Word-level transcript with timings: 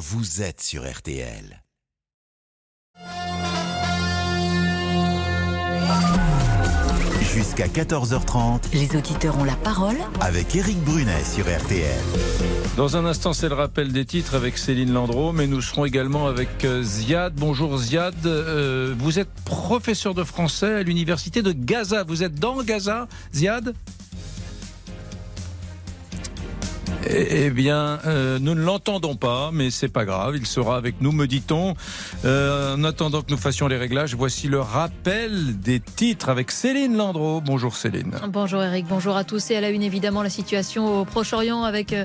vous 0.00 0.40
êtes 0.40 0.62
sur 0.62 0.90
RTL. 0.90 1.62
Jusqu'à 7.34 7.68
14h30, 7.68 8.72
Les 8.72 8.96
auditeurs 8.96 9.38
ont 9.38 9.44
la 9.44 9.54
parole. 9.54 9.96
avec 10.20 10.54
Eric 10.56 10.78
Brunet 10.82 11.22
sur 11.24 11.44
RTL. 11.44 12.00
Dans 12.76 12.96
un 12.96 13.04
instant, 13.04 13.32
c'est 13.32 13.48
le 13.48 13.54
rappel 13.54 13.92
des 13.92 14.04
titres 14.04 14.34
avec 14.34 14.58
Céline 14.58 14.92
Landreau, 14.92 15.32
mais 15.32 15.46
nous 15.46 15.60
serons 15.60 15.84
également 15.84 16.26
avec 16.26 16.64
euh, 16.64 16.82
Ziad. 16.82 17.34
Bonjour 17.36 17.78
Ziad, 17.78 18.14
Euh, 18.26 18.94
vous 18.98 19.18
êtes 19.20 19.30
professeur 19.44 20.14
de 20.14 20.24
français 20.24 20.74
à 20.74 20.82
l'université 20.82 21.42
de 21.42 21.52
Gaza. 21.52 22.02
Vous 22.04 22.22
êtes 22.24 22.34
dans 22.34 22.62
Gaza, 22.62 23.06
Ziad? 23.34 23.74
Eh 27.06 27.46
eh 27.46 27.50
bien, 27.50 27.98
euh, 28.04 28.38
nous 28.38 28.54
ne 28.54 28.60
l'entendons 28.60 29.16
pas, 29.16 29.50
mais 29.54 29.70
c'est 29.70 29.88
pas 29.88 30.04
grave. 30.04 30.36
Il 30.36 30.46
sera 30.46 30.76
avec 30.76 31.00
nous, 31.00 31.12
me 31.12 31.26
dit-on. 31.26 31.74
Euh, 32.26 32.76
en 32.76 32.84
attendant 32.84 33.22
que 33.22 33.30
nous 33.30 33.38
fassions 33.38 33.68
les 33.68 33.78
réglages, 33.78 34.14
voici 34.14 34.48
le 34.48 34.60
rappel 34.60 35.58
des 35.58 35.80
titres 35.80 36.28
avec 36.28 36.50
Céline 36.50 36.96
Landreau. 36.96 37.40
Bonjour 37.40 37.74
Céline. 37.74 38.16
Bonjour 38.28 38.62
Eric, 38.62 38.86
bonjour 38.86 39.16
à 39.16 39.24
tous. 39.24 39.50
Et 39.50 39.56
à 39.56 39.62
la 39.62 39.70
une, 39.70 39.82
évidemment, 39.82 40.22
la 40.22 40.28
situation 40.28 41.00
au 41.00 41.04
Proche-Orient 41.06 41.62
avec 41.62 41.94
euh, 41.94 42.04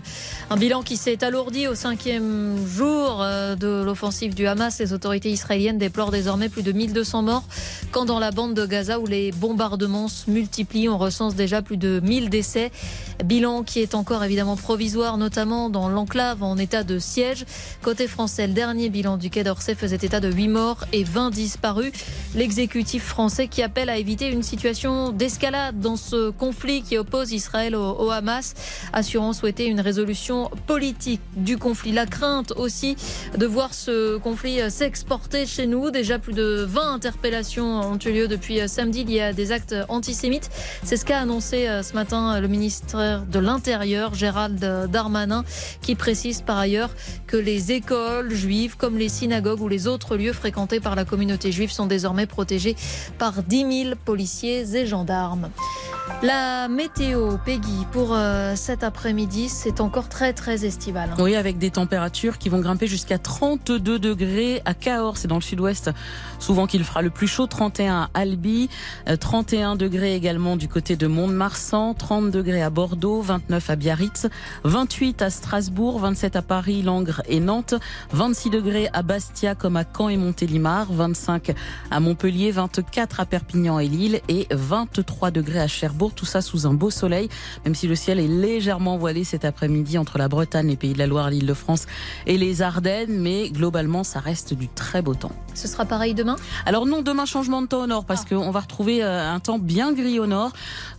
un 0.49 0.55
bilan 0.55 0.81
qui 0.81 0.95
s'est 0.95 1.25
alourdi 1.25 1.67
au 1.67 1.75
cinquième 1.75 2.55
jour 2.65 3.17
de 3.59 3.83
l'offensive 3.83 4.33
du 4.33 4.47
Hamas. 4.47 4.79
Les 4.79 4.93
autorités 4.93 5.29
israéliennes 5.29 5.77
déplorent 5.77 6.11
désormais 6.11 6.47
plus 6.47 6.63
de 6.63 6.71
1200 6.71 7.21
morts, 7.21 7.43
quand 7.91 8.05
dans 8.05 8.19
la 8.19 8.31
bande 8.31 8.53
de 8.53 8.65
Gaza 8.65 8.99
où 8.99 9.07
les 9.07 9.33
bombardements 9.33 10.07
se 10.07 10.29
multiplient, 10.29 10.87
on 10.87 10.97
recense 10.97 11.35
déjà 11.35 11.61
plus 11.61 11.77
de 11.77 11.99
1000 12.01 12.29
décès. 12.29 12.71
Bilan 13.25 13.63
qui 13.63 13.79
est 13.79 13.93
encore 13.93 14.23
évidemment 14.23 14.55
provisoire, 14.55 14.84
notamment 14.93 15.69
dans 15.69 15.89
l'enclave 15.89 16.43
en 16.43 16.57
état 16.57 16.83
de 16.83 16.99
siège. 16.99 17.45
Côté 17.81 18.07
français, 18.07 18.47
le 18.47 18.53
dernier 18.53 18.89
bilan 18.89 19.17
du 19.17 19.29
Quai 19.29 19.43
d'Orsay 19.43 19.75
faisait 19.75 19.97
état 20.01 20.19
de 20.19 20.31
8 20.31 20.47
morts 20.47 20.85
et 20.93 21.03
20 21.03 21.31
disparus. 21.31 21.91
L'exécutif 22.35 23.03
français 23.03 23.47
qui 23.47 23.63
appelle 23.63 23.89
à 23.89 23.97
éviter 23.97 24.29
une 24.29 24.43
situation 24.43 25.11
d'escalade 25.11 25.79
dans 25.79 25.95
ce 25.95 26.29
conflit 26.29 26.83
qui 26.83 26.97
oppose 26.97 27.31
Israël 27.31 27.75
au, 27.75 28.11
Hamas, 28.11 28.53
assurant 28.93 29.33
souhaiter 29.33 29.65
une 29.65 29.79
résolution 29.79 30.51
politique 30.67 31.21
du 31.35 31.57
conflit. 31.57 31.91
La 31.91 32.05
crainte 32.05 32.53
aussi 32.55 32.95
de 33.37 33.45
voir 33.45 33.73
ce 33.73 34.17
conflit 34.17 34.59
s'exporter 34.69 35.45
chez 35.45 35.65
nous. 35.65 35.89
Déjà 35.89 36.19
plus 36.19 36.33
de 36.33 36.65
20 36.67 36.93
interpellations 36.93 37.81
ont 37.81 37.97
eu 37.97 38.11
lieu 38.11 38.27
depuis 38.27 38.67
samedi. 38.67 39.03
Y 39.07 39.19
a 39.19 39.33
des 39.33 39.51
actes 39.51 39.75
antisémites. 39.89 40.49
C'est 40.83 40.97
ce 40.97 41.05
qu'a 41.05 41.19
annoncé 41.19 41.67
euh, 41.67 41.81
ce 41.81 41.93
matin 41.93 42.39
le 42.39 42.47
ministre 42.47 43.23
de 43.31 43.39
l'Intérieur, 43.39 44.13
Gérald 44.13 44.63
Darmanin, 44.87 45.43
qui 45.81 45.95
précise 45.95 46.41
par 46.41 46.57
ailleurs 46.57 46.89
que 47.27 47.37
les 47.37 47.71
écoles 47.71 48.33
juives, 48.33 48.77
comme 48.77 48.97
les 48.97 49.09
synagogues 49.09 49.61
ou 49.61 49.67
les 49.67 49.87
autres 49.87 50.17
lieux 50.17 50.33
fréquentés 50.33 50.79
par 50.79 50.95
la 50.95 51.05
communauté 51.05 51.51
juive, 51.51 51.71
sont 51.71 51.87
désormais 51.87 52.25
protégés 52.25 52.75
par 53.17 53.43
10 53.43 53.83
000 53.83 53.95
policiers 54.03 54.75
et 54.75 54.85
gendarmes. 54.85 55.49
La 56.21 56.67
météo, 56.67 57.37
Peggy, 57.43 57.85
pour 57.91 58.13
euh, 58.13 58.55
cet 58.55 58.83
après-midi, 58.83 59.49
c'est 59.49 59.81
encore 59.81 60.07
très 60.07 60.33
très 60.33 60.65
estival. 60.65 61.09
Oui, 61.19 61.35
avec 61.35 61.57
des 61.57 61.71
températures 61.71 62.37
qui 62.37 62.49
vont 62.49 62.59
grimper 62.59 62.87
jusqu'à 62.87 63.17
32 63.17 63.99
degrés 63.99 64.61
à 64.65 64.73
Cahors, 64.73 65.17
c'est 65.17 65.27
dans 65.27 65.35
le 65.35 65.41
sud-ouest, 65.41 65.91
souvent 66.39 66.67
qu'il 66.67 66.83
fera 66.83 67.01
le 67.01 67.09
plus 67.09 67.27
chaud, 67.27 67.47
31 67.47 68.03
à 68.03 68.09
Albi, 68.13 68.69
euh, 69.09 69.17
31 69.17 69.75
degrés 69.75 70.15
également 70.15 70.57
du 70.57 70.67
côté 70.67 70.95
de 70.95 71.07
Mont-de-Marsan, 71.07 71.95
30 71.95 72.31
degrés 72.31 72.61
à 72.61 72.69
Bordeaux, 72.69 73.21
29 73.21 73.69
à 73.69 73.75
Biarritz, 73.75 74.27
28 74.65 75.21
à 75.21 75.29
Strasbourg, 75.29 75.99
27 75.99 76.35
à 76.35 76.41
Paris, 76.41 76.81
Langres 76.81 77.21
et 77.29 77.39
Nantes, 77.39 77.75
26 78.11 78.49
degrés 78.49 78.89
à 78.93 79.03
Bastia 79.03 79.53
comme 79.53 79.77
à 79.77 79.83
Caen 79.85 80.09
et 80.09 80.17
Montélimar, 80.17 80.91
25 80.91 81.53
à 81.91 81.99
Montpellier, 81.99 82.49
24 82.51 83.19
à 83.19 83.25
Perpignan 83.27 83.77
et 83.79 83.87
Lille 83.87 84.21
et 84.27 84.47
23 84.51 85.29
degrés 85.29 85.59
à 85.59 85.67
Cherbourg, 85.67 86.13
tout 86.15 86.25
ça 86.25 86.41
sous 86.41 86.65
un 86.65 86.73
beau 86.73 86.89
soleil, 86.89 87.29
même 87.63 87.75
si 87.75 87.87
le 87.87 87.95
ciel 87.95 88.19
est 88.19 88.27
légèrement 88.27 88.97
voilé 88.97 89.23
cet 89.23 89.45
après-midi 89.45 89.99
entre 89.99 90.17
la 90.17 90.27
Bretagne, 90.27 90.67
les 90.67 90.75
Pays 90.75 90.93
de 90.93 90.99
la 90.99 91.07
Loire, 91.07 91.29
l'île 91.29 91.45
de 91.45 91.53
France 91.53 91.85
et 92.25 92.37
les 92.39 92.63
Ardennes, 92.63 93.19
mais 93.19 93.49
globalement 93.51 94.03
ça 94.03 94.19
reste 94.19 94.55
du 94.55 94.67
très 94.67 95.03
beau 95.03 95.13
temps. 95.13 95.31
Ce 95.53 95.67
sera 95.67 95.85
pareil 95.85 96.15
demain? 96.15 96.37
Alors 96.65 96.87
non, 96.87 97.03
demain 97.03 97.25
changement 97.25 97.61
de 97.61 97.67
temps 97.67 97.83
au 97.83 97.87
nord 97.87 98.03
parce 98.05 98.23
Ah. 98.25 98.29
qu'on 98.35 98.49
va 98.51 98.61
retrouver 98.61 99.03
euh, 99.03 99.31
un 99.31 99.39
temps 99.39 99.59
bien 99.59 99.93
gris 99.93 100.19
au 100.19 100.25
nord 100.25 100.51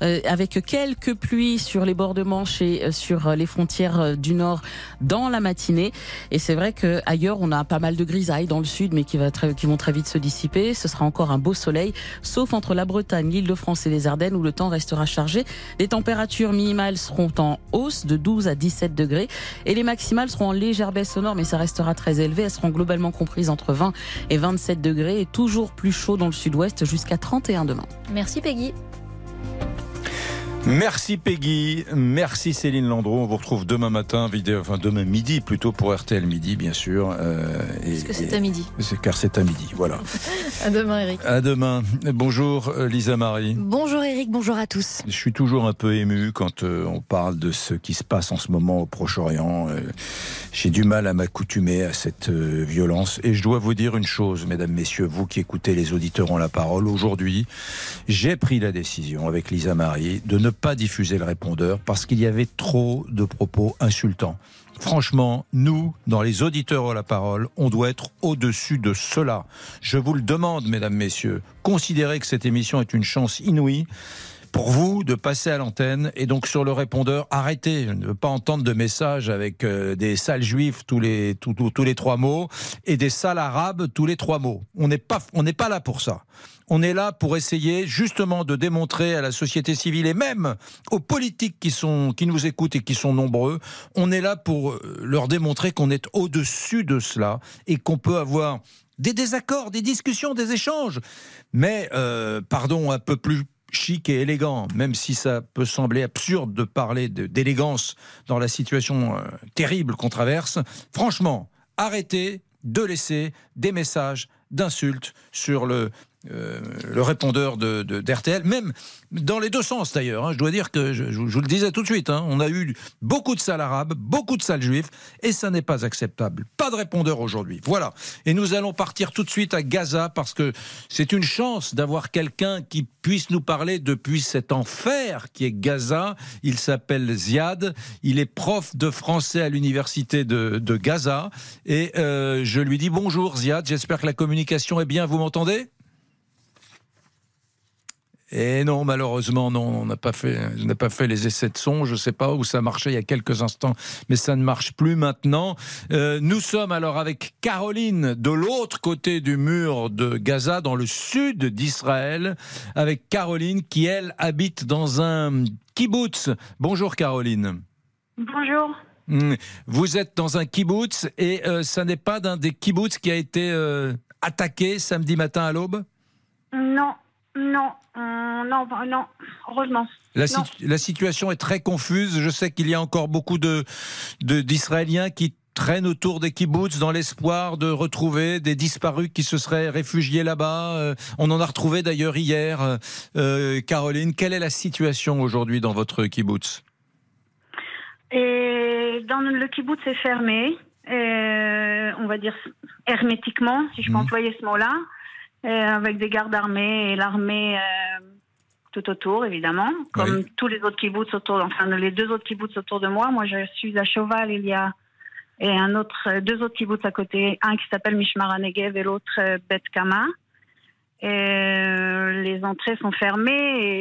euh, 0.03 0.21
avec 0.29 0.65
quelques 0.65 1.15
pluies 1.15 1.59
sur 1.59 1.85
les 1.85 1.95
bords 1.95 2.15
de 2.15 2.23
Manche 2.23 2.63
et 2.63 2.85
euh, 2.85 2.93
sur 2.93 3.35
les 3.35 3.45
frontières 3.47 3.56
euh, 3.81 4.17
du 4.17 4.35
nord 4.35 4.63
dans 5.01 5.29
la 5.29 5.41
matinée. 5.41 5.93
Et 6.31 6.39
c'est 6.39 6.55
vrai 6.55 6.73
que 6.73 7.01
ailleurs 7.07 7.39
on 7.41 7.53
a 7.53 7.65
pas 7.65 7.79
mal 7.79 7.97
de 7.97 8.05
grisailles 8.05 8.47
dans 8.47 8.59
le 8.59 8.65
sud 8.65 8.93
mais 8.93 9.05
qui, 9.05 9.17
va 9.17 9.31
qui 9.31 9.67
vont 9.67 9.77
très 9.77 9.93
vite 9.93 10.07
se 10.07 10.19
dissiper. 10.19 10.75
Ce 10.75 10.89
sera 10.89 11.05
encore 11.05 11.31
un 11.31 11.39
beau 11.39 11.55
soleil, 11.55 11.93
sauf 12.23 12.53
entre 12.53 12.75
la 12.75 12.85
Bretagne, 12.85 13.31
l'île 13.31 13.47
de 13.47 13.55
France 13.55 13.87
et 13.87 13.91
les 13.91 14.07
Ardennes 14.07 14.35
où 14.35 14.43
le 14.43 14.53
temps 14.53 14.69
restera 14.69 15.07
chargé. 15.07 15.45
Les 15.79 15.89
températures 15.89 16.53
minimales 16.53 16.99
seront 16.99 17.33
en 17.39 17.59
hausse 17.73 18.07
de 18.07 18.17
12 18.17 18.49
à 18.49 18.55
17 18.55 18.95
degrés 18.95 19.29
et 19.65 19.75
les 19.75 19.83
maximales 19.83 20.31
seront 20.31 20.49
en 20.49 20.53
légère 20.53 20.93
baisse 20.93 21.17
au 21.17 21.23
nord 21.23 21.35
mais 21.35 21.45
ça 21.45 21.57
restera 21.57 21.95
très 21.95 22.21
élevé. 22.21 22.45
Elles 22.45 22.51
seront 22.51 22.71
globalement 22.71 23.11
comprises 23.11 23.51
entre 23.51 23.73
20 23.73 23.93
et 24.31 24.37
27 24.37 24.81
degrés 24.81 25.21
et 25.21 25.27
toujours 25.27 25.73
plus 25.73 25.93
chaud 25.93 26.17
dans 26.17 26.27
le 26.27 26.33
sud-ouest 26.33 26.85
jusqu'à 26.85 27.19
31 27.19 27.65
demain. 27.65 27.87
Merci 28.13 28.41
Peggy. 28.41 28.73
Merci 30.67 31.17
Peggy, 31.17 31.85
merci 31.95 32.53
Céline 32.53 32.89
Landreau. 32.89 33.21
On 33.21 33.27
vous 33.27 33.37
retrouve 33.37 33.65
demain 33.65 33.89
matin, 33.89 34.29
vidéo, 34.29 34.59
enfin 34.61 34.79
demain 34.79 35.05
midi 35.05 35.41
plutôt 35.41 35.71
pour 35.71 35.95
RTL 35.95 36.27
midi 36.27 36.57
bien 36.57 36.73
sûr. 36.73 37.15
Euh, 37.21 37.47
et- 37.85 37.93
Parce 37.93 38.03
que 38.03 38.13
c'est 38.13 38.35
à 38.35 38.41
midi. 38.41 38.65
c'est- 38.81 39.01
car 39.01 39.17
c'est 39.17 39.39
à 39.39 39.45
midi, 39.45 39.69
voilà. 39.75 40.01
À 40.65 40.71
demain 40.71 41.01
Eric. 41.01 41.21
À 41.25 41.41
demain. 41.41 41.83
Bonjour 42.13 42.71
euh, 42.71 42.89
Lisa 42.89 43.17
Marie. 43.17 43.55
Bonjour 43.57 44.03
Eric, 44.03 44.29
bonjour 44.31 44.57
à 44.57 44.67
tous. 44.67 45.03
Je 45.07 45.13
suis 45.13 45.33
toujours 45.33 45.67
un 45.69 45.73
peu 45.73 45.95
ému 45.95 46.33
quand 46.33 46.65
euh, 46.65 46.85
on 46.87 47.01
parle 47.01 47.39
de 47.39 47.53
ce 47.53 47.75
qui 47.75 47.95
se 47.95 48.03
passe 48.03 48.33
en 48.33 48.37
ce 48.37 48.51
moment 48.51 48.81
au 48.81 48.87
Proche-Orient. 48.87 49.69
Euh, 49.69 49.81
J'ai 50.53 50.71
du 50.71 50.83
mal 50.85 51.07
à 51.07 51.13
m'accoutumer 51.15 51.85
à 51.85 51.93
cette 51.93 52.31
euh, 52.31 52.65
violence. 52.67 53.21
Et 53.23 53.35
je 53.35 53.43
dois 53.43 53.59
vous 53.61 53.75
dire 53.75 53.97
une 53.97 54.07
chose, 54.07 54.47
mesdames, 54.47 54.73
messieurs, 54.73 55.07
vous 55.07 55.27
qui 55.27 55.39
écoutez 55.41 55.75
les 55.77 55.93
auditeurs 55.93 56.31
ont 56.33 56.39
la 56.39 56.49
parole. 56.49 56.89
Aujourd'hui, 56.89 57.47
j'ai 58.09 58.35
pris 58.37 58.59
la 58.59 58.73
décision 58.73 59.29
avec 59.29 59.51
Lisa 59.51 59.75
Marie 59.75 60.23
de 60.25 60.39
ne 60.39 60.49
pas 60.61 60.75
diffuser 60.75 61.19
le 61.19 61.25
répondeur 61.25 61.79
parce 61.79 62.07
qu'il 62.07 62.19
y 62.19 62.27
avait 62.27 62.47
trop 62.57 63.05
de 63.09 63.25
propos 63.25 63.77
insultants. 63.81 64.39
Franchement, 64.79 65.47
nous, 65.55 65.95
dans 66.07 66.21
les 66.21 66.43
auditeurs 66.43 66.85
ont 66.85 66.93
la 66.93 67.03
parole, 67.03 67.49
on 67.57 67.71
doit 67.71 67.89
être 67.89 68.11
au-dessus 68.21 68.79
de 68.79 68.93
cela. 68.93 69.47
Je 69.81 69.97
vous 69.97 70.13
le 70.13 70.21
demande, 70.21 70.67
mesdames, 70.69 70.95
messieurs, 70.95 71.41
considérez 71.63 72.19
que 72.19 72.27
cette 72.27 72.45
émission 72.45 72.81
est 72.83 72.93
une 72.93 73.03
chance 73.05 73.41
inouïe 73.41 73.87
pour 74.53 74.71
vous 74.71 75.03
de 75.03 75.15
passer 75.15 75.51
à 75.51 75.59
l'antenne 75.59 76.13
et 76.15 76.27
donc 76.27 76.47
sur 76.47 76.63
le 76.65 76.73
répondeur, 76.73 77.27
arrêtez. 77.31 77.87
Ne 77.87 78.13
pas 78.13 78.29
entendre 78.29 78.65
de 78.65 78.73
messages 78.73 79.29
avec 79.31 79.65
euh, 79.65 79.97
des 79.97 80.17
sales 80.17 80.43
juifs 80.43 80.83
tous 80.87 81.01
les, 81.01 81.35
tous, 81.41 81.53
tous- 81.55 81.85
les 81.85 81.95
trois 81.95 82.17
mots 82.17 82.49
et 82.85 82.97
des 82.97 83.11
sales 83.11 83.39
arabes 83.39 83.87
tous 83.93 84.07
les 84.07 84.17
trois 84.17 84.39
mots. 84.39 84.63
On 84.77 84.89
n'est 84.89 84.99
pas, 84.99 85.19
pas 85.57 85.69
là 85.69 85.81
pour 85.81 86.01
ça. 86.01 86.23
On 86.69 86.83
est 86.83 86.95
là 86.95 87.13
pour 87.13 87.37
essayer 87.37 87.87
justement 87.87 88.45
de 88.45 88.57
démontrer 88.57 89.15
à 89.15 89.21
la 89.21 89.31
société 89.31 89.77
civile 89.77 90.07
et 90.07 90.15
même 90.15 90.57
aux 90.91 90.99
politiques 90.99 91.61
qui 91.61 91.71
sont 91.71 92.13
qui 92.17 92.27
nous 92.27 92.45
écoutent 92.45 92.75
et 92.75 92.83
qui 92.83 92.95
sont 92.95 93.15
nombreux, 93.15 93.61
on 93.95 94.11
est 94.11 94.21
là 94.21 94.35
pour 94.37 94.73
euh, 94.73 94.97
leur 95.01 95.29
démontrer 95.29 95.71
qu'on 95.71 95.91
est 95.91 96.07
au-dessus 96.13 96.83
de 96.83 96.99
cela 96.99 97.39
et 97.69 97.77
qu'on 97.77 97.99
peut 97.99 98.17
avoir 98.17 98.61
des 98.99 99.13
désaccords, 99.13 99.71
des 99.71 99.83
discussions, 99.83 100.35
des 100.35 100.53
échanges, 100.53 101.01
mais 101.53 101.89
euh, 101.93 102.41
pardon 102.41 102.91
un 102.91 102.99
peu 102.99 103.17
plus 103.17 103.45
chic 103.71 104.09
et 104.09 104.23
élégant, 104.23 104.67
même 104.75 104.95
si 104.95 105.15
ça 105.15 105.43
peut 105.43 105.65
sembler 105.65 106.03
absurde 106.03 106.53
de 106.53 106.65
parler 106.65 107.09
d'élégance 107.09 107.95
dans 108.27 108.39
la 108.39 108.49
situation 108.49 109.17
euh, 109.17 109.21
terrible 109.55 109.95
qu'on 109.95 110.09
traverse. 110.09 110.59
Franchement, 110.93 111.49
arrêtez 111.77 112.43
de 112.65 112.83
laisser 112.83 113.33
des 113.55 113.73
messages 113.73 114.29
d'insultes 114.57 115.15
sur 115.31 115.67
le, 115.67 115.91
euh, 116.31 116.61
le 116.93 117.03
répondeur 117.03 117.57
de, 117.57 117.83
d'RTL, 117.83 118.43
même 118.45 118.73
dans 119.13 119.39
les 119.39 119.51
deux 119.51 119.63
sens 119.63 119.93
d'ailleurs. 119.93 120.27
hein. 120.27 120.33
Je 120.33 120.39
dois 120.39 120.51
dire 120.51 120.71
que, 120.71 120.93
je, 120.93 121.05
vous 121.05 121.41
le 121.41 121.47
disais 121.47 121.71
tout 121.71 121.83
de 121.83 121.87
suite, 121.87 122.11
hein, 122.11 122.25
on 122.29 122.41
a 122.41 122.49
eu 122.49 122.75
beaucoup 123.01 123.35
de 123.37 123.41
salles 123.41 123.61
arabes, 123.61 123.95
beaucoup 123.97 124.37
de 124.37 124.43
salles 124.43 124.63
juifs, 124.63 124.89
et 125.23 125.31
ça 125.31 125.51
n'est 125.51 125.63
pas 125.63 125.85
acceptable. 125.85 126.47
Pas 126.57 126.71
de 126.71 126.75
répondeur 126.77 127.21
aujourd'hui. 127.21 127.61
Voilà. 127.65 127.95
Et 128.25 128.35
nous 128.35 128.55
allons 128.55 128.73
partir 128.73 129.13
tout 129.13 129.23
de 129.23 129.31
suite 129.31 129.55
à 129.55 129.63
Gaza 129.63 130.09
parce 130.09 130.35
que 130.35 130.53
c'est 130.89 131.13
une 131.13 131.23
chance 131.23 131.75
d'avoir 131.75 132.11
quelqu'un 132.11 132.63
qui 132.63 132.89
puisse 133.03 133.31
nous 133.31 133.41
parler 133.41 133.79
depuis 133.79 134.21
cet 134.21 134.51
enfer 134.51 135.27
qui 135.33 135.45
est 135.45 135.53
Gaza. 135.53 136.17
Il 136.43 136.59
s'appelle 136.59 137.15
Ziad. 137.15 137.73
Il 138.03 138.19
est 138.19 138.27
prof 138.27 138.75
de 138.75 138.91
français 138.91 139.43
à 139.43 139.49
l'université 139.49 140.25
de, 140.25 140.59
de 140.59 140.77
Gaza. 140.77 141.31
Et 141.67 141.93
euh, 141.97 142.41
je 142.45 142.61
lui 142.61 142.79
dis 142.79 142.91
bonjour 142.91 143.37
Ziad. 143.37 143.65
J'espère 143.65 144.01
que 144.01 144.07
la 144.07 144.13
communication 144.13 144.46
est 144.53 144.85
bien. 144.85 145.07
Vous 145.07 145.19
m'entendez? 145.19 145.69
Et 148.33 148.65
non, 148.65 148.85
malheureusement, 148.85 149.53
non, 149.53 149.83
on 149.83 149.87
n'a 149.87 149.97
pas 149.97 150.13
fait, 150.13 150.37
on 150.61 150.65
n'a 150.65 150.75
pas 150.75 150.91
fait 150.91 151.07
les 151.07 151.29
essais 151.29 151.49
de 151.49 151.57
son. 151.57 151.85
Je 151.85 151.93
ne 151.93 151.97
sais 151.97 152.11
pas 152.13 152.35
où 152.35 152.43
ça 152.43 152.61
marchait 152.61 152.91
il 152.91 152.95
y 152.95 152.99
a 152.99 153.05
quelques 153.05 153.43
instants, 153.43 153.75
mais 154.09 154.17
ça 154.17 154.35
ne 154.35 154.43
marche 154.43 154.73
plus 154.73 154.97
maintenant. 154.97 155.55
Euh, 155.93 156.19
nous 156.21 156.41
sommes 156.41 156.73
alors 156.73 156.99
avec 156.99 157.35
Caroline 157.41 158.15
de 158.15 158.31
l'autre 158.31 158.81
côté 158.81 159.21
du 159.21 159.37
mur 159.37 159.91
de 159.91 160.17
Gaza, 160.17 160.61
dans 160.61 160.75
le 160.75 160.87
sud 160.87 161.45
d'Israël, 161.45 162.37
avec 162.75 163.09
Caroline 163.09 163.63
qui 163.63 163.87
elle 163.87 164.13
habite 164.19 164.65
dans 164.65 165.01
un 165.01 165.45
kibbutz. 165.77 166.31
Bonjour 166.59 166.97
Caroline. 166.97 167.63
Bonjour. 168.19 168.75
Hmm. 169.09 169.35
Vous 169.69 169.97
êtes 169.97 170.17
dans 170.17 170.37
un 170.37 170.47
kibbutz 170.47 171.07
et 171.17 171.47
euh, 171.47 171.63
ça 171.63 171.85
n'est 171.85 171.97
pas 171.97 172.19
d'un 172.19 172.37
des 172.37 172.51
kibbutz 172.51 172.99
qui 172.99 173.13
a 173.13 173.15
été 173.15 173.53
euh, 173.53 173.95
attaqué 174.27 174.79
samedi 174.79 175.17
matin 175.17 175.45
à 175.45 175.53
l'aube 175.53 175.85
Non, 176.53 176.95
non, 177.37 177.71
euh, 177.97 178.45
non, 178.45 178.67
non, 178.87 179.05
heureusement. 179.49 179.87
La, 180.15 180.23
Non. 180.27 180.45
situ- 180.45 180.67
la 180.67 180.79
situation 180.79 181.31
est 181.31 181.37
très 181.37 181.61
confuse. 181.61 182.19
Je 182.21 182.31
sais 182.31 182.51
qu'il 182.51 182.69
y 182.69 182.75
a 182.75 182.81
encore 182.81 183.09
beaucoup 183.09 183.39
de 183.39 183.65
de- 184.23 184.41
d'Israéliens 184.41 185.11
qui 185.11 185.35
traînent 185.55 185.87
autour 185.87 186.21
des 186.21 186.33
kibbutz 186.33 186.79
dans 186.79 186.91
l'espoir 186.93 187.57
de 187.57 187.71
retrouver 187.71 188.41
des 188.41 188.55
disparus 188.55 189.09
qui 189.15 189.23
se 189.23 189.39
seraient 189.39 189.71
réfugiés 189.71 190.23
là-bas. 190.23 190.77
Euh, 190.77 190.95
on 191.19 191.31
en 191.31 191.41
a 191.41 191.47
retrouvé 191.47 191.83
d'ailleurs 191.83 192.17
hier. 192.17 192.79
Euh, 193.17 193.61
Caroline, 193.63 194.15
quelle 194.15 194.33
est 194.35 194.39
la 194.39 194.51
situation 194.51 195.21
aujourd'hui 195.23 195.61
dans 195.61 195.73
votre 195.73 196.05
kibbutz? 196.07 196.63
Et 198.13 199.05
dans 199.09 199.21
le 199.21 199.49
kibbutz, 199.49 199.81
c'est 199.85 199.95
fermé, 199.97 200.57
euh, 200.89 201.93
on 201.99 202.07
va 202.07 202.19
dire 202.19 202.35
hermétiquement, 202.87 203.67
si 203.75 203.83
je 203.83 203.89
peux 203.89 203.99
Mhm. 203.99 204.03
employer 204.03 204.37
ce 204.39 204.45
mot-là, 204.45 204.73
euh, 205.45 205.49
avec 205.49 205.99
des 205.99 206.09
gardes 206.09 206.35
armés 206.35 206.93
et 206.93 206.97
l'armée 206.97 207.59
euh, 207.59 208.01
tout 208.73 208.89
autour, 208.91 209.25
évidemment, 209.25 209.71
comme 209.93 210.17
Oui. 210.17 210.33
tous 210.37 210.49
les 210.49 210.61
autres 210.63 210.77
kibbutz 210.77 211.13
autour, 211.15 211.37
enfin 211.43 211.67
les 211.77 211.91
deux 211.91 212.11
autres 212.11 212.25
kibbutz 212.25 212.57
autour 212.57 212.81
de 212.81 212.89
moi. 212.89 213.11
Moi, 213.11 213.27
je 213.27 213.47
suis 213.55 213.79
à 213.79 213.85
Cheval, 213.85 214.31
il 214.31 214.45
y 214.45 214.53
a 214.53 214.73
et 215.39 215.51
un 215.51 215.75
autre, 215.75 216.21
deux 216.21 216.43
autres 216.43 216.55
kibbutz 216.55 216.85
à 216.85 216.91
côté, 216.91 217.39
un 217.43 217.57
qui 217.57 217.65
s'appelle 217.71 217.97
Mishmar 217.97 218.39
Negev 218.39 218.77
et 218.77 218.83
l'autre 218.83 219.05
euh, 219.19 219.39
Bet 219.49 219.63
Kama. 219.73 220.07
Et, 221.03 221.07
euh, 221.09 222.23
les 222.23 222.43
entrées 222.45 222.77
sont 222.81 222.91
fermées 222.93 223.33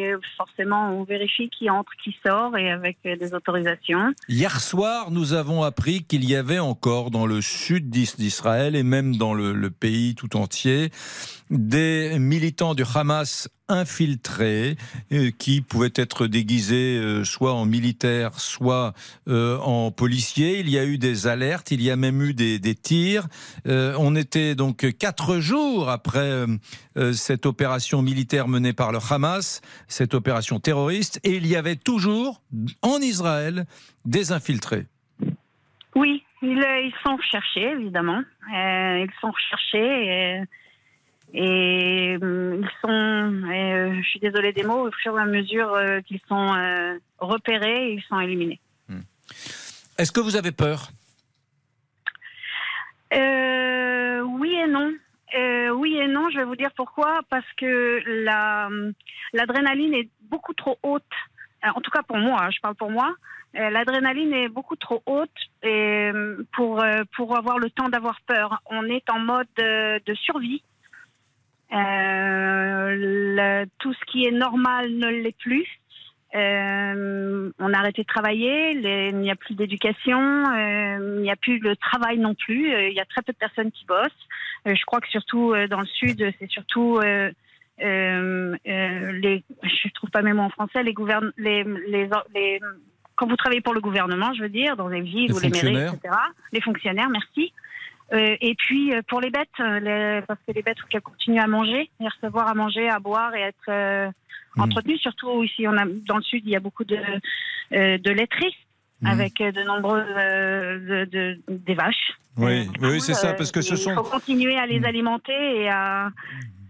et 0.09 0.13
forcément 0.37 0.89
on 0.99 1.03
vérifie 1.03 1.49
qui 1.49 1.69
entre, 1.69 1.91
qui 2.03 2.15
sort 2.25 2.57
et 2.57 2.69
avec 2.71 2.97
des 3.03 3.33
autorisations. 3.33 4.13
Hier 4.27 4.59
soir, 4.59 5.11
nous 5.11 5.33
avons 5.33 5.63
appris 5.63 6.03
qu'il 6.03 6.29
y 6.29 6.35
avait 6.35 6.59
encore 6.59 7.11
dans 7.11 7.25
le 7.25 7.41
sud 7.41 7.89
d'Is- 7.89 8.17
d'Israël 8.17 8.75
et 8.75 8.83
même 8.83 9.15
dans 9.15 9.33
le, 9.33 9.53
le 9.53 9.69
pays 9.71 10.15
tout 10.15 10.35
entier 10.35 10.89
des 11.49 12.17
militants 12.19 12.73
du 12.73 12.83
Hamas 12.93 13.47
infiltrés 13.67 14.75
euh, 15.11 15.31
qui 15.37 15.61
pouvaient 15.61 15.93
être 15.95 16.27
déguisés 16.27 16.97
euh, 16.97 17.23
soit 17.23 17.53
en 17.53 17.65
militaires, 17.65 18.39
soit 18.39 18.93
euh, 19.27 19.57
en 19.59 19.91
policiers. 19.91 20.59
Il 20.59 20.69
y 20.69 20.77
a 20.77 20.85
eu 20.85 20.97
des 20.97 21.27
alertes, 21.27 21.71
il 21.71 21.81
y 21.81 21.89
a 21.89 21.95
même 21.95 22.21
eu 22.21 22.33
des, 22.33 22.59
des 22.59 22.75
tirs. 22.75 23.27
On 23.65 24.15
était 24.15 24.55
donc 24.55 24.97
quatre 24.97 25.39
jours 25.39 25.89
après 25.89 26.45
cette 27.13 27.45
opération 27.45 28.01
militaire 28.01 28.47
menée 28.47 28.73
par 28.73 28.91
le 28.91 28.99
Hamas, 29.09 29.61
cette 29.87 30.13
opération 30.13 30.59
terroriste, 30.59 31.19
et 31.23 31.35
il 31.35 31.47
y 31.47 31.55
avait 31.55 31.75
toujours 31.75 32.41
en 32.81 32.99
Israël 32.99 33.65
des 34.05 34.31
infiltrés. 34.31 34.85
Oui, 35.95 36.23
ils, 36.41 36.93
sont 37.05 37.15
recherchés, 37.15 37.71
évidemment. 37.71 38.21
Ils 38.51 39.11
sont 39.21 39.31
recherchés 39.31 40.45
et, 41.37 42.17
hum, 42.21 42.63
ils 42.63 42.69
sont, 42.81 42.87
euh, 42.89 43.93
je 44.01 44.07
suis 44.09 44.19
désolée 44.19 44.53
des 44.53 44.63
mots, 44.63 44.87
au 44.87 44.91
fur 44.91 45.17
et 45.19 45.21
à 45.21 45.25
mesure 45.25 45.73
euh, 45.73 45.99
qu'ils 46.01 46.21
sont 46.29 46.55
euh, 46.55 46.97
repérés, 47.19 47.91
ils 47.91 48.01
sont 48.03 48.19
éliminés. 48.19 48.59
Est-ce 49.97 50.11
que 50.11 50.21
vous 50.21 50.35
avez 50.35 50.51
peur? 50.51 50.89
Oui 53.11 54.53
et 54.53 54.67
non. 54.67 54.93
Oui 55.77 55.97
et 55.97 56.07
non, 56.07 56.29
je 56.31 56.37
vais 56.37 56.43
vous 56.43 56.55
dire 56.55 56.71
pourquoi. 56.75 57.21
Parce 57.29 57.45
que 57.57 58.01
la, 58.23 58.69
l'adrénaline 59.33 59.93
est 59.93 60.09
beaucoup 60.29 60.53
trop 60.53 60.77
haute. 60.83 61.03
En 61.63 61.81
tout 61.81 61.91
cas 61.91 62.03
pour 62.03 62.17
moi, 62.17 62.43
hein, 62.43 62.49
je 62.51 62.59
parle 62.59 62.75
pour 62.75 62.91
moi. 62.91 63.13
L'adrénaline 63.53 64.33
est 64.33 64.49
beaucoup 64.49 64.75
trop 64.75 65.01
haute 65.05 65.29
et, 65.63 66.11
euh, 66.13 66.45
pour, 66.53 66.83
pour 67.15 67.37
avoir 67.37 67.57
le 67.57 67.69
temps 67.69 67.87
d'avoir 67.87 68.19
peur. 68.27 68.61
On 68.65 68.85
est 68.85 69.09
en 69.09 69.19
mode 69.19 69.47
de 69.57 70.13
survie. 70.15 70.61
Euh, 71.73 72.95
le- 72.97 73.65
tout 73.79 73.93
ce 73.93 74.05
qui 74.11 74.25
est 74.25 74.31
normal 74.31 74.91
ne 74.91 75.07
l'est 75.09 75.37
plus. 75.37 75.65
Euh, 76.35 77.49
on 77.59 77.73
a 77.73 77.77
arrêté 77.77 78.01
de 78.01 78.07
travailler, 78.07 78.73
les- 78.73 79.09
il 79.09 79.17
n'y 79.19 79.31
a 79.31 79.35
plus 79.35 79.55
d'éducation, 79.55 80.19
euh, 80.19 81.15
il 81.17 81.21
n'y 81.21 81.31
a 81.31 81.35
plus 81.37 81.59
de 81.59 81.73
travail 81.75 82.17
non 82.19 82.35
plus. 82.35 82.73
euh, 82.73 82.89
il 82.89 82.93
y 82.93 82.99
a 82.99 83.05
très 83.05 83.21
peu 83.21 83.31
de 83.31 83.37
personnes 83.37 83.71
qui 83.71 83.85
bossent. 83.85 84.27
Je 84.65 84.83
crois 84.85 84.99
que 84.99 85.07
surtout 85.09 85.53
dans 85.69 85.79
le 85.79 85.85
sud, 85.85 86.33
c'est 86.39 86.49
surtout 86.49 86.99
les. 86.99 87.31
Je 89.63 89.89
trouve 89.93 90.09
pas 90.09 90.21
mes 90.21 90.33
mots 90.33 90.43
en 90.43 90.49
français. 90.49 90.83
Les 90.83 90.93
gouvern, 90.93 91.31
les, 91.37 91.63
les, 91.87 92.09
les- 92.33 92.59
quand 93.15 93.27
vous 93.27 93.37
travaillez 93.37 93.61
pour 93.61 93.73
le 93.73 93.79
gouvernement, 93.79 94.33
je 94.33 94.41
veux 94.41 94.49
dire, 94.49 94.75
dans 94.75 94.89
les 94.89 95.01
villes 95.01 95.27
Les 95.29 95.33
ou 95.33 95.39
les 95.39 95.49
mairies, 95.49 95.61
etc. 95.95 96.13
Les 96.51 96.61
fonctionnaires, 96.61 97.09
merci. 97.09 97.53
Euh, 98.13 98.35
et 98.39 98.55
puis 98.55 98.93
euh, 98.93 99.01
pour 99.07 99.19
les 99.19 99.31
bêtes, 99.31 99.49
euh, 99.59 99.79
les- 99.79 100.21
parce 100.27 100.39
que 100.47 100.53
les 100.53 100.61
bêtes, 100.61 100.79
faut 100.79 100.87
qu'elles 100.87 101.01
continuent 101.01 101.39
à 101.41 101.47
manger, 101.47 101.89
et 101.99 102.07
recevoir 102.07 102.47
à 102.47 102.53
manger, 102.53 102.87
à 102.89 102.99
boire 102.99 103.33
et 103.35 103.41
être 103.41 103.69
euh, 103.69 104.07
Mhm. 104.55 104.63
entretenues. 104.63 104.97
Surtout 104.99 105.43
ici, 105.43 105.67
on 105.67 105.75
a 105.75 105.85
dans 105.85 106.17
le 106.17 106.23
sud, 106.23 106.43
il 106.45 106.51
y 106.51 106.55
a 106.55 106.59
beaucoup 106.59 106.83
de 106.83 106.97
euh, 107.73 107.97
de 107.97 108.11
laiteries 108.11 108.55
Mhm. 109.01 109.09
avec 109.11 109.41
euh, 109.41 109.51
de 109.51 109.63
nombreuses 109.63 110.05
euh, 110.17 111.05
de, 111.05 111.05
de- 111.11 111.41
des 111.49 111.73
vaches. 111.73 112.11
Oui, 112.37 112.67
oui, 112.81 113.01
c'est 113.01 113.13
ça, 113.13 113.33
parce 113.33 113.51
que 113.51 113.61
ce 113.61 113.73
il 113.73 113.77
sont. 113.77 113.95
faut 113.95 114.03
continuer 114.03 114.57
à 114.57 114.65
les 114.65 114.79
Mhm. 114.79 114.85
alimenter 114.85 115.61
et 115.61 115.69
à- 115.69 116.09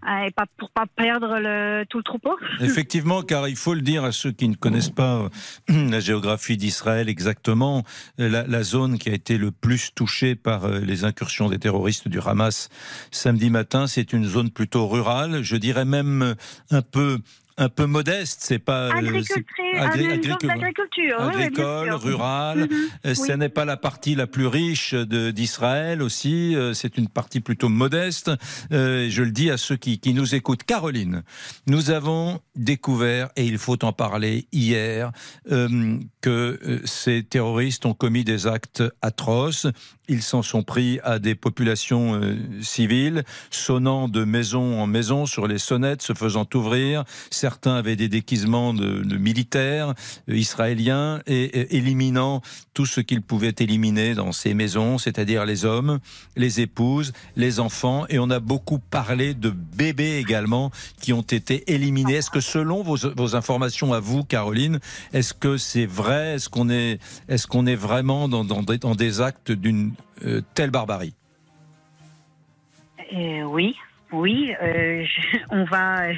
et 0.06 0.30
pas 0.30 0.46
pour 0.56 0.70
pas 0.70 0.86
perdre 0.86 1.38
le, 1.38 1.84
tout 1.88 1.98
le 1.98 2.04
troupeau. 2.04 2.36
Effectivement, 2.60 3.22
car 3.22 3.48
il 3.48 3.56
faut 3.56 3.74
le 3.74 3.80
dire 3.80 4.04
à 4.04 4.12
ceux 4.12 4.32
qui 4.32 4.48
ne 4.48 4.54
connaissent 4.54 4.90
pas 4.90 5.28
euh, 5.70 5.88
la 5.90 6.00
géographie 6.00 6.56
d'Israël 6.56 7.08
exactement, 7.08 7.82
euh, 8.20 8.28
la, 8.28 8.46
la 8.46 8.62
zone 8.62 8.98
qui 8.98 9.10
a 9.10 9.14
été 9.14 9.38
le 9.38 9.50
plus 9.50 9.92
touchée 9.94 10.34
par 10.34 10.64
euh, 10.64 10.78
les 10.80 11.04
incursions 11.04 11.48
des 11.48 11.58
terroristes 11.58 12.08
du 12.08 12.20
Hamas 12.20 12.68
samedi 13.10 13.50
matin, 13.50 13.86
c'est 13.86 14.12
une 14.12 14.24
zone 14.24 14.50
plutôt 14.50 14.86
rurale, 14.86 15.42
je 15.42 15.56
dirais 15.56 15.84
même 15.84 16.34
un 16.70 16.82
peu 16.82 17.18
un 17.58 17.68
peu 17.68 17.86
modeste, 17.86 18.40
c'est 18.42 18.58
pas 18.58 18.88
euh, 18.88 18.90
Agriculture, 18.90 20.50
agricole. 20.50 21.88
oui, 21.90 22.10
rural. 22.10 22.58
Mhm. 22.60 22.68
Euh, 23.06 23.14
Ce 23.14 23.32
Oui. 23.32 23.38
n'est 23.38 23.48
pas 23.48 23.64
la 23.64 23.76
partie 23.76 24.14
la 24.14 24.26
plus 24.26 24.46
riche 24.46 24.94
d'Israël 24.94 26.02
aussi. 26.02 26.54
euh, 26.54 26.74
C'est 26.74 26.98
une 26.98 27.08
partie 27.08 27.40
plutôt 27.40 27.68
modeste. 27.68 28.30
Euh, 28.72 29.08
Je 29.10 29.22
le 29.22 29.30
dis 29.30 29.50
à 29.50 29.56
ceux 29.56 29.76
qui, 29.76 29.98
qui 30.00 30.12
nous 30.14 30.34
écoutent. 30.34 30.64
Caroline, 30.64 31.22
nous 31.66 31.90
avons 31.90 32.40
découvert, 32.54 33.30
et 33.36 33.44
il 33.46 33.58
faut 33.58 33.82
en 33.84 33.92
parler 33.92 34.46
hier, 34.52 35.10
euh, 35.50 35.98
que 36.20 36.82
ces 36.84 37.22
terroristes 37.22 37.86
ont 37.86 37.94
commis 37.94 38.24
des 38.24 38.46
actes 38.46 38.82
atroces. 39.02 39.66
Ils 40.08 40.22
s'en 40.22 40.42
sont 40.42 40.62
pris 40.62 41.00
à 41.02 41.18
des 41.18 41.34
populations 41.34 42.14
euh, 42.14 42.36
civiles, 42.62 43.24
sonnant 43.50 44.08
de 44.08 44.24
maison 44.24 44.80
en 44.80 44.86
maison 44.86 45.26
sur 45.26 45.46
les 45.48 45.58
sonnettes, 45.58 46.02
se 46.02 46.12
faisant 46.14 46.46
ouvrir. 46.54 47.04
Certains 47.46 47.76
avaient 47.76 47.94
des 47.94 48.08
déguisements 48.08 48.74
de, 48.74 49.16
militaires 49.18 49.94
euh, 50.28 50.34
israéliens 50.34 51.20
et, 51.28 51.76
éliminant 51.76 52.42
tout 52.74 52.86
ce 52.86 53.00
qu'ils 53.00 53.22
pouvaient 53.22 53.54
éliminer 53.60 54.14
dans 54.16 54.32
ces 54.32 54.52
maisons, 54.52 54.98
c'est-à-dire 54.98 55.46
les 55.46 55.64
hommes, 55.64 56.00
les 56.34 56.60
épouses, 56.60 57.12
les 57.36 57.60
enfants. 57.60 58.04
Et 58.08 58.18
on 58.18 58.30
a 58.30 58.40
beaucoup 58.40 58.80
parlé 58.80 59.32
de 59.32 59.50
bébés 59.50 60.16
également 60.16 60.72
qui 61.00 61.12
ont 61.12 61.22
été 61.22 61.72
éliminés. 61.72 62.14
Est-ce 62.14 62.30
que 62.32 62.40
selon 62.40 62.82
vos, 62.82 63.36
informations 63.36 63.92
à 63.92 64.00
vous, 64.00 64.24
Caroline, 64.24 64.80
est-ce 65.12 65.32
que 65.32 65.56
c'est 65.56 65.86
vrai? 65.86 66.34
Est-ce 66.34 66.48
qu'on 66.48 66.68
est, 66.68 66.98
est, 67.28 67.46
est 67.68 67.76
vraiment 67.76 68.28
dans, 68.28 68.42
des- 68.94 69.20
actes 69.20 69.52
d'une 69.52 69.92
euh, 70.24 70.40
telle 70.54 70.70
barbarie? 70.72 71.14
Euh, 73.12 73.42
oui, 73.42 73.76
oui, 74.10 74.52
on 75.50 75.64
va. 75.64 76.08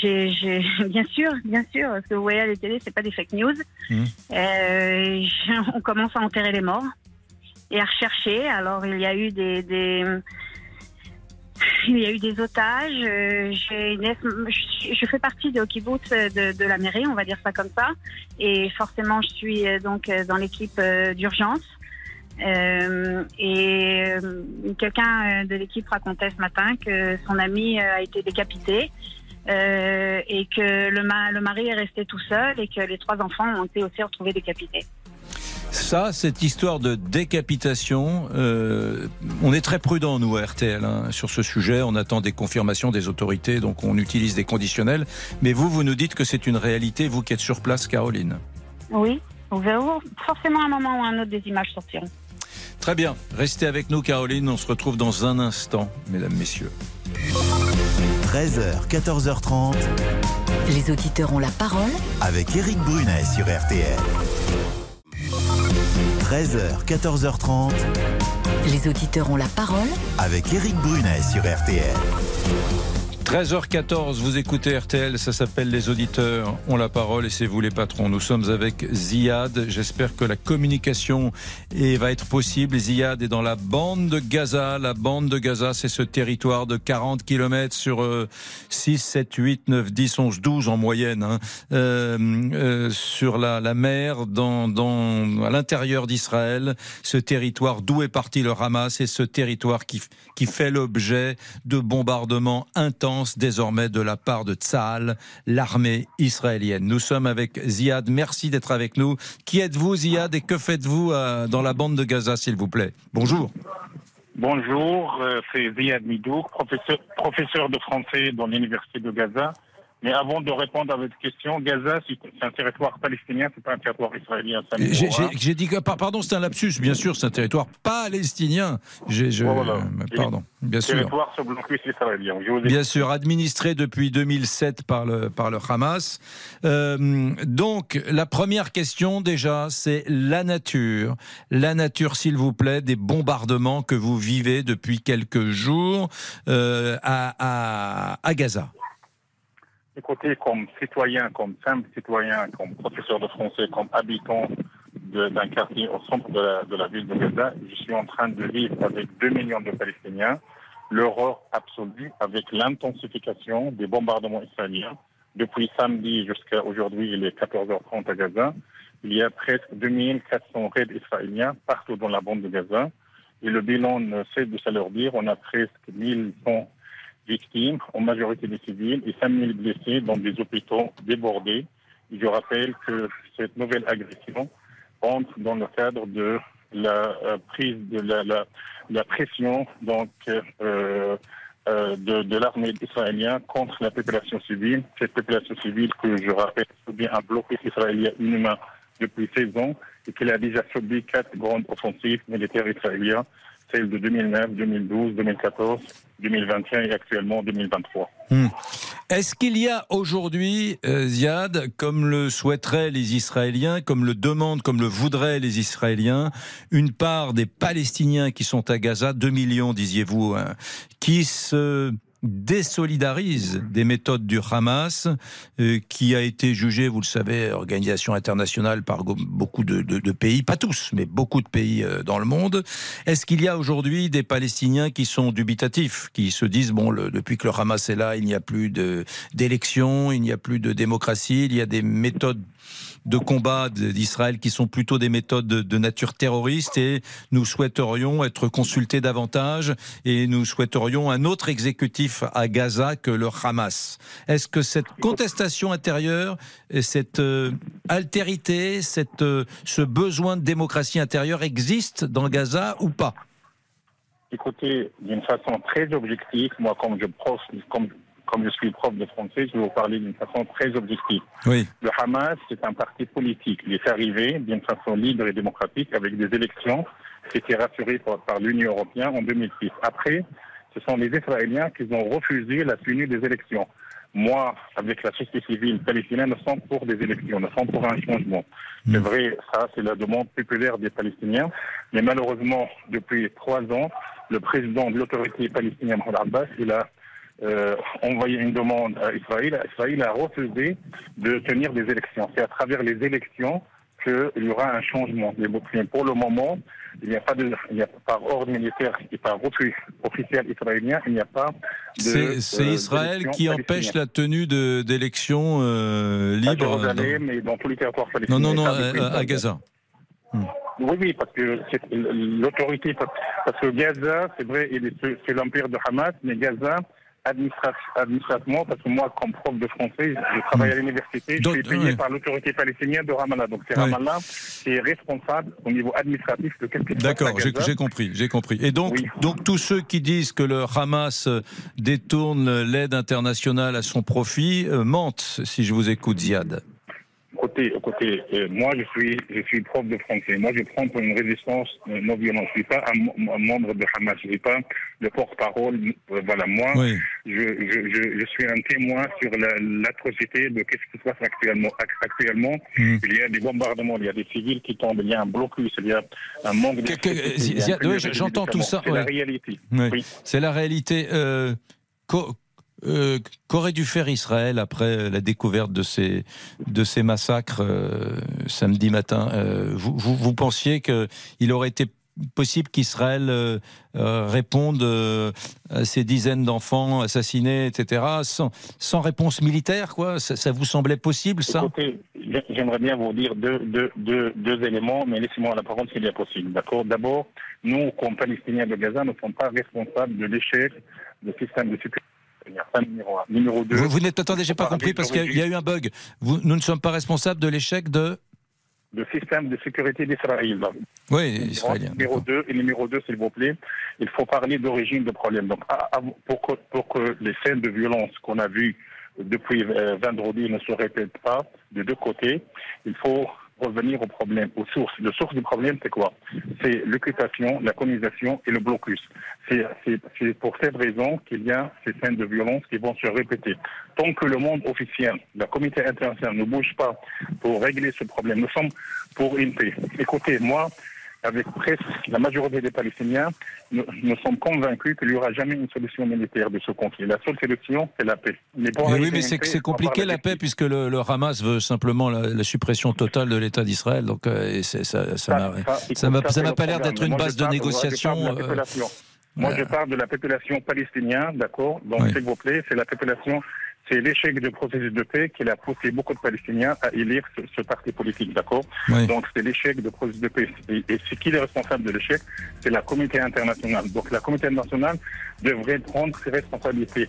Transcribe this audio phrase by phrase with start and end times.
[0.00, 3.12] J'ai, bien sûr, bien sûr, parce que vous voyez à la télé, c'est pas des
[3.12, 3.54] fake news.
[3.90, 4.04] Mhm.
[4.32, 5.22] Euh,
[5.74, 6.84] on commence à enterrer les morts
[7.70, 8.46] et à rechercher.
[8.48, 10.04] Alors il y a eu des, des
[11.88, 12.92] il y a eu des otages.
[13.06, 14.14] euh, une
[14.92, 17.88] je, fais partie de kibbutz de, de la mairie, on va dire ça comme ça,
[18.38, 21.62] et forcément je suis euh, donc euh, dans l'équipe euh, d'urgence.
[22.44, 24.42] Euh, et euh,
[24.76, 28.90] quelqu'un euh, de l'équipe racontait ce matin que son ami euh, a été décapité
[29.48, 33.20] euh, et que le, ma- le mari est resté tout seul et que les trois
[33.20, 34.84] enfants ont été aussi retrouvés décapités.
[35.70, 39.08] Ça, cette histoire de décapitation, euh,
[39.42, 41.82] on est très prudent, nous, à RTL, hein, sur ce sujet.
[41.82, 45.04] On attend des confirmations des autorités, donc on utilise des conditionnels.
[45.42, 48.38] Mais vous, vous nous dites que c'est une réalité, vous qui êtes sur place, Caroline.
[48.90, 49.20] Oui,
[49.50, 49.84] vous verrez
[50.24, 52.06] forcément à un moment ou à un autre des images sortiront.
[52.80, 53.16] Très bien.
[53.36, 54.48] Restez avec nous, Caroline.
[54.48, 56.70] On se retrouve dans un instant, mesdames, messieurs.
[58.26, 59.76] 13h, 14h30,
[60.68, 63.98] Les auditeurs ont la parole avec Eric Brunet sur RTL.
[66.20, 67.72] 13h, 14h30,
[68.66, 71.94] Les auditeurs ont la parole avec Eric Brunet sur RTL.
[73.34, 77.72] 13h14, vous écoutez RTL, ça s'appelle Les auditeurs ont la parole et c'est vous les
[77.72, 78.08] patrons.
[78.08, 79.64] Nous sommes avec Ziad.
[79.66, 81.32] J'espère que la communication
[81.74, 82.78] va être possible.
[82.78, 84.78] Ziad est dans la bande de Gaza.
[84.78, 88.28] La bande de Gaza, c'est ce territoire de 40 km sur euh,
[88.68, 91.40] 6, 7, 8, 9, 10, 11, 12 en moyenne, hein,
[91.72, 92.16] euh,
[92.52, 96.76] euh, sur la, la mer, dans, dans, à l'intérieur d'Israël.
[97.02, 100.00] Ce territoire d'où est parti le Hamas et ce territoire qui,
[100.36, 105.16] qui fait l'objet de bombardements intenses désormais de la part de Tsahal,
[105.46, 106.84] l'armée israélienne.
[106.84, 108.08] Nous sommes avec Ziad.
[108.08, 109.16] Merci d'être avec nous.
[109.44, 112.92] Qui êtes-vous, Ziad, et que faites-vous euh, dans la bande de Gaza, s'il vous plaît?
[113.12, 113.50] Bonjour.
[114.36, 116.02] Bonjour, euh, c'est Ziad
[116.50, 119.52] professeur, professeur de français dans l'université de Gaza.
[120.04, 123.78] Mais avant de répondre à votre question, Gaza, c'est un territoire palestinien, c'est pas un
[123.78, 124.60] territoire israélien.
[124.78, 125.30] J'ai- hein.
[125.34, 128.78] J'ai dit que, par- pardon, c'est un lapsus, bien sûr, c'est un territoire palestinien.
[129.54, 129.72] Voilà.
[129.76, 130.94] euh, pardon, bien sûr.
[130.98, 132.34] Territoire sous blocus israélien.
[132.68, 136.20] Bien sûr, administré depuis 2007 par le, par le Hamas.
[136.66, 141.16] Euh, donc, la première question déjà, c'est la nature.
[141.50, 146.10] La nature, s'il vous plaît, des bombardements que vous vivez depuis quelques jours
[146.48, 148.68] euh, à, à, à Gaza.
[149.96, 154.48] Écoutez, comme citoyen, comme simple citoyen, comme professeur de français, comme habitant
[154.92, 158.74] d'un quartier au centre de la, ville de Gaza, je suis en train de vivre
[158.82, 160.40] avec 2 millions de Palestiniens
[160.90, 164.98] l'horreur absolue avec l'intensification des bombardements israéliens.
[165.36, 168.54] Depuis samedi jusqu'à aujourd'hui, il est 14h30 à Gaza.
[169.04, 172.90] Il y a presque 2400 raids israéliens partout dans la bande de Gaza.
[173.42, 175.14] Et le bilan ne cesse de dire.
[175.14, 176.68] On a presque 1100
[177.26, 181.66] victimes, en majorité des civils, et 5000 blessés dans des hôpitaux débordés.
[182.12, 184.48] Je rappelle que cette nouvelle agression
[185.00, 186.38] entre dans le cadre de
[186.72, 188.00] la euh, prise de
[188.90, 191.16] la, pression donc euh,
[191.68, 194.82] euh, de, l'armée israélienne contre la population civile.
[194.98, 198.58] Cette population civile que je rappelle subit un blocus israélien inhumain
[199.00, 199.74] depuis 16 ans
[200.06, 203.24] et qu'elle a déjà subi quatre grandes offensives militaires israéliennes,
[203.72, 205.80] celles de 2009, 2012, 2014,
[206.20, 208.10] 2021 et actuellement 2023.
[209.10, 214.62] Est-ce qu'il y a aujourd'hui, euh, Ziad, comme le souhaiteraient les Israéliens, comme le demandent,
[214.62, 216.30] comme le voudraient les Israéliens,
[216.70, 220.54] une part des Palestiniens qui sont à Gaza, 2 millions disiez-vous, hein,
[221.00, 221.92] qui se
[222.24, 225.08] désolidarisent des méthodes du Hamas,
[225.60, 230.56] euh, qui a été jugé, vous le savez, organisation internationale par beaucoup de, pays, pas
[230.56, 232.64] tous, mais beaucoup de pays euh, dans le monde.
[233.06, 237.36] Est-ce qu'il y a aujourd'hui des Palestiniens qui sont dubitatifs, qui se disent, bon, depuis
[237.36, 238.70] que le Hamas est là, il n'y a plus
[239.34, 242.42] d'élections, il n'y a plus de démocratie, il y a des méthodes
[243.06, 247.02] de combat d'Israël qui sont plutôt des méthodes de, de nature terroriste et
[247.32, 253.28] nous souhaiterions être consultés davantage et nous souhaiterions un autre exécutif à Gaza que le
[253.42, 253.98] Hamas.
[254.28, 256.36] Est-ce que cette contestation intérieure
[256.70, 257.52] et cette euh,
[257.88, 263.14] altérité, cette, euh, ce besoin de démocratie intérieure existe dans Gaza ou pas?
[264.32, 267.88] Écoutez, d'une façon très objective, moi, comme je, prof, comme,
[268.26, 271.20] comme je suis prof de français, je vais vous parler d'une façon très objective.
[271.46, 271.66] Oui.
[271.82, 273.60] Le Hamas, c'est un parti politique.
[273.66, 276.84] Il est arrivé d'une façon libre et démocratique avec des élections
[277.30, 279.70] qui étaient rassurées par, par l'Union européenne en 2006.
[279.82, 280.24] Après,
[280.74, 283.66] ce sont les Israéliens qui ont refusé la tenue des élections.
[284.16, 288.00] Moi, avec la société civile palestinienne, nous sommes pour des élections, nous sommes pour un
[288.00, 288.44] changement.
[288.88, 291.50] C'est vrai, ça, c'est la demande populaire des Palestiniens.
[291.92, 293.90] Mais malheureusement, depuis trois ans,
[294.30, 296.88] le président de l'autorité palestinienne, Mahmoud Abbas, il a
[297.42, 299.60] euh, envoyé une demande à Israël.
[299.72, 300.76] Israël a refusé
[301.18, 302.30] de tenir des élections.
[302.34, 303.62] C'est à travers les élections
[304.02, 305.34] qu'il y aura un changement.
[305.38, 305.60] Mais bon,
[305.90, 306.58] pour le moment,
[307.02, 309.74] il n'y a pas de, il n'y a par ordre militaire et par refus
[310.04, 311.50] officiel israélien, il n'y a pas
[311.98, 312.02] de.
[312.40, 317.56] C'est euh, Israël qui empêche la tenue d'élections euh, À libres dans- Jérusalem et dans
[317.56, 318.38] tous les territoires Non, palestiniens.
[318.40, 319.24] non, non, depuis à.
[319.24, 319.58] Gaza.
[320.80, 321.60] Oui, oui, parce que
[321.92, 324.68] l'autorité, parce que Gaza, c'est vrai,
[325.26, 326.76] c'est l'empire de Hamas, mais Gaza,
[327.24, 331.96] administrativement, parce que moi, comme prof de français, je travaille à l'université, je suis payé
[331.96, 333.46] par l'autorité palestinienne de Ramallah.
[333.46, 334.18] Donc c'est Ramallah
[334.62, 337.02] qui est responsable au niveau administratif de quelque chose.
[337.02, 338.58] D'accord, j'ai compris, j'ai compris.
[338.60, 341.28] Et donc, donc tous ceux qui disent que le Hamas
[341.78, 346.62] détourne l'aide internationale à son profit euh, mentent, si je vous écoute, Ziad
[347.46, 350.38] côté, côté euh, moi, je suis, je suis prof de français.
[350.38, 352.46] Moi, je prends pour une résistance euh, non violente.
[352.54, 354.16] Je ne suis pas un, membre de Hamas.
[354.22, 354.58] Je ne suis pas
[355.00, 355.78] le porte-parole.
[356.12, 356.72] Euh, voilà, moi,
[357.26, 361.70] je, je, je, suis un témoin sur l'atrocité de ce qui se passe actuellement.
[362.00, 362.96] Actuellement, hmm.
[363.04, 365.22] il y a des bombardements, il y a des civils qui tombent, il y a
[365.22, 366.02] un blocus, il y a
[366.44, 368.12] un manque de.
[368.12, 368.82] J'entends tout ça.
[368.84, 369.58] C'est la réalité.
[370.24, 371.08] C'est la réalité.
[372.86, 379.72] Euh, qu'aurait dû faire Israël après la découverte de ces, massacres euh, samedi matin euh,
[379.74, 381.86] vous, pensiez qu'il aurait été
[382.34, 383.60] possible qu'Israël
[383.94, 384.82] réponde
[385.70, 390.20] à ces dizaines d'enfants assassinés, etc., sans, réponse militaire quoi?
[390.20, 391.64] Ça, vous semblait possible, ça?
[392.50, 396.52] J'aimerais bien vous dire deux, éléments, mais laissez-moi la parole s'il est possible.
[396.84, 397.26] D'abord,
[397.62, 400.72] nous, comme Palestiniens de Gaza, ne sommes pas responsables de l'échec
[401.22, 402.13] du système de sécurité
[403.28, 403.76] Numéro 2.
[403.76, 405.90] Vous, vous n'êtes, attendez, j'ai pas compris parce qu'il y, a eu un bug.
[406.22, 408.18] nous ne sommes pas responsables de l'échec de
[408.94, 410.60] le système de sécurité d'Israël.
[411.10, 411.90] Oui, israélien.
[411.90, 413.54] Numéro 2, et numéro 2, s'il vous plaît,
[413.98, 415.48] il faut parler d'origine de problème.
[415.48, 415.64] Donc,
[416.26, 418.76] pour que, pour que les scènes de violence qu'on a vues
[419.18, 422.42] depuis euh, vendredi ne se répètent pas de deux côtés,
[422.84, 423.28] il faut
[423.60, 424.92] revenir au problème, aux sources.
[424.98, 426.12] Le source du problème, c'est quoi?
[426.62, 429.00] C'est l'occupation, la colonisation et le blocus.
[429.48, 433.54] C'est pour cette raison qu'il y a ces scènes de violence qui vont se répéter.
[433.96, 437.00] Tant que le monde officiel, la communauté internationale ne bouge pas
[437.40, 438.70] pour régler ce problème, nous sommes
[439.14, 439.72] pour une paix.
[439.98, 440.68] Écoutez, moi,
[441.24, 443.30] avec presque la majorité des Palestiniens,
[443.72, 447.06] nous, sommes convaincus qu'il n'y aura jamais une solution militaire de ce conflit.
[447.06, 448.36] La seule solution, c'est la paix.
[448.56, 453.30] Mais, oui, mais c'est compliqué la paix puisque le, Hamas veut simplement la, suppression totale
[453.30, 454.04] de l'État d'Israël.
[454.04, 458.36] Donc euh, ça, ça, m'a pas l'air d'être une base de négociation.
[458.38, 458.56] Euh,
[459.34, 461.80] Moi, je parle de la population palestinienne, d'accord?
[461.84, 463.42] Donc, s'il vous plaît, c'est la population
[463.88, 467.22] c'est l'échec du processus de paix qui a poussé beaucoup de Palestiniens à élire
[467.54, 468.64] ce, parti politique, d'accord
[469.06, 470.48] Donc c'est l'échec du processus de paix.
[470.68, 472.20] Et, et ce qui est responsable de l'échec,
[472.60, 473.90] c'est la communauté internationale.
[473.92, 474.96] Donc la communauté internationale
[475.42, 477.08] devrait prendre ses responsabilités.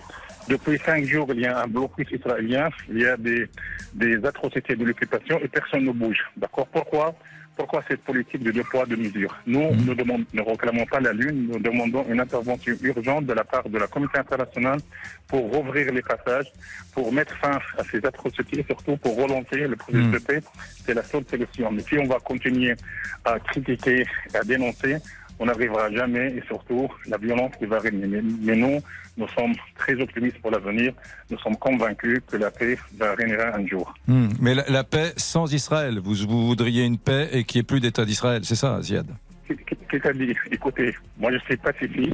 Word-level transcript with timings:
Depuis 0.49 0.77
cinq 0.79 1.05
jours, 1.05 1.27
il 1.33 1.41
y 1.41 1.45
a 1.45 1.63
un 1.63 1.67
blocus 1.67 2.07
israélien, 2.11 2.69
il 2.89 2.99
y 2.99 3.07
a 3.07 3.17
des, 3.17 3.47
des 3.93 4.23
atrocités 4.25 4.75
de 4.75 4.83
l'occupation 4.83 5.39
et 5.39 5.47
personne 5.47 5.85
ne 5.85 5.91
bouge, 5.91 6.23
d'accord? 6.37 6.67
Pourquoi? 6.67 7.15
Pourquoi 7.55 7.83
cette 7.87 8.01
politique 8.01 8.43
de 8.43 8.51
deux 8.51 8.63
poids, 8.63 8.85
deux 8.85 8.97
mesures? 8.97 9.35
Nous 9.47 9.71
mmh. 9.71 9.95
ne 10.33 10.41
réclamons 10.41 10.85
pas 10.85 10.99
la 10.99 11.13
Lune, 11.13 11.47
nous 11.51 11.59
demandons 11.59 12.05
une 12.09 12.19
intervention 12.19 12.73
urgente 12.81 13.25
de 13.25 13.33
la 13.33 13.43
part 13.43 13.67
de 13.67 13.77
la 13.77 13.87
communauté 13.87 14.19
internationale 14.19 14.79
pour 15.27 15.51
rouvrir 15.51 15.91
les 15.93 16.01
passages, 16.01 16.51
pour 16.93 17.11
mettre 17.11 17.35
fin 17.37 17.59
à 17.77 17.83
ces 17.89 18.05
atrocités 18.05 18.59
et 18.59 18.63
surtout 18.63 18.97
pour 18.97 19.15
relancer 19.15 19.67
le 19.67 19.75
processus 19.75 20.07
mmh. 20.07 20.11
de 20.11 20.19
paix. 20.19 20.41
C'est 20.85 20.93
la 20.93 21.03
seule 21.03 21.25
solution. 21.29 21.71
Mais 21.71 21.81
si 21.81 21.97
on 21.97 22.07
va 22.07 22.19
continuer 22.19 22.75
à 23.23 23.39
critiquer, 23.39 24.05
à 24.33 24.43
dénoncer, 24.43 24.97
on 25.39 25.45
n'arrivera 25.45 25.91
jamais 25.91 26.27
et 26.27 26.43
surtout 26.47 26.87
la 27.07 27.17
violence 27.17 27.51
qui 27.57 27.65
va 27.65 27.79
régner. 27.79 28.21
Mais, 28.41 28.55
nous, 28.55 28.79
nous 29.17 29.27
sommes 29.29 29.53
très 29.77 29.95
optimistes 29.99 30.39
pour 30.41 30.51
l'avenir. 30.51 30.93
Nous 31.29 31.37
sommes 31.39 31.57
convaincus 31.57 32.19
que 32.27 32.37
la 32.37 32.51
paix 32.51 32.77
va 32.97 33.15
régner 33.15 33.37
un 33.39 33.65
jour. 33.67 33.93
Hmm. 34.07 34.29
mais 34.39 34.55
la, 34.55 34.83
paix 34.83 35.13
sans 35.17 35.51
Israël, 35.53 35.99
vous, 35.99 36.15
vous 36.27 36.47
voudriez 36.47 36.83
une 36.83 36.97
paix 36.97 37.29
et 37.31 37.43
qu'il 37.43 37.59
n'y 37.59 37.61
ait 37.61 37.63
plus 37.63 37.79
d'État 37.79 38.05
d'Israël, 38.05 38.41
c'est 38.43 38.55
ça, 38.55 38.81
Ziad? 38.81 39.07
C'est-à-dire, 39.91 40.35
écoutez, 40.51 40.95
moi 41.17 41.31
je 41.31 41.37
suis 41.39 41.57
pacifique 41.57 42.13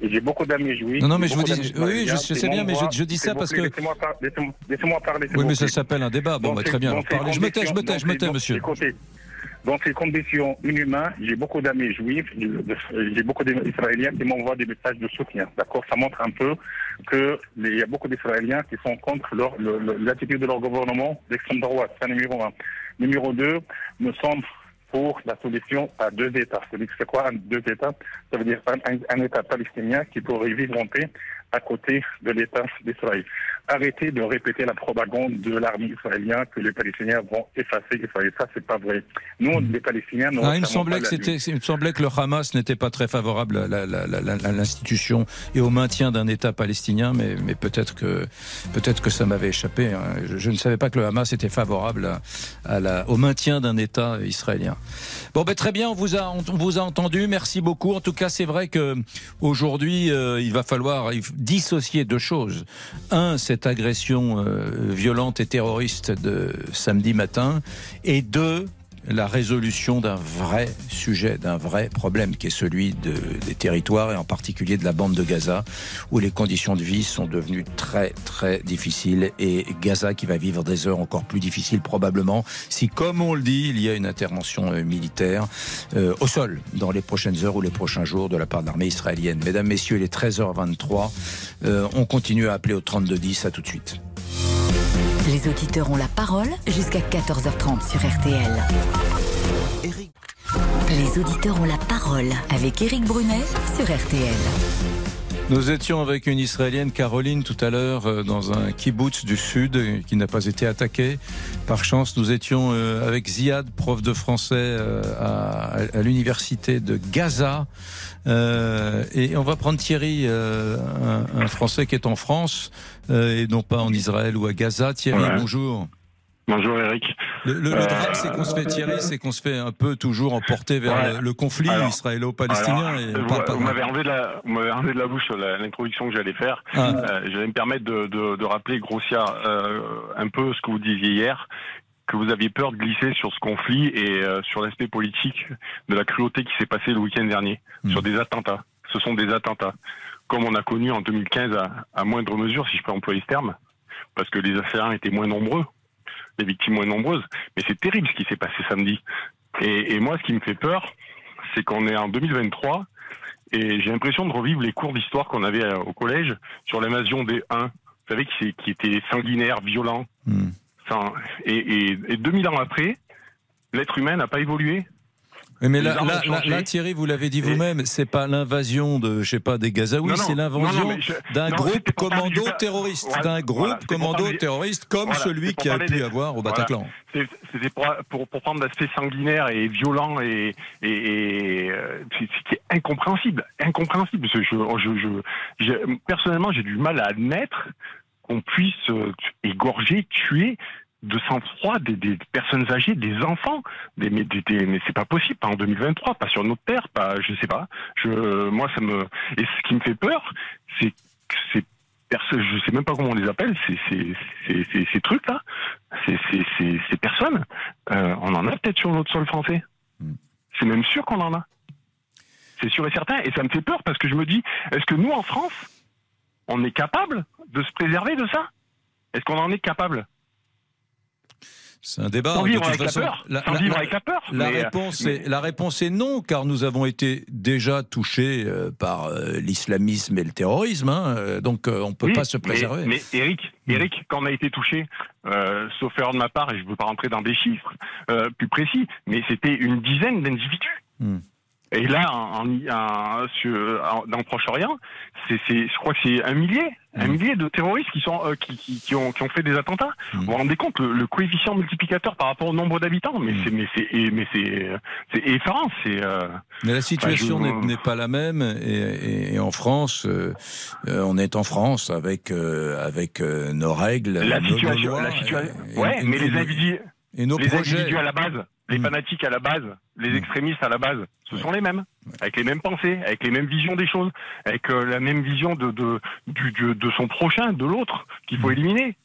et 0.00 0.08
j'ai 0.08 0.20
beaucoup 0.20 0.46
d'amis 0.46 0.74
juifs. 0.76 1.02
Non, 1.02 1.08
non, 1.08 1.18
mais 1.18 1.28
je 1.28 1.34
vous 1.34 1.42
dis, 1.42 1.72
oui, 1.76 2.06
je, 2.08 2.16
sais 2.16 2.48
bien, 2.48 2.64
mais 2.64 2.74
je, 2.90 3.04
dis 3.04 3.18
ça 3.18 3.34
parce 3.34 3.50
que. 3.50 3.60
Laissez-moi 3.60 5.00
parler. 5.00 5.28
oui, 5.36 5.44
mais 5.46 5.54
ça 5.54 5.68
s'appelle 5.68 6.02
un 6.02 6.10
débat. 6.10 6.38
Bon, 6.38 6.54
bah, 6.54 6.62
très 6.62 6.78
bien. 6.78 6.94
Je 7.30 7.40
me 7.40 7.50
tais, 7.50 7.66
je 7.66 7.74
me 7.74 7.82
tais, 7.82 7.98
je 7.98 8.06
me 8.06 8.16
tais, 8.16 8.30
monsieur. 8.30 8.56
Écoutez, 8.56 8.94
dans 9.64 9.76
ces 9.84 9.92
conditions 9.92 10.56
inhumaines, 10.64 11.12
j'ai 11.20 11.36
beaucoup 11.36 11.60
d'amis 11.60 11.92
juifs, 11.92 12.26
j'ai 12.36 13.22
beaucoup 13.22 13.44
d'Israéliens 13.44 14.12
qui 14.12 14.24
m'envoient 14.24 14.56
des 14.56 14.66
messages 14.66 14.98
de 14.98 15.08
soutien. 15.08 15.48
D'accord? 15.56 15.84
Ça 15.90 15.96
montre 15.96 16.20
un 16.22 16.30
peu 16.30 16.54
qu'il 17.10 17.78
y 17.78 17.82
a 17.82 17.86
beaucoup 17.86 18.08
d'Israéliens 18.08 18.62
qui 18.62 18.76
sont 18.84 18.96
contre 18.96 19.34
l'attitude 19.98 20.40
de 20.40 20.46
leur 20.46 20.60
gouvernement 20.60 21.20
d'extrême 21.30 21.60
droite. 21.60 21.94
C'est 22.00 22.08
numéro 22.08 22.42
un. 22.42 22.52
Numéro 22.98 23.32
deux, 23.32 23.60
nous 23.98 24.12
sommes 24.14 24.42
pour 24.90 25.20
la 25.24 25.36
solution 25.42 25.90
à 25.98 26.10
deux 26.10 26.36
États. 26.36 26.60
C'est 26.98 27.06
quoi 27.06 27.30
deux 27.32 27.62
États? 27.70 27.92
Ça 28.32 28.38
veut 28.38 28.44
dire 28.44 28.60
un, 28.66 29.22
État 29.22 29.42
palestinien 29.42 30.04
qui 30.12 30.20
pourrait 30.20 30.52
vivre 30.52 30.78
en 30.78 30.86
paix 30.86 31.08
à 31.52 31.60
côté 31.60 32.02
de 32.22 32.30
l'État 32.30 32.62
d'Israël. 32.84 33.24
Arrêtez 33.68 34.10
de 34.10 34.22
répéter 34.22 34.64
la 34.64 34.74
propagande 34.74 35.40
de 35.40 35.56
l'armée 35.56 35.92
israélienne 35.96 36.44
que 36.52 36.60
les 36.60 36.72
Palestiniens 36.72 37.20
vont 37.30 37.46
effacer 37.54 38.02
Israël. 38.02 38.32
Ça, 38.38 38.46
c'est 38.52 38.66
pas 38.66 38.78
vrai. 38.78 39.04
Nous, 39.38 39.60
hmm. 39.60 39.72
les 39.72 39.80
Palestiniens, 39.80 40.30
ah, 40.42 40.56
il, 40.56 40.62
me 40.62 40.66
semblait 40.66 41.00
que 41.00 41.06
c'était, 41.06 41.36
il 41.36 41.54
me 41.54 41.60
semblait 41.60 41.92
que 41.92 42.02
le 42.02 42.08
Hamas 42.16 42.54
n'était 42.54 42.74
pas 42.74 42.90
très 42.90 43.06
favorable 43.06 43.58
à, 43.58 44.52
l'institution 44.52 45.24
et 45.54 45.60
au 45.60 45.70
maintien 45.70 46.10
d'un 46.10 46.26
État 46.26 46.52
palestinien, 46.52 47.12
mais, 47.14 47.36
mais 47.44 47.54
peut-être 47.54 47.94
que, 47.94 48.26
peut-être 48.72 49.02
que 49.02 49.10
ça 49.10 49.24
m'avait 49.24 49.48
échappé. 49.48 49.92
Hein. 49.92 50.02
Je, 50.24 50.50
ne 50.50 50.56
savais 50.56 50.76
pas 50.76 50.90
que 50.90 50.98
le 50.98 51.06
Hamas 51.06 51.32
était 51.32 51.48
favorable 51.48 52.20
à, 52.64 52.80
la, 52.80 53.08
au 53.08 53.16
maintien 53.16 53.60
d'un 53.60 53.76
État 53.76 54.18
israélien. 54.24 54.76
Bon, 55.32 55.42
ben, 55.42 55.54
très 55.54 55.70
bien, 55.70 55.88
on 55.88 55.94
vous 55.94 56.16
a, 56.16 56.28
on 56.28 56.40
vous 56.40 56.78
a 56.78 56.82
entendu. 56.82 57.28
Merci 57.28 57.60
beaucoup. 57.60 57.94
En 57.94 58.00
tout 58.00 58.12
cas, 58.12 58.28
c'est 58.28 58.46
vrai 58.46 58.66
que 58.66 58.96
aujourd'hui, 59.40 60.10
euh, 60.10 60.40
il 60.40 60.52
va 60.52 60.64
falloir 60.64 61.12
dissocier 61.40 62.04
deux 62.04 62.18
choses. 62.18 62.64
Un, 63.10 63.38
cette 63.38 63.66
agression 63.66 64.38
euh, 64.38 64.70
violente 64.90 65.40
et 65.40 65.46
terroriste 65.46 66.12
de 66.12 66.52
samedi 66.72 67.14
matin, 67.14 67.60
et 68.04 68.22
deux, 68.22 68.66
la 69.08 69.26
résolution 69.26 70.00
d'un 70.00 70.16
vrai 70.16 70.68
sujet, 70.88 71.38
d'un 71.38 71.56
vrai 71.56 71.88
problème 71.88 72.36
qui 72.36 72.48
est 72.48 72.50
celui 72.50 72.92
de, 72.92 73.14
des 73.46 73.54
territoires 73.54 74.12
et 74.12 74.16
en 74.16 74.24
particulier 74.24 74.76
de 74.76 74.84
la 74.84 74.92
bande 74.92 75.14
de 75.14 75.22
Gaza 75.22 75.64
où 76.10 76.18
les 76.18 76.30
conditions 76.30 76.76
de 76.76 76.82
vie 76.82 77.02
sont 77.02 77.26
devenues 77.26 77.64
très 77.76 78.10
très 78.24 78.60
difficiles 78.60 79.32
et 79.38 79.66
Gaza 79.80 80.14
qui 80.14 80.26
va 80.26 80.36
vivre 80.36 80.64
des 80.64 80.86
heures 80.86 81.00
encore 81.00 81.24
plus 81.24 81.40
difficiles 81.40 81.80
probablement 81.80 82.44
si 82.68 82.88
comme 82.88 83.20
on 83.20 83.34
le 83.34 83.42
dit 83.42 83.68
il 83.70 83.80
y 83.80 83.88
a 83.88 83.94
une 83.94 84.06
intervention 84.06 84.72
euh, 84.72 84.82
militaire 84.82 85.46
euh, 85.96 86.14
au 86.20 86.26
sol 86.26 86.60
dans 86.74 86.90
les 86.90 87.02
prochaines 87.02 87.44
heures 87.44 87.56
ou 87.56 87.60
les 87.60 87.70
prochains 87.70 88.04
jours 88.04 88.28
de 88.28 88.36
la 88.36 88.46
part 88.46 88.62
de 88.62 88.66
l'armée 88.66 88.86
israélienne. 88.86 89.40
Mesdames, 89.44 89.66
Messieurs, 89.66 89.96
il 89.96 90.02
est 90.02 90.12
13h23. 90.12 91.10
Euh, 91.64 91.88
on 91.94 92.04
continue 92.04 92.48
à 92.48 92.54
appeler 92.54 92.74
au 92.74 92.80
3210. 92.80 93.44
À 93.44 93.50
tout 93.50 93.62
de 93.62 93.66
suite. 93.66 94.00
Les 95.28 95.48
auditeurs 95.48 95.90
ont 95.90 95.96
la 95.96 96.08
parole 96.08 96.48
jusqu'à 96.66 97.00
14h30 97.00 97.88
sur 97.88 98.00
RTL. 98.00 98.64
Les 100.88 101.18
auditeurs 101.20 101.60
ont 101.60 101.64
la 101.64 101.76
parole 101.76 102.30
avec 102.50 102.80
Éric 102.82 103.04
Brunet 103.04 103.44
sur 103.76 103.84
RTL. 103.84 104.34
Nous 105.50 105.70
étions 105.72 106.00
avec 106.00 106.28
une 106.28 106.38
Israélienne, 106.38 106.92
Caroline, 106.92 107.42
tout 107.42 107.56
à 107.60 107.70
l'heure, 107.70 108.06
euh, 108.06 108.22
dans 108.22 108.52
un 108.52 108.70
kibbutz 108.70 109.24
du 109.24 109.36
Sud 109.36 109.76
euh, 109.76 109.98
qui 110.06 110.14
n'a 110.14 110.28
pas 110.28 110.46
été 110.46 110.64
attaqué. 110.64 111.18
Par 111.66 111.84
chance, 111.84 112.16
nous 112.16 112.30
étions 112.30 112.70
euh, 112.72 113.06
avec 113.06 113.28
Ziad, 113.28 113.68
prof 113.70 114.00
de 114.00 114.12
français 114.12 114.76
à 115.20 116.02
l'université 116.02 116.78
de 116.78 117.00
Gaza. 117.10 117.66
Euh, 118.26 119.04
et 119.14 119.36
on 119.36 119.42
va 119.42 119.56
prendre 119.56 119.78
Thierry, 119.78 120.24
euh, 120.26 120.76
un, 121.36 121.40
un, 121.42 121.46
Français 121.48 121.86
qui 121.86 121.94
est 121.94 122.06
en 122.06 122.16
France 122.16 122.70
euh, 123.10 123.42
et 123.42 123.46
non 123.46 123.62
pas 123.62 123.78
en 123.78 123.92
Israël 123.92 124.36
ou 124.36 124.46
à 124.46 124.52
Gaza. 124.52 124.92
Thierry, 124.94 125.22
Ouais. 125.22 125.36
bonjour. 125.38 125.86
Bonjour 126.48 126.78
Eric. 126.80 127.04
Le, 127.44 127.52
le- 127.54 127.60
le 127.70 127.70
drame, 127.70 128.12
c'est 128.14 128.32
qu'on 128.32 128.42
se 128.44 128.54
fait 128.56 128.64
Thierry, 128.64 128.96
c'est 129.00 129.18
qu'on 129.18 129.30
se 129.30 129.40
fait 129.40 129.56
un 129.56 129.70
peu 129.70 129.94
toujours 129.94 130.34
emporter 130.34 130.80
vers 130.80 130.94
Ouais. 130.96 131.12
le, 131.14 131.20
le 131.20 131.32
conflit 131.32 131.68
israélo-palestinien. 131.88 132.96
Vous 133.48 133.60
m'avez 133.60 133.82
enlevé 133.84 134.02
de 134.02 134.08
la, 134.08 134.40
vous 134.44 134.52
m'avez 134.52 134.72
enlevé 134.72 134.92
de 134.94 134.98
la 134.98 135.06
bouche 135.06 135.28
l'introduction 135.60 136.08
que 136.10 136.16
j'allais 136.16 136.32
faire. 136.34 136.64
Ah. 136.74 136.88
Euh, 136.88 137.20
j'allais 137.30 137.46
me 137.46 137.52
permettre 137.52 137.84
de, 137.84 138.06
de, 138.06 138.36
de 138.36 138.44
rappeler 138.44 138.80
grossière 138.80 139.32
un 140.16 140.28
peu 140.28 140.52
ce 140.52 140.60
que 140.60 140.72
vous 140.72 140.78
disiez 140.80 141.12
hier, 141.12 141.48
que 142.10 142.16
vous 142.16 142.30
aviez 142.30 142.50
peur 142.50 142.72
de 142.72 142.76
glisser 142.76 143.12
sur 143.14 143.32
ce 143.32 143.38
conflit 143.38 143.86
et 143.88 144.22
euh, 144.24 144.42
sur 144.42 144.62
l'aspect 144.62 144.88
politique 144.88 145.46
de 145.88 145.94
la 145.94 146.04
cruauté 146.04 146.42
qui 146.42 146.52
s'est 146.58 146.66
passée 146.66 146.92
le 146.92 146.98
week-end 146.98 147.24
dernier, 147.24 147.60
Mm. 147.84 147.90
sur 147.92 148.02
des 148.02 148.18
attentats. 148.18 148.64
Ce 148.92 148.98
sont 148.98 149.14
des 149.14 149.32
attentats, 149.32 149.74
comme 150.26 150.44
on 150.44 150.54
a 150.56 150.62
connu 150.62 150.90
en 150.90 151.00
2015 151.00 151.56
à, 151.56 151.86
à 151.94 152.04
moindre 152.04 152.36
mesure, 152.36 152.68
si 152.68 152.76
je 152.78 152.82
peux 152.82 152.90
employer 152.92 153.20
ce 153.20 153.26
terme, 153.26 153.54
parce 154.16 154.28
que 154.28 154.40
les 154.40 154.58
assaillants 154.58 154.90
étaient 154.92 155.10
moins 155.10 155.28
nombreux, 155.28 155.64
les 156.38 156.44
victimes 156.44 156.74
moins 156.74 156.86
nombreuses. 156.86 157.22
Mais 157.56 157.62
c'est 157.68 157.78
terrible 157.78 158.08
ce 158.08 158.14
qui 158.14 158.28
s'est 158.28 158.36
passé 158.36 158.56
samedi. 158.68 158.98
Et, 159.60 159.94
et 159.94 160.00
moi, 160.00 160.18
ce 160.18 160.24
qui 160.24 160.32
me 160.32 160.40
fait 160.40 160.54
peur, 160.54 160.84
c'est 161.54 161.62
qu'on 161.62 161.86
est 161.86 161.96
en 161.96 162.08
2023 162.08 162.86
et 163.52 163.80
j'ai 163.80 163.90
l'impression 163.90 164.26
de 164.26 164.32
revivre 164.32 164.60
les 164.60 164.72
cours 164.72 164.92
d'histoire 164.92 165.26
qu'on 165.26 165.42
avait 165.44 165.64
euh, 165.64 165.78
au 165.78 165.92
collège 165.92 166.36
sur 166.66 166.80
l'invasion 166.80 167.24
des 167.24 167.42
Huns. 167.50 167.70
Vous 168.08 168.16
savez, 168.16 168.26
qui, 168.26 168.52
qui 168.54 168.70
était 168.70 169.00
sanguinaire, 169.10 169.60
violent. 169.60 170.06
Hmm. 170.26 170.50
Et, 171.44 171.54
et, 171.56 171.98
et 172.08 172.16
2000 172.16 172.48
ans 172.48 172.56
après, 172.58 172.96
l'être 173.72 173.96
humain 173.98 174.16
n'a 174.16 174.26
pas 174.28 174.40
évolué. 174.40 174.86
Mais 175.62 175.82
là, 175.82 176.62
Thierry, 176.62 176.94
vous 176.94 177.04
l'avez 177.04 177.28
dit 177.28 177.42
vous-même, 177.42 177.84
c'est 177.84 178.06
pas 178.06 178.26
l'invasion 178.26 178.98
de, 178.98 179.22
je 179.22 179.28
sais 179.28 179.40
pas, 179.40 179.58
des 179.58 179.72
Gazaouis, 179.72 180.16
c'est 180.16 180.34
l'invasion 180.34 180.96
d'un 181.34 181.50
groupe 181.50 181.92
commando 181.92 182.42
terroriste, 182.58 183.08
Voilà, 183.08 183.22
d'un 183.22 183.40
groupe 183.42 183.58
voilà, 183.66 183.78
commando 183.86 184.22
parler- 184.22 184.38
terroriste 184.38 184.86
comme 184.86 185.10
Voilà, 185.10 185.18
celui 185.20 185.54
qui 185.54 185.68
a 185.68 185.78
pu 185.78 185.84
des- 185.84 186.02
avoir 186.02 186.34
au. 186.38 186.42
Bataclan. 186.42 186.86
C'était 187.12 187.68
pour, 187.74 187.84
pour, 188.08 188.26
pour 188.28 188.40
prendre 188.40 188.62
l'aspect 188.62 188.88
sanguinaire 188.96 189.50
et 189.50 189.66
violent 189.68 190.18
et, 190.22 190.54
et, 190.80 190.88
et, 191.66 191.70
euh, 191.70 192.04
c'est- 192.18 192.28
c'était 192.48 192.62
incompréhensible, 192.70 193.44
incompréhensible. 193.62 194.22
Parce 194.32 194.32
que 194.32 194.42
Je, 194.42 194.96
je, 194.98 195.66
je, 195.66 195.72
personnellement, 196.06 196.52
j'ai 196.52 196.62
du 196.62 196.78
mal 196.78 196.98
à 197.00 197.04
admettre 197.08 197.68
qu'on 198.30 198.40
puisse 198.42 198.90
euh, 198.90 199.12
égorger, 199.42 200.04
tuer 200.08 200.56
de 201.02 201.18
sang-froid 201.28 201.80
des, 201.80 201.96
des 201.96 202.16
personnes 202.30 202.70
âgées, 202.70 202.94
des 202.94 203.16
enfants. 203.22 203.62
Des, 203.96 204.08
mais 204.08 204.22
des- 204.22 204.42
des- 204.42 204.66
mais 204.66 204.78
c'est 204.86 204.92
pas 204.92 205.04
possible, 205.04 205.36
pas 205.40 205.48
en 205.48 205.54
2023, 205.56 206.14
pas 206.14 206.28
sur 206.28 206.44
notre 206.44 206.62
terre, 206.62 206.88
pas, 206.90 207.20
je 207.20 207.34
sais 207.40 207.48
pas. 207.48 207.66
Je, 207.96 208.48
moi, 208.50 208.70
ça 208.74 208.80
me. 208.80 209.00
Et 209.36 209.42
ce 209.44 209.68
qui 209.68 209.74
me 209.74 209.80
fait 209.80 209.96
peur, 209.96 210.32
c'est 210.78 210.90
que 210.90 211.36
ces 211.52 211.64
personnes, 212.08 212.42
je 212.42 212.58
sais 212.64 212.72
même 212.72 212.84
pas 212.84 212.94
comment 212.94 213.10
on 213.10 213.14
les 213.14 213.28
appelle, 213.28 213.56
ces, 213.66 213.76
ces, 213.88 214.86
ces, 214.92 215.00
trucs-là, 215.00 215.42
ces, 216.06 216.16
ces, 216.30 216.46
ces, 216.56 216.80
ces 216.88 216.96
personnes, 216.98 217.44
euh, 217.90 218.14
on 218.20 218.32
en 218.34 218.46
a 218.46 218.52
peut-être 218.58 218.78
sur 218.78 218.92
notre 218.92 219.10
sol 219.10 219.26
français. 219.26 219.64
Hmm. 219.98 220.12
C'est 220.58 220.66
même 220.66 220.84
sûr 220.84 221.04
qu'on 221.04 221.20
en 221.20 221.34
a. 221.34 221.44
C'est 222.60 222.70
sûr 222.70 222.86
et 222.86 222.90
certain. 222.92 223.18
Et 223.24 223.32
ça 223.32 223.42
me 223.42 223.48
fait 223.48 223.62
peur 223.62 223.82
parce 223.82 223.98
que 223.98 224.06
je 224.08 224.14
me 224.14 224.24
dis, 224.26 224.42
est-ce 224.70 224.84
que 224.86 224.94
nous, 224.94 225.10
en 225.10 225.22
France, 225.22 225.52
on 226.50 226.62
est 226.64 226.72
capable 226.72 227.24
de 227.52 227.62
se 227.62 227.72
préserver 227.72 228.16
de 228.16 228.26
ça? 228.32 228.48
Est-ce 229.14 229.24
qu'on 229.24 229.38
en 229.38 229.50
est 229.50 229.58
capable? 229.58 230.06
C'est 231.82 232.02
un 232.02 232.10
débat. 232.10 232.34
Sans 232.34 232.42
de 232.42 232.48
vivre 232.48 232.60
toute 232.60 232.78
avec 232.80 232.94
la 232.94 233.00
peur. 233.00 233.24
La- 233.30 233.42
Sans 233.42 233.52
la- 233.52 233.58
vivre 233.58 233.72
la- 233.72 233.78
avec 233.78 233.92
la 233.92 234.00
peur. 234.00 234.22
La 234.32 234.50
Mais, 234.50 234.62
réponse, 234.64 235.02
mais- 235.02 235.14
est, 235.16 235.28
la 235.28 235.40
réponse 235.40 235.80
est 235.80 235.88
non, 235.88 236.20
car 236.20 236.44
nous 236.44 236.62
avons 236.64 236.84
été 236.84 237.24
déjà 237.28 237.82
touchés 237.82 238.44
euh, 238.46 238.70
par 238.70 239.06
euh, 239.06 239.40
l'islamisme 239.40 240.18
et 240.18 240.22
le 240.24 240.30
terrorisme, 240.32 240.90
hein, 240.90 241.14
euh, 241.16 241.40
donc 241.40 241.68
on 241.68 241.94
peut 241.94 242.08
Oui, 242.08 242.12
pas 242.12 242.24
se 242.24 242.36
préserver. 242.36 242.84
Mais, 242.84 243.00
Eric, 243.14 243.40
Mm. 243.66 243.72
Eric, 243.72 243.94
quand 244.08 244.20
on 244.22 244.26
a 244.26 244.30
été 244.30 244.50
touché, 244.50 244.86
sauf 245.78 245.98
erreur 245.98 246.12
de 246.12 246.18
ma 246.18 246.28
part, 246.28 246.52
et 246.52 246.58
je 246.58 246.64
ne 246.64 246.68
veux 246.68 246.76
pas 246.76 246.84
rentrer 246.84 247.08
dans 247.08 247.22
des 247.22 247.34
chiffres 247.34 247.72
plus 248.36 248.48
précis, 248.48 248.86
mais 249.06 249.22
c'était 249.28 249.54
une 249.54 249.80
dizaine 249.80 250.22
d'individus. 250.22 250.84
Mm. 250.98 251.18
Et 251.72 251.86
là, 251.86 252.12
en, 252.12 252.48
en- 252.48 253.26
en- 253.26 254.04
dans 254.08 254.22
Proche-Orient, 254.24 254.76
c'est, 255.28 255.38
c'est- 255.46 255.68
je 255.68 255.78
crois 255.78 255.92
que 255.94 256.00
c'est 256.02 256.22
un 256.24 256.34
millier, 256.34 256.64
un 256.96 257.06
Mm. 257.06 257.10
millier 257.12 257.36
de 257.36 257.46
terroristes 257.48 257.90
qui 257.92 258.00
sont 258.00 258.20
euh, 258.24 258.34
qui, 258.34 258.56
qui, 258.56 258.80
qui 258.80 258.94
ont, 258.96 259.12
qui 259.12 259.22
ont 259.22 259.28
fait 259.28 259.44
des 259.44 259.56
attentats. 259.56 259.90
Mm. 260.12 260.18
Vous 260.18 260.24
vous 260.24 260.32
rendez 260.32 260.56
compte 260.56 260.78
le, 260.80 260.92
le 260.92 261.06
coefficient 261.06 261.54
multiplicateur 261.54 262.16
par 262.16 262.26
rapport 262.26 262.48
au 262.48 262.52
nombre 262.52 262.80
d'habitants 262.80 263.18
Mais 263.20 263.32
Mm. 263.32 263.44
c'est 263.44 263.50
mais 263.52 263.68
c'est 263.76 263.86
et- 263.92 264.10
mais 264.10 264.26
c'est 264.32 264.70
c'est 265.14 265.28
effarant. 265.28 265.70
C'est 265.84 266.02
euh, 266.02 266.26
Mais 266.64 266.72
la 266.74 266.80
situation 266.82 267.38
je- 267.38 267.42
n'est- 267.44 267.66
n'est 267.66 267.76
pas 267.76 267.94
la 267.94 268.08
même. 268.08 268.42
Et, 268.60 269.34
et- 269.34 269.38
en 269.38 269.52
France, 269.52 270.06
euh, 270.06 270.34
euh, 270.88 271.04
on 271.06 271.16
est 271.18 271.36
en 271.36 271.44
France 271.44 271.90
avec 271.90 272.32
euh, 272.32 272.84
avec 272.84 273.20
euh, 273.20 273.52
nos 273.52 273.74
règles, 273.74 274.14
la 274.18 274.40
situation. 274.42 274.98
La 275.00 275.12
situation. 275.12 275.54
ouais, 275.76 276.02
mais 276.02 276.18
les 276.18 276.36
individus. 276.36 276.80
et 277.16 277.26
nos 277.26 277.38
les 277.38 277.46
projets. 277.48 277.76
individus 277.76 277.96
à 277.96 278.02
la 278.02 278.12
base, 278.12 278.44
les 278.70 278.78
Mm. 278.78 278.82
fanatiques 278.84 279.24
à 279.24 279.30
la 279.30 279.38
base, 279.40 279.64
les 279.96 280.10
Mm. 280.10 280.16
extrémistes 280.16 280.62
à 280.62 280.68
la 280.68 280.78
base, 280.78 280.98
ce 281.24 281.34
Ouais. 281.34 281.40
sont 281.42 281.50
les 281.52 281.60
mêmes, 281.60 281.84
avec 282.20 282.36
les 282.36 282.44
mêmes 282.44 282.60
pensées, 282.60 282.98
avec 283.04 283.22
les 283.24 283.30
mêmes 283.30 283.46
visions 283.46 283.74
des 283.76 283.86
choses, 283.86 284.10
avec 284.44 284.70
euh, 284.70 284.84
la 284.86 285.00
même 285.00 285.22
vision 285.22 285.54
de, 285.56 285.70
de, 285.72 286.00
du- 286.28 286.52
du- 286.52 286.74
de 286.74 286.90
son 286.92 287.08
prochain, 287.08 287.52
de 287.52 287.64
l'autre, 287.66 288.06
qu'il 288.26 288.38
faut 288.38 288.48
Mm. 288.48 288.52
éliminer. 288.52 288.96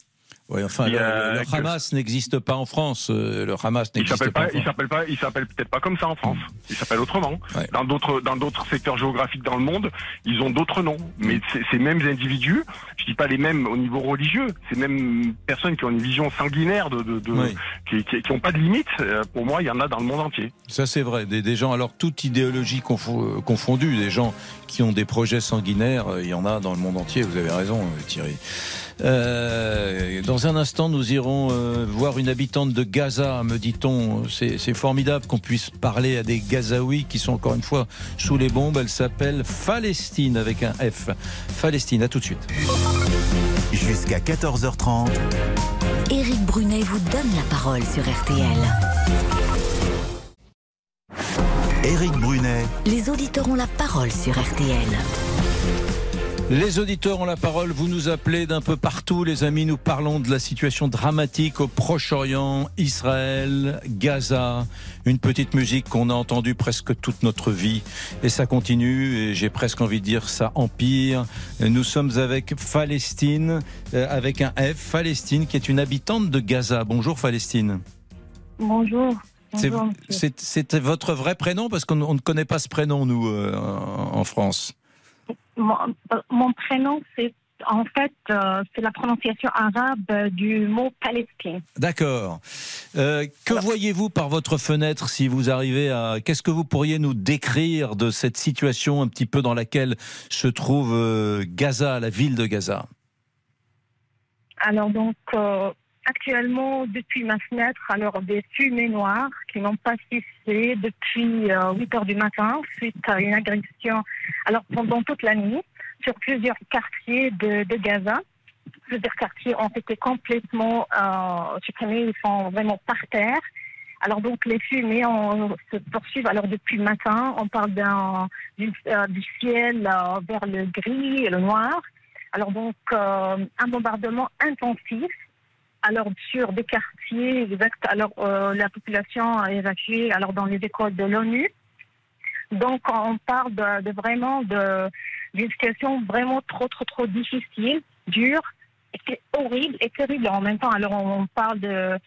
Oui, 0.48 0.64
enfin, 0.64 0.88
le, 0.88 0.92
que- 1.44 1.56
Hamas 1.56 1.92
n'existe 1.92 2.38
pas 2.38 2.56
en 2.56 2.68
France. 2.68 3.08
euh, 3.10 3.48
Le 3.48 3.56
Hamas 3.64 3.92
n'existe 3.96 4.30
pas. 4.30 4.48
il 4.54 4.64
s'appelle 4.64 4.88
pas, 4.88 5.04
il 5.08 5.18
s'appelle 5.18 5.48
peut-être 5.48 5.70
pas 5.70 5.80
comme 5.80 5.98
ça 5.98 6.08
en 6.08 6.16
France. 6.16 6.38
Il 6.70 6.76
s'appelle 6.76 7.00
autrement. 7.00 7.40
Ouais. 7.56 7.68
Dans 7.74 7.84
d'autres, 7.84 8.22
dans 8.22 8.36
d'autres 8.36 8.64
secteurs 8.68 8.96
géographiques 8.96 9.42
dans 9.42 9.56
le 9.58 9.64
monde, 9.64 9.90
ils 10.24 10.40
ont 10.42 10.52
d'autres 10.52 10.84
noms. 10.84 10.98
Mais 11.18 11.42
ces- 11.72 11.80
mêmes 11.80 12.00
individus, 12.08 12.64
je 12.98 13.06
dis 13.06 13.16
pas 13.16 13.26
les 13.26 13.40
mêmes 13.40 13.66
au 13.66 13.76
niveau 13.76 14.00
religieux, 14.00 14.48
ces 14.72 14.78
mêmes 14.78 15.34
personnes 15.48 15.76
qui 15.78 15.86
ont 15.86 15.90
une 15.90 16.02
vision 16.02 16.30
sanguinaire 16.38 16.92
de, 16.92 17.02
de, 17.02 17.20
de- 17.20 17.32
Oui. 17.32 17.56
qui, 17.90 18.04
qui, 18.04 18.22
qui 18.22 18.32
ont 18.32 18.40
pas 18.40 18.52
de 18.52 18.60
limite. 18.60 18.86
euh, 19.00 19.24
Pour 19.34 19.46
moi, 19.48 19.64
il 19.64 19.66
y 19.66 19.72
en 19.72 19.80
a 19.80 19.88
dans 19.88 19.98
le 20.00 20.06
monde 20.06 20.20
entier. 20.20 20.54
Ça 20.68 20.86
c'est 20.86 21.02
vrai, 21.02 21.26
des, 21.26 21.42
des 21.42 21.56
gens, 21.56 21.74
alors 21.74 21.92
toute 21.98 22.24
idéologie 22.24 22.82
confo- 22.82 23.42
confondue, 23.42 23.98
des 23.98 24.12
gens 24.12 24.32
qui 24.68 24.84
ont 24.84 24.92
des 24.92 25.06
projets 25.06 25.42
sanguinaires, 25.42 26.08
euh, 26.08 26.22
il 26.22 26.30
y 26.30 26.34
en 26.36 26.46
a 26.46 26.60
dans 26.60 26.74
le 26.74 26.80
monde 26.80 26.98
entier, 26.98 27.24
vous 27.24 27.36
avez 27.36 27.50
raison 27.52 27.84
Thierry. 28.08 28.36
Euh, 29.04 30.22
dans 30.22 30.35
un 30.44 30.56
instant, 30.56 30.90
nous 30.90 31.14
irons 31.14 31.50
euh, 31.52 31.86
voir 31.88 32.18
une 32.18 32.28
habitante 32.28 32.74
de 32.74 32.84
Gaza, 32.84 33.42
me 33.44 33.58
dit-on. 33.58 34.28
C'est 34.28 34.58
c'est 34.58 34.74
formidable 34.74 35.26
qu'on 35.28 35.38
puisse 35.40 35.70
parler 35.70 36.18
à 36.18 36.24
des 36.24 36.40
Gazaouis 36.40 37.06
qui 37.08 37.20
sont 37.20 37.34
encore 37.34 37.56
une 37.56 37.62
fois 37.62 37.88
sous 38.18 38.38
les 38.38 38.50
bombes. 38.50 38.78
Elle 38.78 38.90
s'appelle 38.90 39.44
Palestine 39.66 40.36
avec 40.36 40.64
un 40.64 40.74
F. 40.74 41.10
Palestine, 41.62 42.04
à 42.04 42.10
tout 42.10 42.20
de 42.20 42.26
suite. 42.26 42.48
Jusqu'à 43.72 44.20
14h30, 44.20 45.10
Éric 46.12 46.42
Brunet 46.46 46.82
vous 46.82 47.00
donne 47.00 47.36
la 47.36 47.44
parole 47.50 47.84
sur 47.84 48.04
RTL. 48.04 48.46
Éric 51.84 52.12
Brunet, 52.14 52.66
Les 52.86 53.10
auditeurs 53.10 53.48
ont 53.48 53.56
la 53.56 53.68
parole 53.68 54.12
sur 54.12 54.34
RTL. 54.34 55.95
Les 56.52 56.78
auditeurs 56.78 57.20
ont 57.22 57.26
la 57.26 57.38
parole, 57.38 57.72
vous 57.72 57.88
nous 57.88 58.08
appelez 58.08 58.46
d'un 58.46 58.62
peu 58.62 58.78
partout, 58.78 59.24
les 59.24 59.44
amis, 59.44 59.66
nous 59.66 59.78
parlons 59.78 60.20
de 60.20 60.30
la 60.30 60.38
situation 60.38 60.88
dramatique 60.88 61.60
au 61.60 61.68
Proche-Orient, 61.68 62.70
Israël, 62.78 63.82
Gaza, 63.88 64.68
une 65.06 65.18
petite 65.18 65.56
musique 65.56 65.90
qu'on 65.90 66.12
a 66.12 66.14
entendue 66.14 66.54
presque 66.54 67.00
toute 67.02 67.24
notre 67.24 67.50
vie, 67.52 67.82
et 68.22 68.30
ça 68.30 68.46
continue, 68.46 69.16
et 69.18 69.34
j'ai 69.34 69.50
presque 69.50 69.82
envie 69.82 70.00
de 70.02 70.06
dire 70.06 70.30
ça 70.30 70.52
empire. 70.54 71.26
Nous 71.62 71.84
sommes 71.84 72.16
avec 72.20 72.54
Palestine, 72.72 73.62
euh, 73.96 74.06
avec 74.08 74.42
un 74.42 74.52
F, 74.56 74.92
Palestine, 74.92 75.48
qui 75.48 75.58
est 75.58 75.68
une 75.68 75.80
habitante 75.80 76.30
de 76.30 76.40
Gaza. 76.40 76.84
Bonjour 76.84 77.18
Palestine. 77.20 77.80
Bonjour. 78.60 79.16
C'est- 79.58 79.72
Bonjour, 79.72 80.82
votre 80.84 81.14
vrai 81.16 81.34
prénom, 81.34 81.70
parce 81.70 81.86
qu'on 81.86 82.02
on 82.04 82.14
ne 82.14 82.20
connaît 82.20 82.46
pas 82.46 82.60
ce 82.60 82.70
prénom, 82.70 83.08
nous, 83.08 83.28
euh, 83.30 83.56
en 83.56 84.24
France. 84.26 84.74
Mon, 85.58 85.76
mon 86.30 86.52
prénom, 86.54 87.02
c'est 87.16 87.34
en 87.66 87.84
fait 87.86 88.14
euh, 88.30 88.64
c'est 88.74 88.82
la 88.82 88.92
prononciation 88.92 89.50
arabe 89.54 90.30
du 90.32 90.68
mot 90.68 90.92
Palestine. 91.02 91.62
D'accord. 91.78 92.40
Euh, 92.98 93.26
que 93.46 93.54
voyez-vous 93.54 94.10
par 94.10 94.30
votre 94.30 94.58
fenêtre 94.58 95.10
si 95.10 95.28
vous 95.28 95.50
arrivez 95.50 95.90
à... 95.90 96.18
Qu'est-ce 96.24 96.44
que 96.44 96.52
vous 96.52 96.66
pourriez 96.66 97.00
nous 97.00 97.14
décrire 97.14 97.96
de 97.96 98.12
cette 98.12 98.38
situation 98.38 99.02
un 99.02 99.08
petit 99.08 99.26
peu 99.26 99.42
dans 99.42 99.54
laquelle 99.54 99.96
se 100.30 100.48
trouve 100.48 100.94
euh, 100.94 101.46
Gaza, 101.48 102.00
la 102.00 102.10
ville 102.10 102.36
de 102.36 102.46
Gaza? 102.46 102.86
Alors 104.60 104.90
donc 104.90 105.16
actuellement 106.06 106.86
depuis 106.88 107.24
ma 107.24 107.38
fenêtre, 107.50 107.82
alors 107.90 108.22
des 108.22 108.44
fumées 108.52 108.90
noires 108.90 109.30
qui 109.52 109.60
n'ont 109.60 109.76
pas 109.76 109.96
cessé 110.12 110.76
depuis 110.76 111.52
euh, 111.52 111.74
8 111.74 111.96
heures 111.96 112.06
du 112.06 112.16
matin 112.16 112.62
suite 112.78 112.96
à 113.08 113.20
une 113.20 113.34
agression. 113.34 114.04
Alors 114.46 114.64
pendant 114.74 115.02
toute 115.04 115.24
la 115.24 115.36
nuit, 115.36 115.62
sur 116.04 116.14
plusieurs 116.16 116.58
quartiers 116.70 117.32
de, 117.32 117.64
de 117.64 117.76
Gaza. 117.78 118.20
Plusieurs 118.88 119.16
quartiers 119.16 119.56
ont 119.56 119.70
été 119.70 119.98
complètement 119.98 120.88
euh, 120.96 121.60
supprimés, 121.64 122.02
ils 122.02 122.14
sont 122.24 122.50
vraiment 122.50 122.80
par 122.86 122.98
terre. 123.10 123.40
Alors 124.02 124.22
donc 124.22 124.46
les 124.46 124.60
fumées 124.60 125.04
se 125.72 125.78
poursuivent. 125.92 126.28
Alors 126.28 126.48
depuis 126.48 126.78
le 126.78 126.84
matin, 126.84 127.36
on 127.38 127.48
parle 127.48 127.72
du, 128.58 128.72
euh, 128.88 129.08
du 129.08 129.24
ciel 129.40 129.88
euh, 129.88 130.20
vers 130.28 130.46
le 130.46 130.66
gris 130.66 131.26
et 131.26 131.30
le 131.30 131.40
noir. 131.40 131.82
Alors 132.32 132.52
donc 132.52 132.76
euh, 132.94 133.38
un 133.58 133.68
bombardement 133.68 134.30
intensif. 134.40 135.12
Alors 135.88 136.08
sur 136.32 136.52
des 136.52 136.64
quartiers. 136.64 137.48
Alors 137.88 138.12
euh, 138.18 138.54
la 138.56 138.70
population 138.70 139.38
a 139.38 139.52
évacué. 139.52 140.12
Alors 140.12 140.34
dans 140.34 140.46
les 140.46 140.58
écoles 140.58 140.96
de 140.96 141.04
l'ONU. 141.04 141.50
Donc 142.52 142.82
on 142.92 143.18
parle 143.18 143.54
de, 143.54 143.92
vraiment 143.92 144.42
de 144.44 144.90
d'une 145.34 145.50
situation 145.52 146.02
vraiment 146.06 146.42
trop 146.48 146.68
trop 146.68 146.86
trop 146.86 147.08
difficile, 147.08 147.82
dure, 148.08 148.42
et 148.94 149.20
horrible 149.38 149.76
et 149.80 149.90
terrible 149.90 150.28
en 150.28 150.42
même 150.42 150.58
temps. 150.58 150.70
Alors 150.70 150.94
on 150.94 151.28
parle 151.28 151.60
de 151.60 151.68
euh, 151.68 151.98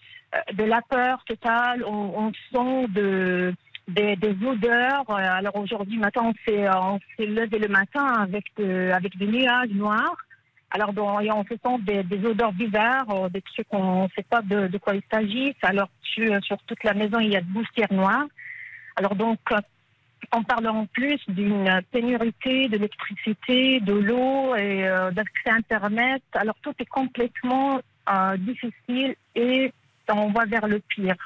de 0.55 0.65
la 0.65 0.83
peur 0.83 1.25
totale, 1.25 1.85
on, 1.87 2.33
sent 2.53 2.87
de, 2.89 3.55
des, 3.89 4.17
odeurs. 4.45 5.09
Euh, 5.09 5.15
Alors 5.15 5.57
aujourd'hui 5.57 5.99
matin, 5.99 6.23
on 6.25 6.35
s'est 6.45 6.69
on 6.69 6.99
levé 7.19 7.59
le 7.59 7.69
matin 7.69 8.07
avec 8.07 8.47
avec 8.59 9.17
des 9.17 9.27
nuages 9.27 9.71
noirs. 9.71 10.17
Alors 10.71 10.93
bon, 10.93 11.19
et 11.21 11.31
on 11.33 11.45
se 11.45 11.55
sent 11.55 11.79
des, 11.83 12.03
des 12.03 12.27
odeurs 12.27 12.53
bizarres, 12.53 13.11
euh, 13.11 13.29
des 13.31 13.41
trucs 13.43 13.69
qu'on 13.69 14.03
ne 14.05 14.09
sait 14.15 14.27
pas 14.29 14.43
de, 14.43 14.67
de 14.69 14.79
quoi 14.79 14.95
il 14.95 15.03
s'agit. 15.11 15.55
Alors 15.63 15.89
sur, 16.03 16.45
sur 16.45 16.59
toute 16.67 16.85
la 16.85 16.95
maison, 16.95 17.19
il 17.21 17.33
y 17.33 17.37
a 17.37 17.41
de 17.41 17.53
poussière 17.53 17.93
noire. 17.93 18.27
Alors 18.97 19.15
donc 19.15 19.39
euh, 19.51 19.57
on 20.33 20.43
parle 20.43 20.69
en 20.69 20.85
plus 20.87 21.19
d'une 21.29 21.81
pénurité 21.91 22.69
de 22.69 22.73
l'électricité, 22.73 23.81
de 23.81 23.95
l'eau 23.95 24.55
et 24.57 24.87
euh, 24.87 25.11
d'accès 25.11 25.51
à 25.51 25.55
Internet. 25.55 26.23
Alors 26.35 26.57
tout 26.61 26.75
est 26.79 26.91
complètement 26.91 27.81
euh, 28.11 28.37
difficile 28.37 29.15
et 29.35 29.73
on 30.13 30.31
va 30.33 30.45
vers 30.45 30.67
le 30.67 30.81
pire. 30.81 31.17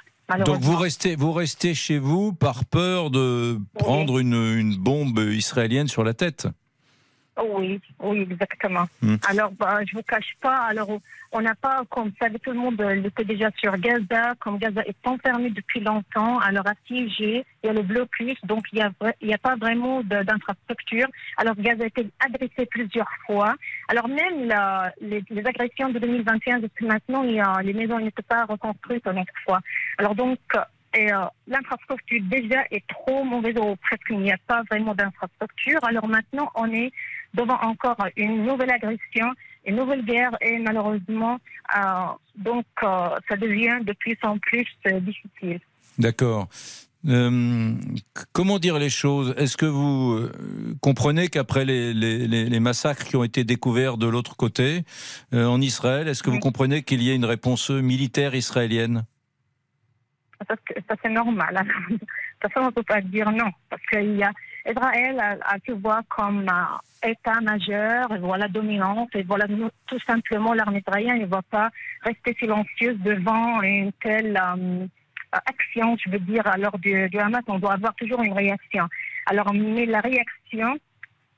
Donc 0.47 0.61
vous 0.61 0.77
restez, 0.77 1.17
vous 1.17 1.33
restez 1.33 1.75
chez 1.75 1.99
vous 1.99 2.33
par 2.33 2.65
peur 2.65 3.11
de 3.11 3.59
prendre 3.75 4.19
une, 4.19 4.35
une 4.35 4.77
bombe 4.77 5.19
israélienne 5.19 5.89
sur 5.89 6.05
la 6.05 6.15
tête? 6.15 6.47
Oui, 7.43 7.81
oui, 8.01 8.21
exactement. 8.31 8.85
Hmm. 9.01 9.17
Alors, 9.29 9.51
bah, 9.53 9.81
je 9.87 9.95
vous 9.97 10.03
cache 10.03 10.35
pas. 10.41 10.57
Alors, 10.69 10.89
on 11.33 11.41
n'a 11.41 11.55
pas, 11.55 11.83
comme 11.89 12.13
savait 12.21 12.39
tout 12.39 12.51
le 12.53 12.59
monde, 12.59 12.81
euh, 12.81 12.97
il 12.97 13.07
était 13.07 13.25
déjà 13.25 13.51
sur 13.57 13.77
Gaza. 13.79 14.35
Comme 14.39 14.59
Gaza 14.59 14.83
est 14.87 15.07
enfermé 15.07 15.51
depuis 15.51 15.81
longtemps, 15.81 16.39
alors 16.41 16.67
assiégé, 16.67 17.45
il 17.63 17.67
y 17.67 17.71
a 17.71 17.73
le 17.73 17.83
blocus, 17.83 18.37
donc 18.45 18.65
il 18.73 18.77
n'y 18.77 18.83
a, 18.83 18.91
y 19.23 19.33
a 19.33 19.39
pas 19.39 19.57
vraiment 19.57 20.03
d'infrastructure. 20.03 21.07
Alors, 21.39 21.55
Gaza 21.57 21.85
a 21.85 21.87
été 21.87 22.07
agressé 22.21 22.67
plusieurs 22.67 23.11
fois. 23.27 23.55
Alors, 23.89 24.09
même 24.09 24.47
la- 24.47 24.93
les, 25.01 25.25
les 25.31 25.47
agressions 25.47 25.89
de 25.89 25.99
2021 25.99 26.59
depuis 26.61 26.87
maintenant, 26.87 27.23
il 27.25 27.33
y 27.37 27.41
a, 27.41 27.61
les 27.63 27.73
maisons 27.73 27.99
n'étaient 27.99 28.23
pas 28.23 28.45
reconstruites 28.45 29.07
une 29.07 29.21
autre 29.21 29.33
fois. 29.45 29.61
Alors, 29.99 30.15
donc, 30.15 30.39
et, 30.95 31.11
euh, 31.11 31.25
l'infrastructure 31.47 32.21
déjà 32.25 32.65
est 32.71 32.87
trop 32.87 33.25
mauvaise, 33.25 33.57
ou 33.57 33.75
presque 33.77 34.05
il 34.11 34.19
n'y 34.19 34.33
a 34.33 34.37
pas 34.47 34.63
vraiment 34.71 34.95
d'infrastructure. 34.95 35.83
Alors 35.85 36.07
maintenant, 36.07 36.51
on 36.55 36.71
est 36.71 36.93
devant 37.35 37.59
encore 37.63 37.97
une 38.17 38.45
nouvelle 38.45 38.71
agression, 38.71 39.27
une 39.67 39.77
nouvelle 39.77 40.05
guerre, 40.05 40.33
et 40.41 40.59
malheureusement, 40.59 41.39
euh, 41.77 41.81
donc 42.37 42.67
euh, 42.83 43.09
ça 43.29 43.37
devient 43.37 43.79
de 43.85 43.93
plus 43.93 44.17
en 44.23 44.39
plus 44.39 44.67
euh, 44.87 45.01
difficile. 45.01 45.61
D'accord. 45.99 46.49
Euh, 47.09 47.73
comment 48.33 48.59
dire 48.61 48.79
les 48.79 48.89
choses? 48.91 49.35
Est-ce 49.37 49.57
que 49.57 49.67
vous 49.67 50.29
comprenez 50.81 51.27
qu'après 51.29 51.65
les, 51.65 51.93
les- 51.93 52.29
les- 52.29 52.49
les 52.49 52.61
massacres 52.61 53.05
qui 53.05 53.17
ont 53.17 53.25
été 53.25 53.43
découverts 53.43 53.97
de 53.97 54.07
l'autre 54.07 54.37
côté, 54.37 54.85
euh, 55.35 55.47
en 55.47 55.61
Israël, 55.61 56.07
est-ce 56.07 56.23
que 56.23 56.31
vous 56.31 56.39
comprenez 56.39 56.83
qu'il 56.83 57.03
y 57.03 57.11
ait 57.11 57.17
une 57.17 57.25
réponse 57.25 57.71
militaire 57.71 58.35
israélienne? 58.37 59.05
Que 60.67 60.75
ça 60.89 60.97
c'est 61.03 61.09
normal. 61.11 61.55
De 61.91 61.97
toute 62.49 62.53
façon, 62.55 62.65
on 62.65 62.67
ne 62.67 62.71
peut 62.73 62.83
pas 62.83 63.01
dire 63.01 63.31
non, 63.31 63.51
parce 63.71 63.83
qu'il 63.87 64.17
y 64.17 64.23
a 64.25 64.33
Israël 64.69 65.19
a, 65.19 65.55
a 65.55 65.59
se 65.67 65.73
voit 65.73 66.03
comme 66.09 66.47
État 67.03 67.41
majeur, 67.41 68.13
et 68.15 68.19
voilà 68.19 68.49
dominante, 68.49 69.11
et 69.15 69.23
voilà 69.23 69.47
nous, 69.49 69.69
tout 69.87 69.99
simplement 70.01 70.55
l'armée 70.55 70.83
israélienne 70.87 71.21
ne 71.21 71.27
va 71.27 71.43
pas 71.43 71.71
rester 72.03 72.35
silencieuse 72.39 72.99
devant 73.01 73.61
une 73.63 73.93
telle 73.95 74.37
euh, 74.37 74.87
action, 75.33 75.97
je 76.05 76.11
veux 76.11 76.19
dire, 76.21 76.47
alors 76.47 76.79
du, 76.79 77.09
du 77.09 77.19
Hamas, 77.19 77.43
on 77.49 77.59
doit 77.59 77.73
avoir 77.73 77.95
toujours 77.97 78.23
une 78.23 78.33
réaction. 78.33 78.87
Alors, 79.27 79.53
mais 79.53 79.87
la 79.87 80.01
réaction, 80.01 80.77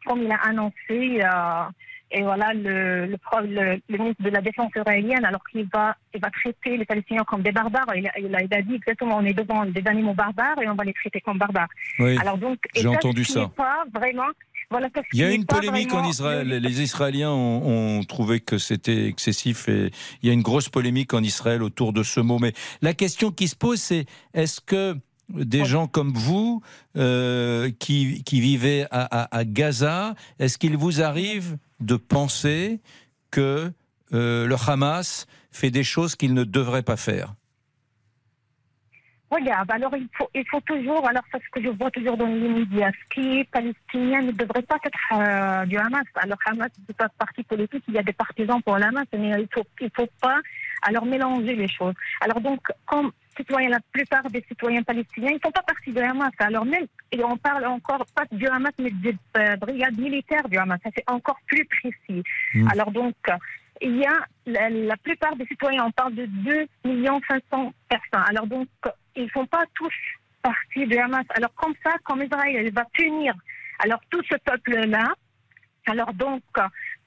comme 0.04 0.22
il 0.22 0.32
a 0.32 0.40
annoncé, 0.46 1.22
euh, 1.22 1.64
et 2.10 2.22
voilà 2.22 2.52
le, 2.54 3.06
le, 3.06 3.16
pro- 3.18 3.40
le, 3.40 3.80
le 3.88 3.98
ministre 3.98 4.22
de 4.22 4.30
la 4.30 4.40
Défense 4.40 4.70
israélienne, 4.76 5.24
alors 5.24 5.42
qu'il 5.50 5.66
va, 5.72 5.96
il 6.14 6.20
va 6.20 6.30
traiter 6.30 6.76
les 6.76 6.84
Palestiniens 6.84 7.24
comme 7.24 7.42
des 7.42 7.52
barbares. 7.52 7.94
Il 7.96 8.06
a, 8.06 8.18
il 8.18 8.34
a, 8.34 8.42
il 8.42 8.54
a 8.54 8.62
dit 8.62 8.74
exactement, 8.74 9.16
on 9.18 9.24
est 9.24 9.34
devant 9.34 9.64
des 9.66 9.82
animaux 9.86 10.14
barbares 10.14 10.60
et 10.62 10.68
on 10.68 10.74
va 10.74 10.84
les 10.84 10.92
traiter 10.92 11.20
comme 11.20 11.38
barbares. 11.38 11.68
Oui. 11.98 12.16
Alors 12.18 12.38
donc, 12.38 12.58
et 12.74 12.80
j'ai 12.82 12.88
entendu 12.88 13.24
ça. 13.24 13.50
Pas 13.56 13.84
vraiment. 13.92 14.26
Voilà, 14.70 14.88
Il 15.12 15.18
y 15.20 15.24
a 15.24 15.30
une 15.30 15.44
polémique 15.44 15.92
en 15.92 16.04
Israël. 16.04 16.48
le- 16.48 16.58
Les 16.58 16.80
Israéliens 16.80 17.30
ont, 17.30 17.98
ont 17.98 18.02
trouvé 18.04 18.40
que 18.40 18.56
c'était 18.58 19.06
excessif 19.06 19.68
et 19.68 19.90
il 20.22 20.26
y 20.26 20.30
a 20.30 20.32
une 20.32 20.42
grosse 20.42 20.68
polémique 20.70 21.12
en 21.14 21.22
Israël 21.22 21.62
autour 21.62 21.92
de 21.92 22.02
ce 22.02 22.20
mot. 22.20 22.38
Mais 22.38 22.52
la 22.80 22.94
question 22.94 23.30
qui 23.30 23.46
se 23.46 23.56
pose, 23.56 23.80
c'est 23.80 24.06
est-ce 24.32 24.60
que 24.60 24.96
des 25.28 25.64
gens 25.64 25.86
comme 25.86 26.12
vous, 26.12 26.62
euh, 26.96 27.70
qui, 27.78 28.22
qui 28.24 28.40
vivez 28.40 28.84
à, 28.90 29.22
à- 29.22 29.36
à 29.36 29.44
Gaza, 29.44 30.14
est-ce 30.38 30.58
qu'il 30.58 30.76
vous 30.76 31.02
arrive 31.02 31.56
de 31.80 31.96
penser 31.96 32.80
que 33.30 33.72
euh, 34.12 34.46
le 34.46 34.56
Hamas 34.68 35.26
fait 35.50 35.70
des 35.70 35.84
choses 35.84 36.14
qu'il 36.16 36.34
ne 36.34 36.44
devrait 36.44 36.82
pas 36.82 36.96
faire? 36.96 37.34
Regarde, 39.30 39.68
alors 39.72 39.96
il 39.96 40.06
faut, 40.16 40.28
il 40.32 40.44
faut 40.48 40.60
toujours, 40.60 41.08
alors 41.08 41.24
c'est 41.32 41.42
ce 41.42 41.48
que 41.50 41.60
je 41.60 41.70
vois 41.70 41.90
toujours 41.90 42.16
dans 42.16 42.26
les 42.26 42.48
médias, 42.48 42.92
ce 42.92 43.14
qui 43.14 43.38
est 43.40 43.50
palestinien 43.50 44.20
ne 44.22 44.30
devrait 44.30 44.62
pas 44.62 44.76
être 44.84 44.98
euh, 45.12 45.66
du 45.66 45.76
Hamas. 45.76 46.04
Alors 46.14 46.38
Hamas, 46.46 46.68
c'est 46.86 46.96
pas 46.96 47.08
parti 47.18 47.42
politique, 47.42 47.82
il 47.88 47.94
y 47.94 47.98
a 47.98 48.04
des 48.04 48.12
partisans 48.12 48.62
pour 48.62 48.76
le 48.76 48.84
Hamas, 48.84 49.06
mais 49.12 49.30
il 49.40 49.48
faut, 49.52 49.64
il 49.80 49.90
faut 49.96 50.08
pas 50.20 50.38
alors 50.84 51.04
mélanger 51.06 51.54
les 51.54 51.68
choses. 51.68 51.94
Alors 52.20 52.40
donc, 52.40 52.60
comme 52.86 53.10
citoyens, 53.36 53.70
la 53.70 53.80
plupart 53.92 54.28
des 54.30 54.44
citoyens 54.48 54.82
palestiniens, 54.82 55.30
ils 55.30 55.34
ne 55.34 55.40
font 55.40 55.50
pas 55.50 55.62
partie 55.62 55.92
du 55.92 55.98
Hamas. 55.98 56.32
Alors 56.38 56.64
même, 56.64 56.86
et 57.10 57.22
on 57.24 57.36
parle 57.36 57.66
encore 57.66 58.04
pas 58.14 58.24
du 58.30 58.46
Hamas, 58.46 58.72
mais 58.78 58.90
des 58.90 59.16
euh, 59.36 59.56
brigades 59.56 59.98
militaires 59.98 60.48
du 60.48 60.56
Hamas. 60.56 60.78
Ça 60.84 60.90
c'est 60.96 61.10
encore 61.10 61.38
plus 61.46 61.64
précis. 61.64 62.22
Mm. 62.54 62.68
Alors 62.68 62.90
donc, 62.90 63.14
il 63.80 63.96
y 63.96 64.06
a 64.06 64.26
la, 64.46 64.70
la 64.70 64.96
plupart 64.96 65.34
des 65.36 65.46
citoyens, 65.46 65.86
on 65.86 65.90
parle 65.90 66.14
de 66.14 66.26
2 66.26 66.66
500 66.84 67.72
personnes. 67.88 68.24
Alors 68.28 68.46
donc, 68.46 68.68
ils 69.16 69.24
ne 69.24 69.28
font 69.28 69.46
pas 69.46 69.64
tous 69.74 69.94
partie 70.42 70.86
du 70.86 70.96
Hamas. 70.96 71.24
Alors 71.30 71.52
comme 71.54 71.74
ça, 71.84 71.92
comme 72.04 72.22
Israël 72.22 72.70
va 72.72 72.84
punir 72.92 73.34
alors 73.78 74.00
tout 74.10 74.22
ce 74.30 74.36
peuple-là, 74.36 75.14
alors 75.86 76.12
donc, 76.14 76.42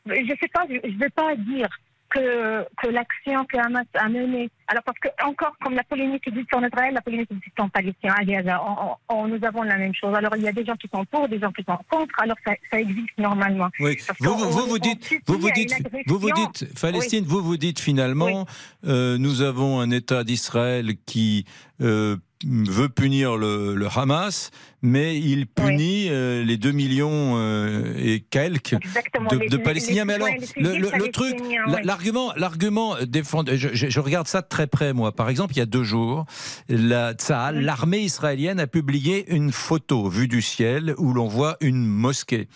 je 0.05 0.11
ne 0.11 0.35
sais 0.39 0.47
pas, 0.53 0.65
je 0.69 0.87
ne 0.87 0.99
vais 0.99 1.09
pas 1.09 1.35
dire 1.35 1.69
que, 2.09 2.63
que 2.81 2.87
l'action 2.87 3.43
que 3.45 3.57
Hamas 3.57 3.85
a 3.93 4.07
menée, 4.09 4.49
alors 4.67 4.83
parce 4.83 4.97
que 4.99 5.09
encore 5.25 5.55
comme 5.63 5.75
la 5.75 5.83
polémique 5.83 6.27
existe 6.27 6.53
en 6.53 6.65
Israël, 6.65 6.93
la 6.93 7.01
polémique 7.01 7.29
existe 7.31 7.59
en 7.59 7.69
Palestine, 7.69 8.11
à 8.17 8.23
Gaza, 8.23 8.61
on- 8.63 8.95
on- 9.11 9.15
on- 9.23 9.27
nous 9.27 9.43
avons 9.45 9.63
la 9.63 9.77
même 9.77 9.93
chose. 9.93 10.13
Alors 10.15 10.35
il 10.35 10.43
y 10.43 10.47
a 10.47 10.51
des 10.51 10.65
gens 10.65 10.75
qui 10.75 10.89
sont 10.93 11.05
pour, 11.05 11.27
des 11.27 11.39
gens 11.39 11.51
qui 11.51 11.63
sont 11.63 11.77
contre, 11.89 12.13
alors 12.19 12.37
ça, 12.45 12.53
ça 12.71 12.79
existe 12.79 13.17
normalement. 13.17 13.69
Oui, 13.79 13.97
vous, 14.19 14.29
qu'on- 14.29 14.35
vous, 14.37 14.43
on- 14.45 14.49
vous 14.67 14.75
on 14.75 14.77
dites, 14.77 15.13
vous, 15.27 15.37
vous 15.39 15.51
dites, 15.51 15.73
vous, 16.07 16.19
vous 16.19 16.31
dites, 16.31 16.79
Palestine, 16.81 17.25
vous, 17.25 17.41
vous 17.43 17.57
dites 17.57 17.79
finalement, 17.79 18.45
euh, 18.85 19.17
nous 19.17 19.41
avons 19.41 19.79
un 19.79 19.91
État 19.91 20.23
d'Israël 20.23 20.93
qui 21.05 21.45
euh, 21.81 22.17
veut 22.45 22.89
punir 22.89 23.35
le, 23.37 23.73
le 23.75 23.87
Hamas, 23.95 24.51
mais 24.83 25.17
il 25.19 25.47
punit 25.47 26.07
euh, 26.09 26.43
les 26.43 26.57
2 26.57 26.71
millions 26.71 27.33
euh, 27.37 27.93
et 27.97 28.19
quelques 28.19 28.73
Exactement, 28.73 29.29
de, 29.31 29.37
les- 29.37 29.47
de 29.49 29.57
les- 29.57 29.63
Palestiniens. 29.63 30.03
les 30.03 30.07
Mais 30.07 30.13
alors, 30.13 30.27
le, 30.55 30.77
le- 30.77 30.91
le 31.05 31.11
truc, 31.11 31.35
l'argument, 31.83 32.31
l'argument 32.37 32.95
défendu, 33.07 33.57
je, 33.57 33.69
je- 33.73 33.89
je 33.89 33.99
regarde 33.99 34.27
ça 34.27 34.41
de 34.41 34.47
très 34.47 34.67
près, 34.67 34.93
moi. 34.93 35.13
Par 35.15 35.29
exemple, 35.29 35.53
il 35.55 35.57
y 35.57 35.61
a 35.61 35.65
deux 35.65 35.83
jours, 35.83 36.25
la 36.69 37.13
l'armée 37.51 37.99
israélienne 38.01 38.59
a 38.59 38.67
publié 38.67 39.25
une 39.33 39.51
photo 39.51 40.07
vue 40.07 40.27
du 40.27 40.41
ciel 40.43 40.93
où 40.99 41.13
l'on 41.13 41.27
voit 41.27 41.57
une 41.61 41.85
mosquée 41.85 42.47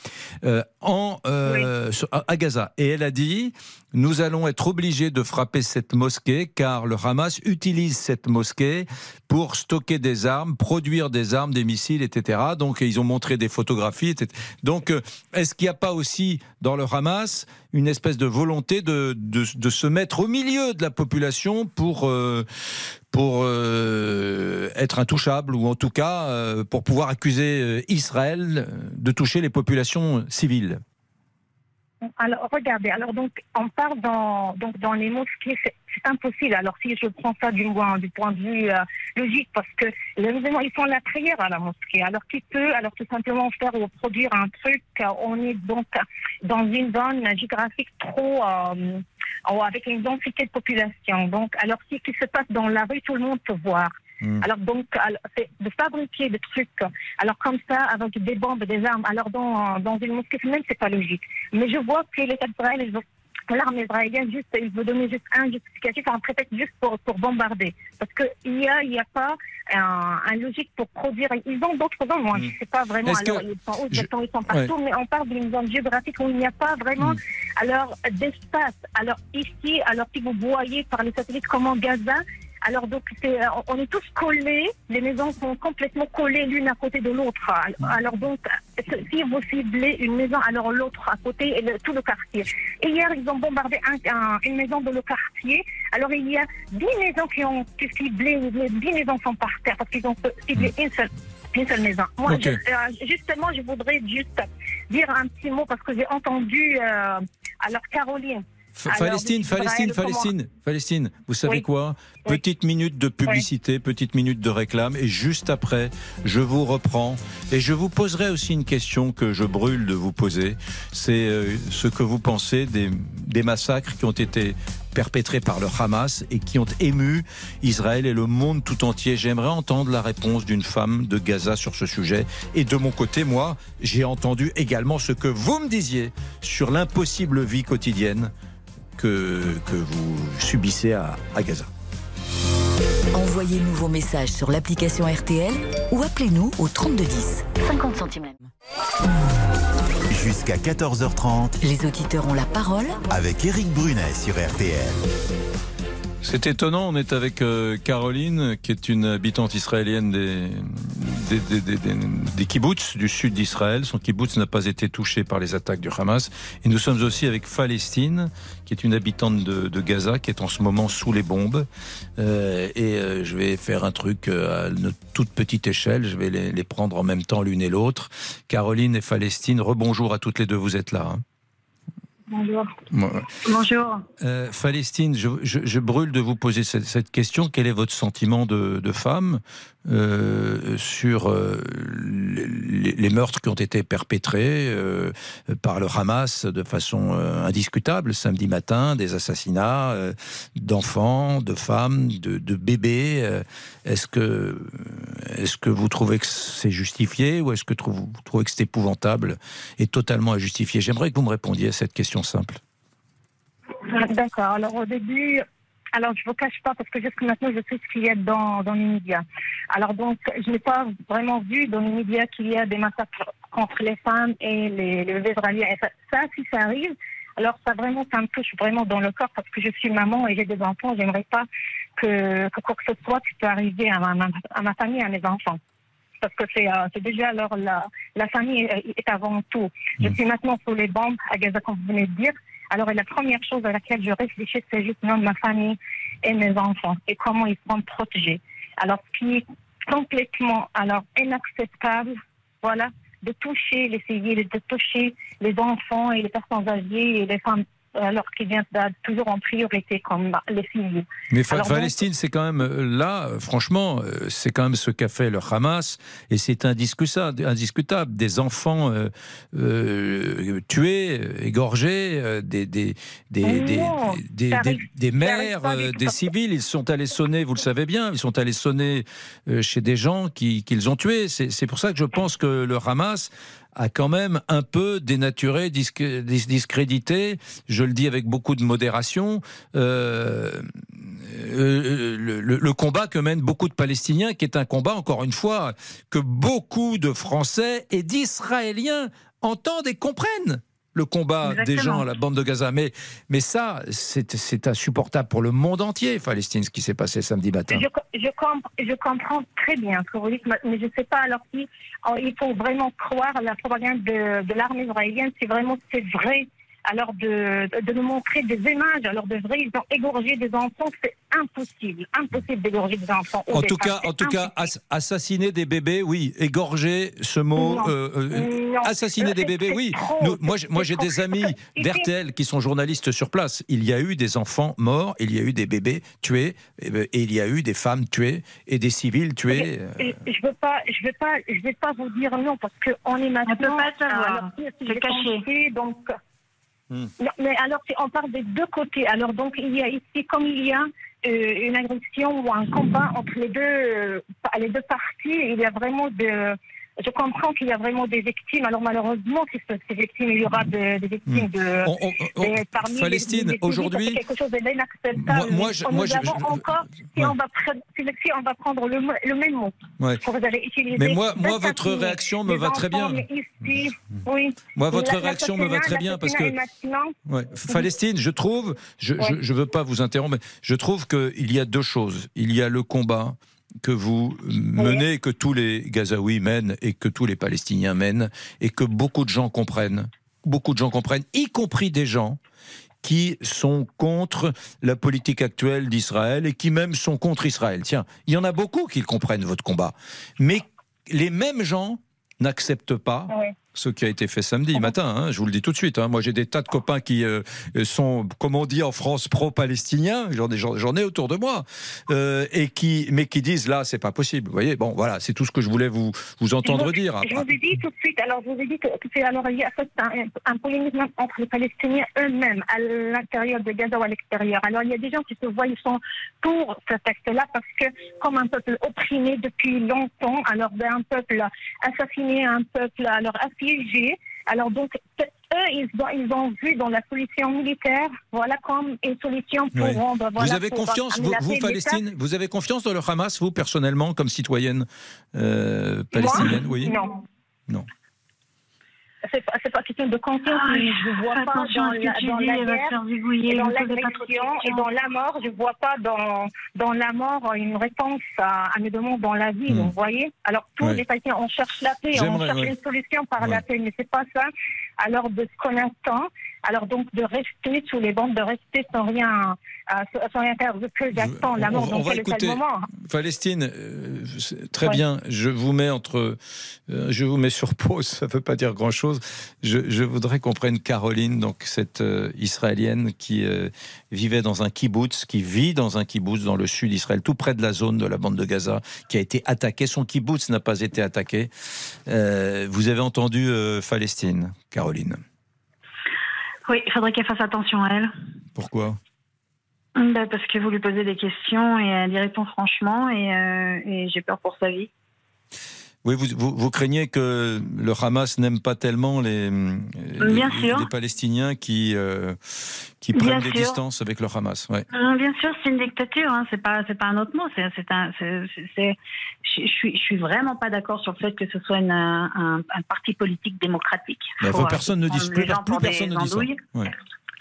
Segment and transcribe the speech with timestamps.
[0.45, 1.17] euh, en,
[2.27, 2.73] à Gaza.
[2.77, 3.53] Et elle a dit,
[3.93, 8.85] nous allons être obligés de frapper cette mosquée car le Hamas utilise cette mosquée
[9.27, 12.39] pour stocker des armes, produire des armes, des missiles, etc.
[12.57, 14.09] Donc ils ont montré des photographies.
[14.09, 14.27] etc.
[14.63, 15.01] Donc euh,
[15.33, 19.69] est-ce qu'il n'y a pas aussi dans le Hamas une espèce de volonté de, de,
[19.69, 22.45] se mettre au milieu de la population pour, euh,
[23.11, 26.27] pour euh, être intouchable ou en tout cas
[26.69, 30.79] pour pouvoir accuser Israël de toucher les populations civiles?
[32.17, 36.55] Alors, regardez, alors donc, on part dans, donc, dans les mosquées, c'est impossible.
[36.55, 38.77] Alors, si je prends ça du, point- du point de vue euh,
[39.15, 39.85] logique, parce que
[40.17, 42.01] les musulmans, ils font la prière à la mosquée.
[42.01, 45.85] Alors, qui peut, alors tout simplement faire ou produire un truc, euh, on est donc
[46.43, 48.99] dans une zone géographique trop, euh,
[49.63, 51.27] avec une densité de population.
[51.27, 53.89] Donc, alors, ce qui se passe dans la rue, tout le monde peut voir.
[54.21, 54.39] Hmm.
[54.43, 54.85] Alors donc,
[55.35, 56.69] c'est de fabriquer des trucs,
[57.17, 60.77] alors comme ça, avec des bombes, des armes, alors dans, dans une mosquée même, c'est
[60.77, 61.23] pas logique.
[61.53, 63.01] Mais je vois que l'État d'Israël, ils ont-
[63.55, 67.73] l'armée israélienne, juste, il veut donner juste un justificatif, un prétexte juste pour, pour bombarder.
[67.99, 69.35] Parce qu'il n'y a, y a pas
[69.73, 71.27] un, un logique pour produire.
[71.45, 73.11] Ils ont d'autres zones, moi, je ne sais pas vraiment.
[73.13, 76.15] Alors, que- ils sont où, je- ils sont, partout, mais on parle d'une zone géographique
[76.21, 77.17] où il n'y a pas vraiment Hmm.
[77.57, 78.77] alors d'espace.
[78.93, 82.15] Alors ici, alors si vous voyez par les satellites comment Gaza,
[82.67, 86.99] alors donc euh, on est tous collés, les maisons sont complètement collées l'une à côté
[87.01, 87.41] de l'autre.
[87.89, 88.39] Alors, donc
[89.09, 92.43] si vous ciblez une maison, alors l'autre à côté et le- tout le quartier.
[92.81, 95.63] Et hier ils ont bombardé un- un- une maison de le quartier.
[95.91, 99.49] Alors il y a 10 maisons qui ont été ciblées, les 10 maisons sont par
[99.63, 100.15] terre parce qu'ils ont
[100.47, 101.09] ciblé une seule.
[101.53, 102.03] Une seule maison.
[102.17, 102.43] Moi, Ok.
[102.43, 104.41] je- euh, justement, je voudrais juste
[104.89, 107.19] dire un petit mot parce que j'ai entendu, euh,
[107.59, 108.43] alors Caroline,
[108.97, 111.11] Palestine, Palestine, Palestine, Palestine.
[111.27, 111.61] Vous savez Oui.
[111.61, 111.95] quoi?
[112.25, 112.37] Oui.
[112.37, 115.89] Petite minute de publicité, petite minute de réclame, et juste après,
[116.25, 117.15] je vous reprends
[117.51, 120.55] et je vous poserai aussi une question que je brûle de vous poser.
[120.91, 122.89] C'est euh, ce que vous pensez des,
[123.27, 124.55] des massacres qui ont été
[124.93, 127.23] perpétrés par le Hamas et qui ont ému
[127.63, 129.15] Israël et le monde tout entier.
[129.15, 132.25] J'aimerais entendre la réponse d'une femme de Gaza sur ce sujet.
[132.55, 137.41] Et de mon côté, moi, j'ai entendu également ce que vous me disiez sur l'impossible
[137.43, 138.31] vie quotidienne
[139.01, 141.65] que, que vous subissez à, à Gaza.
[143.13, 145.53] Envoyez-nous vos messages sur l'application RTL
[145.91, 147.43] ou appelez-nous au 3210.
[147.67, 148.25] 50 centimes.
[150.23, 154.77] Jusqu'à 14h30 Les auditeurs ont la parole avec Éric Brunet sur RTL.
[156.23, 160.47] C'est étonnant, on est avec euh, Caroline, qui est une habitante israélienne des,
[161.29, 161.93] des, des, des,
[162.37, 163.85] des- kibbutz du sud d'Israël.
[163.85, 166.29] Son kibbutz n'a pas été touché par les attaques du Hamas.
[166.63, 168.29] Et nous sommes aussi avec Palestine,
[168.65, 171.65] qui est une habitante de, de Gaza, qui est en ce moment sous les bombes.
[172.17, 176.15] Euh, et euh, je vais faire un truc euh, à une toute petite échelle, je
[176.15, 178.09] vais les, les prendre en même temps l'une et l'autre.
[178.47, 181.07] Caroline et Palestine, rebonjour à toutes les deux, vous êtes là.
[181.15, 181.19] hein.
[182.31, 182.65] Bonjour.
[183.51, 183.99] Bonjour.
[184.23, 187.49] euh, Palestine, je, je- je brûle de vous poser cette, cette question.
[187.49, 189.39] Quel est votre sentiment de, de femme
[189.89, 191.59] euh, sur euh,
[192.05, 195.11] les, les meurtres qui ont été perpétrés euh,
[195.61, 199.95] par le Hamas de façon indiscutable samedi matin, des assassinats
[200.55, 203.41] d'enfants, de femmes, de, de bébés.
[203.85, 204.57] Est-ce que,
[205.29, 209.37] est-ce que vous trouvez que c'est justifié ou est-ce que vous trouvez que c'est épouvantable
[209.79, 210.79] et totalement injustifié?
[210.81, 212.55] J'aimerais que vous me répondiez à cette question simple.
[214.09, 214.51] D'accord.
[214.55, 215.41] Alors au début,
[215.91, 218.09] alors je ne vous cache pas parce que jusqu'à maintenant je sais ce qu'il y
[218.09, 219.23] a dans, dans les médias.
[219.69, 223.33] Alors donc je n'ai pas vraiment vu dans les médias qu'il y a des massacres
[223.51, 226.95] contre les femmes et les, les ça, si ça arrive,
[227.37, 230.27] alors ça vraiment ça me touche vraiment dans le corps parce que je suis maman
[230.27, 230.95] et j'ai des enfants.
[230.97, 231.43] J'aimerais pas
[231.97, 235.09] que, que quoi que ce soit qui peut arriver à ma, à ma famille, à
[235.09, 235.59] mes enfants.
[236.21, 239.69] Parce que c'est euh, c'est déjà alors la, la famille est, est avant tout.
[239.99, 242.33] Je suis maintenant sous les bombes à Gaza, comme vous venez de dire.
[242.73, 245.77] Alors, la première chose à laquelle je réfléchis, c'est justement ma famille
[246.23, 248.39] et mes enfants et comment ils seront protégés.
[248.77, 249.45] Alors, ce qui est
[249.91, 252.13] complètement alors inacceptable,
[252.63, 252.89] voilà,
[253.23, 257.65] de toucher les civils, de toucher les enfants et les personnes âgées et les femmes,
[257.93, 258.63] alors qui viennent
[259.03, 261.05] toujours en priorité comme les civils.
[261.31, 264.75] Mais Alors donc- Palestine, c'est quand même euh, là, euh, franchement, euh, c'est quand même
[264.75, 265.97] ce qu'a fait le Hamas,
[266.29, 268.13] et c'est indiscutable, indiscutable.
[268.15, 269.09] Des enfants euh,
[269.65, 272.93] euh, tués, égorgés, des des
[273.29, 276.53] des des, non, des, des- arrive- des ça mères, euh, des civils.
[276.53, 279.03] Ils sont allés sonner, vous le savez bien, ils sont allés sonner
[279.61, 281.27] chez des gens qui qu'ils ont tués.
[281.27, 283.31] C'est pour ça que je pense que le Hamas
[283.75, 289.41] a quand même un peu dénaturé, discrédité, je le dis avec beaucoup de modération,
[289.75, 290.51] euh,
[291.53, 295.23] euh, le, le- le combat que mènent beaucoup de Palestiniens, qui est un combat, encore
[295.23, 295.73] une fois,
[296.09, 299.09] que beaucoup de Français et d'Israéliens
[299.41, 300.61] entendent et comprennent
[300.93, 302.71] le combat des gens à la bande de Gaza.
[302.71, 302.91] Mais,
[303.29, 307.51] mais ça, c'est c'est insupportable pour le monde entier, Palestine, ce qui s'est passé samedi
[307.51, 307.79] matin.
[307.81, 311.05] Je, je, comp- je comprends très bien ce que vous dites, mais je ne sais
[311.05, 311.67] pas alors si
[312.09, 316.03] oh, il faut vraiment croire à la propagande de, de l'armée israélienne, si vraiment c'est
[316.13, 316.47] vrai.
[316.83, 320.89] Alors de, de nous montrer des images, alors de vrai, ils ont égorgé des enfants,
[321.03, 323.43] c'est impossible, impossible d'égorger des enfants.
[323.51, 324.53] En tout cas, en tout cas,
[324.89, 326.33] assassiner des bébés, oui.
[326.37, 329.91] Égorger, ce mot, euh, euh, assassiner des bébés, oui.
[330.41, 331.45] moi, moi, j'ai des amis
[331.77, 333.63] d'RTL qui sont journalistes sur place.
[333.67, 337.21] Il y a eu des enfants morts, il y a eu des bébés tués, et
[337.21, 339.79] il y a eu des femmes tuées et des civils tués.
[339.99, 343.29] Je veux pas, je vais pas, je vais pas vous dire non parce qu'on est
[343.29, 343.55] maintenant.
[343.73, 344.51] On peut pas savoir.
[344.57, 345.69] C'est caché.
[345.71, 345.97] Donc.
[346.91, 347.05] Hmm.
[347.39, 349.07] mais alors, on parle des deux côtés.
[349.07, 350.83] Alors, donc, il y a ici, comme il y a
[351.25, 354.19] euh, une agression ou un combat entre les deux, euh,
[354.59, 356.53] les deux parties, il y a vraiment de,
[356.99, 358.65] je comprends qu'il y a vraiment des victimes.
[358.65, 364.13] Alors malheureusement, ces victimes, il y aura des, victimes de, on, parmi Palestine aujourd'hui.
[364.13, 365.51] Quelque chose d'inacceptable.
[365.51, 366.05] Moi, je, moi,
[366.43, 366.85] encore,
[367.15, 367.45] si, on va,
[367.97, 370.17] si on va prendre le, le même mot, ouais.
[370.25, 370.97] vous allez utiliser.
[370.97, 373.13] Mais moi, moi votre réaction me va très bien.
[373.29, 373.91] Ici,
[374.25, 374.53] oui.
[374.75, 376.43] Moi, votre réaction me va très bien parce que.
[377.29, 377.43] Ouais.
[377.71, 381.65] Palestine, je trouve, je ne veux pas vous interrompre, mais je trouve qu'il y a
[381.65, 382.29] deux choses.
[382.35, 383.35] Il y a le combat
[383.81, 388.69] que vous menez, que tous les Gazaouis mènent et que tous les Palestiniens mènent et
[388.69, 390.07] que beaucoup de gens comprennent.
[390.45, 392.37] Beaucoup de gens comprennent, y compris des gens
[393.01, 397.81] qui sont contre la politique actuelle d'Israël et qui même sont contre Israël.
[397.83, 399.93] Tiens, il y en a beaucoup qui comprennent votre combat.
[400.39, 400.61] Mais
[401.09, 401.99] les mêmes gens
[402.39, 403.27] n'acceptent pas
[403.73, 405.05] ce qui a été fait samedi matin.
[405.05, 405.97] Hein, je vous le dis tout de suite.
[405.97, 406.07] Hein.
[406.07, 407.41] Moi, j'ai des tas de copains qui euh,
[407.83, 410.29] sont, comme on dit en France, pro-palestiniens.
[410.31, 411.63] J'en ai, ai autour de moi,
[412.09, 414.47] euh, et qui, mais qui disent là, c'est pas possible.
[414.47, 417.21] Vous voyez, bon, voilà, c'est tout ce que je voulais vous vous entendre dire.
[417.29, 418.19] Je vous ai dit tout de suite.
[418.21, 418.87] Alors, je vous ai dit que,
[419.23, 423.97] alors il y a un, un polémisme entre les Palestiniens eux-mêmes, à l'intérieur de Gaza
[423.97, 424.61] ou à l'extérieur.
[424.65, 425.99] Alors, il y a des gens qui se voient, ils sont
[426.41, 427.85] pour ce texte-là parce que,
[428.19, 431.43] comme un peuple opprimé depuis longtemps, alors ben, un peuple
[431.81, 433.35] assassiné, un peuple alors
[434.45, 439.17] alors donc, eux, ils ont, ils ont, vu dans la solution militaire, voilà, comme une
[439.21, 440.29] solution pour rendre.
[440.33, 444.85] vous avez confiance, vous, Palestine, vous avez confiance dans le Hamas, vous personnellement, comme citoyenne
[445.35, 446.89] euh, palestinienne, oui.
[446.89, 447.23] Non.
[447.67, 447.85] Non
[449.31, 452.39] c'est pas, pas question de confiance, ah, mais je ne vois pas dans, la, dans
[452.39, 453.03] la guerre,
[453.43, 457.53] et dans l'agression et dans la mort, je ne vois pas dans, dans la mort
[457.53, 459.77] une réponse à, à mes demandes dans la vie, hmm.
[459.77, 460.31] vous voyez?
[460.43, 463.77] Alors tous les patients, on cherche la paix, on cherche une solution par la paix,
[463.77, 464.43] mais c'est pas ça.
[464.97, 466.27] Alors de ce qu'on attend,
[466.63, 469.55] alors donc de rester sous les bandes, de rester sans rien,
[470.33, 474.23] sans rien faire, que j'attends la mort, dans quel moment Palestine, euh,
[474.71, 476.37] très bien, je vous mets entre,
[476.89, 479.19] euh, je vous mets sur pause, ça ne veut pas dire grand-chose.
[479.63, 483.45] Je, voudrais qu'on prenne Caroline, donc cette euh, Israélienne qui
[484.11, 487.53] vivait dans un kibbutz, qui vit dans un kibbutz dans le sud d'Israël, tout près
[487.53, 489.87] de la zone de la bande de Gaza, qui a été attaqué.
[489.87, 491.49] Son kibbutz n'a pas été attaqué.
[492.07, 493.49] vous avez entendu
[493.89, 495.17] Palestine, Caroline
[496.71, 498.09] oui, il faudrait qu'elle fasse attention à elle.
[498.55, 498.95] Pourquoi?
[499.93, 503.79] Bah, Parce que vous lui posez des questions et elle y répond franchement et, euh,
[503.85, 504.89] et j'ai peur pour sa vie.
[506.03, 512.33] Oui, vous, vous, craignez que le Hamas n'aime pas tellement les, les, Palestiniens qui, euh,
[512.99, 514.67] qui prennent des distances avec le Hamas.
[514.69, 514.83] Ouais.
[514.91, 516.47] bien sûr, c'est une dictature, hein.
[516.49, 517.43] c'est pas un autre mot.
[517.55, 517.69] Je,
[519.67, 523.61] suis suis vraiment pas d'accord sur le fait que ce soit un, un, parti politique
[523.61, 524.21] démocratique.
[524.51, 525.45] Faut, personne ne plus, plus
[525.79, 526.39] personne ne dit ça.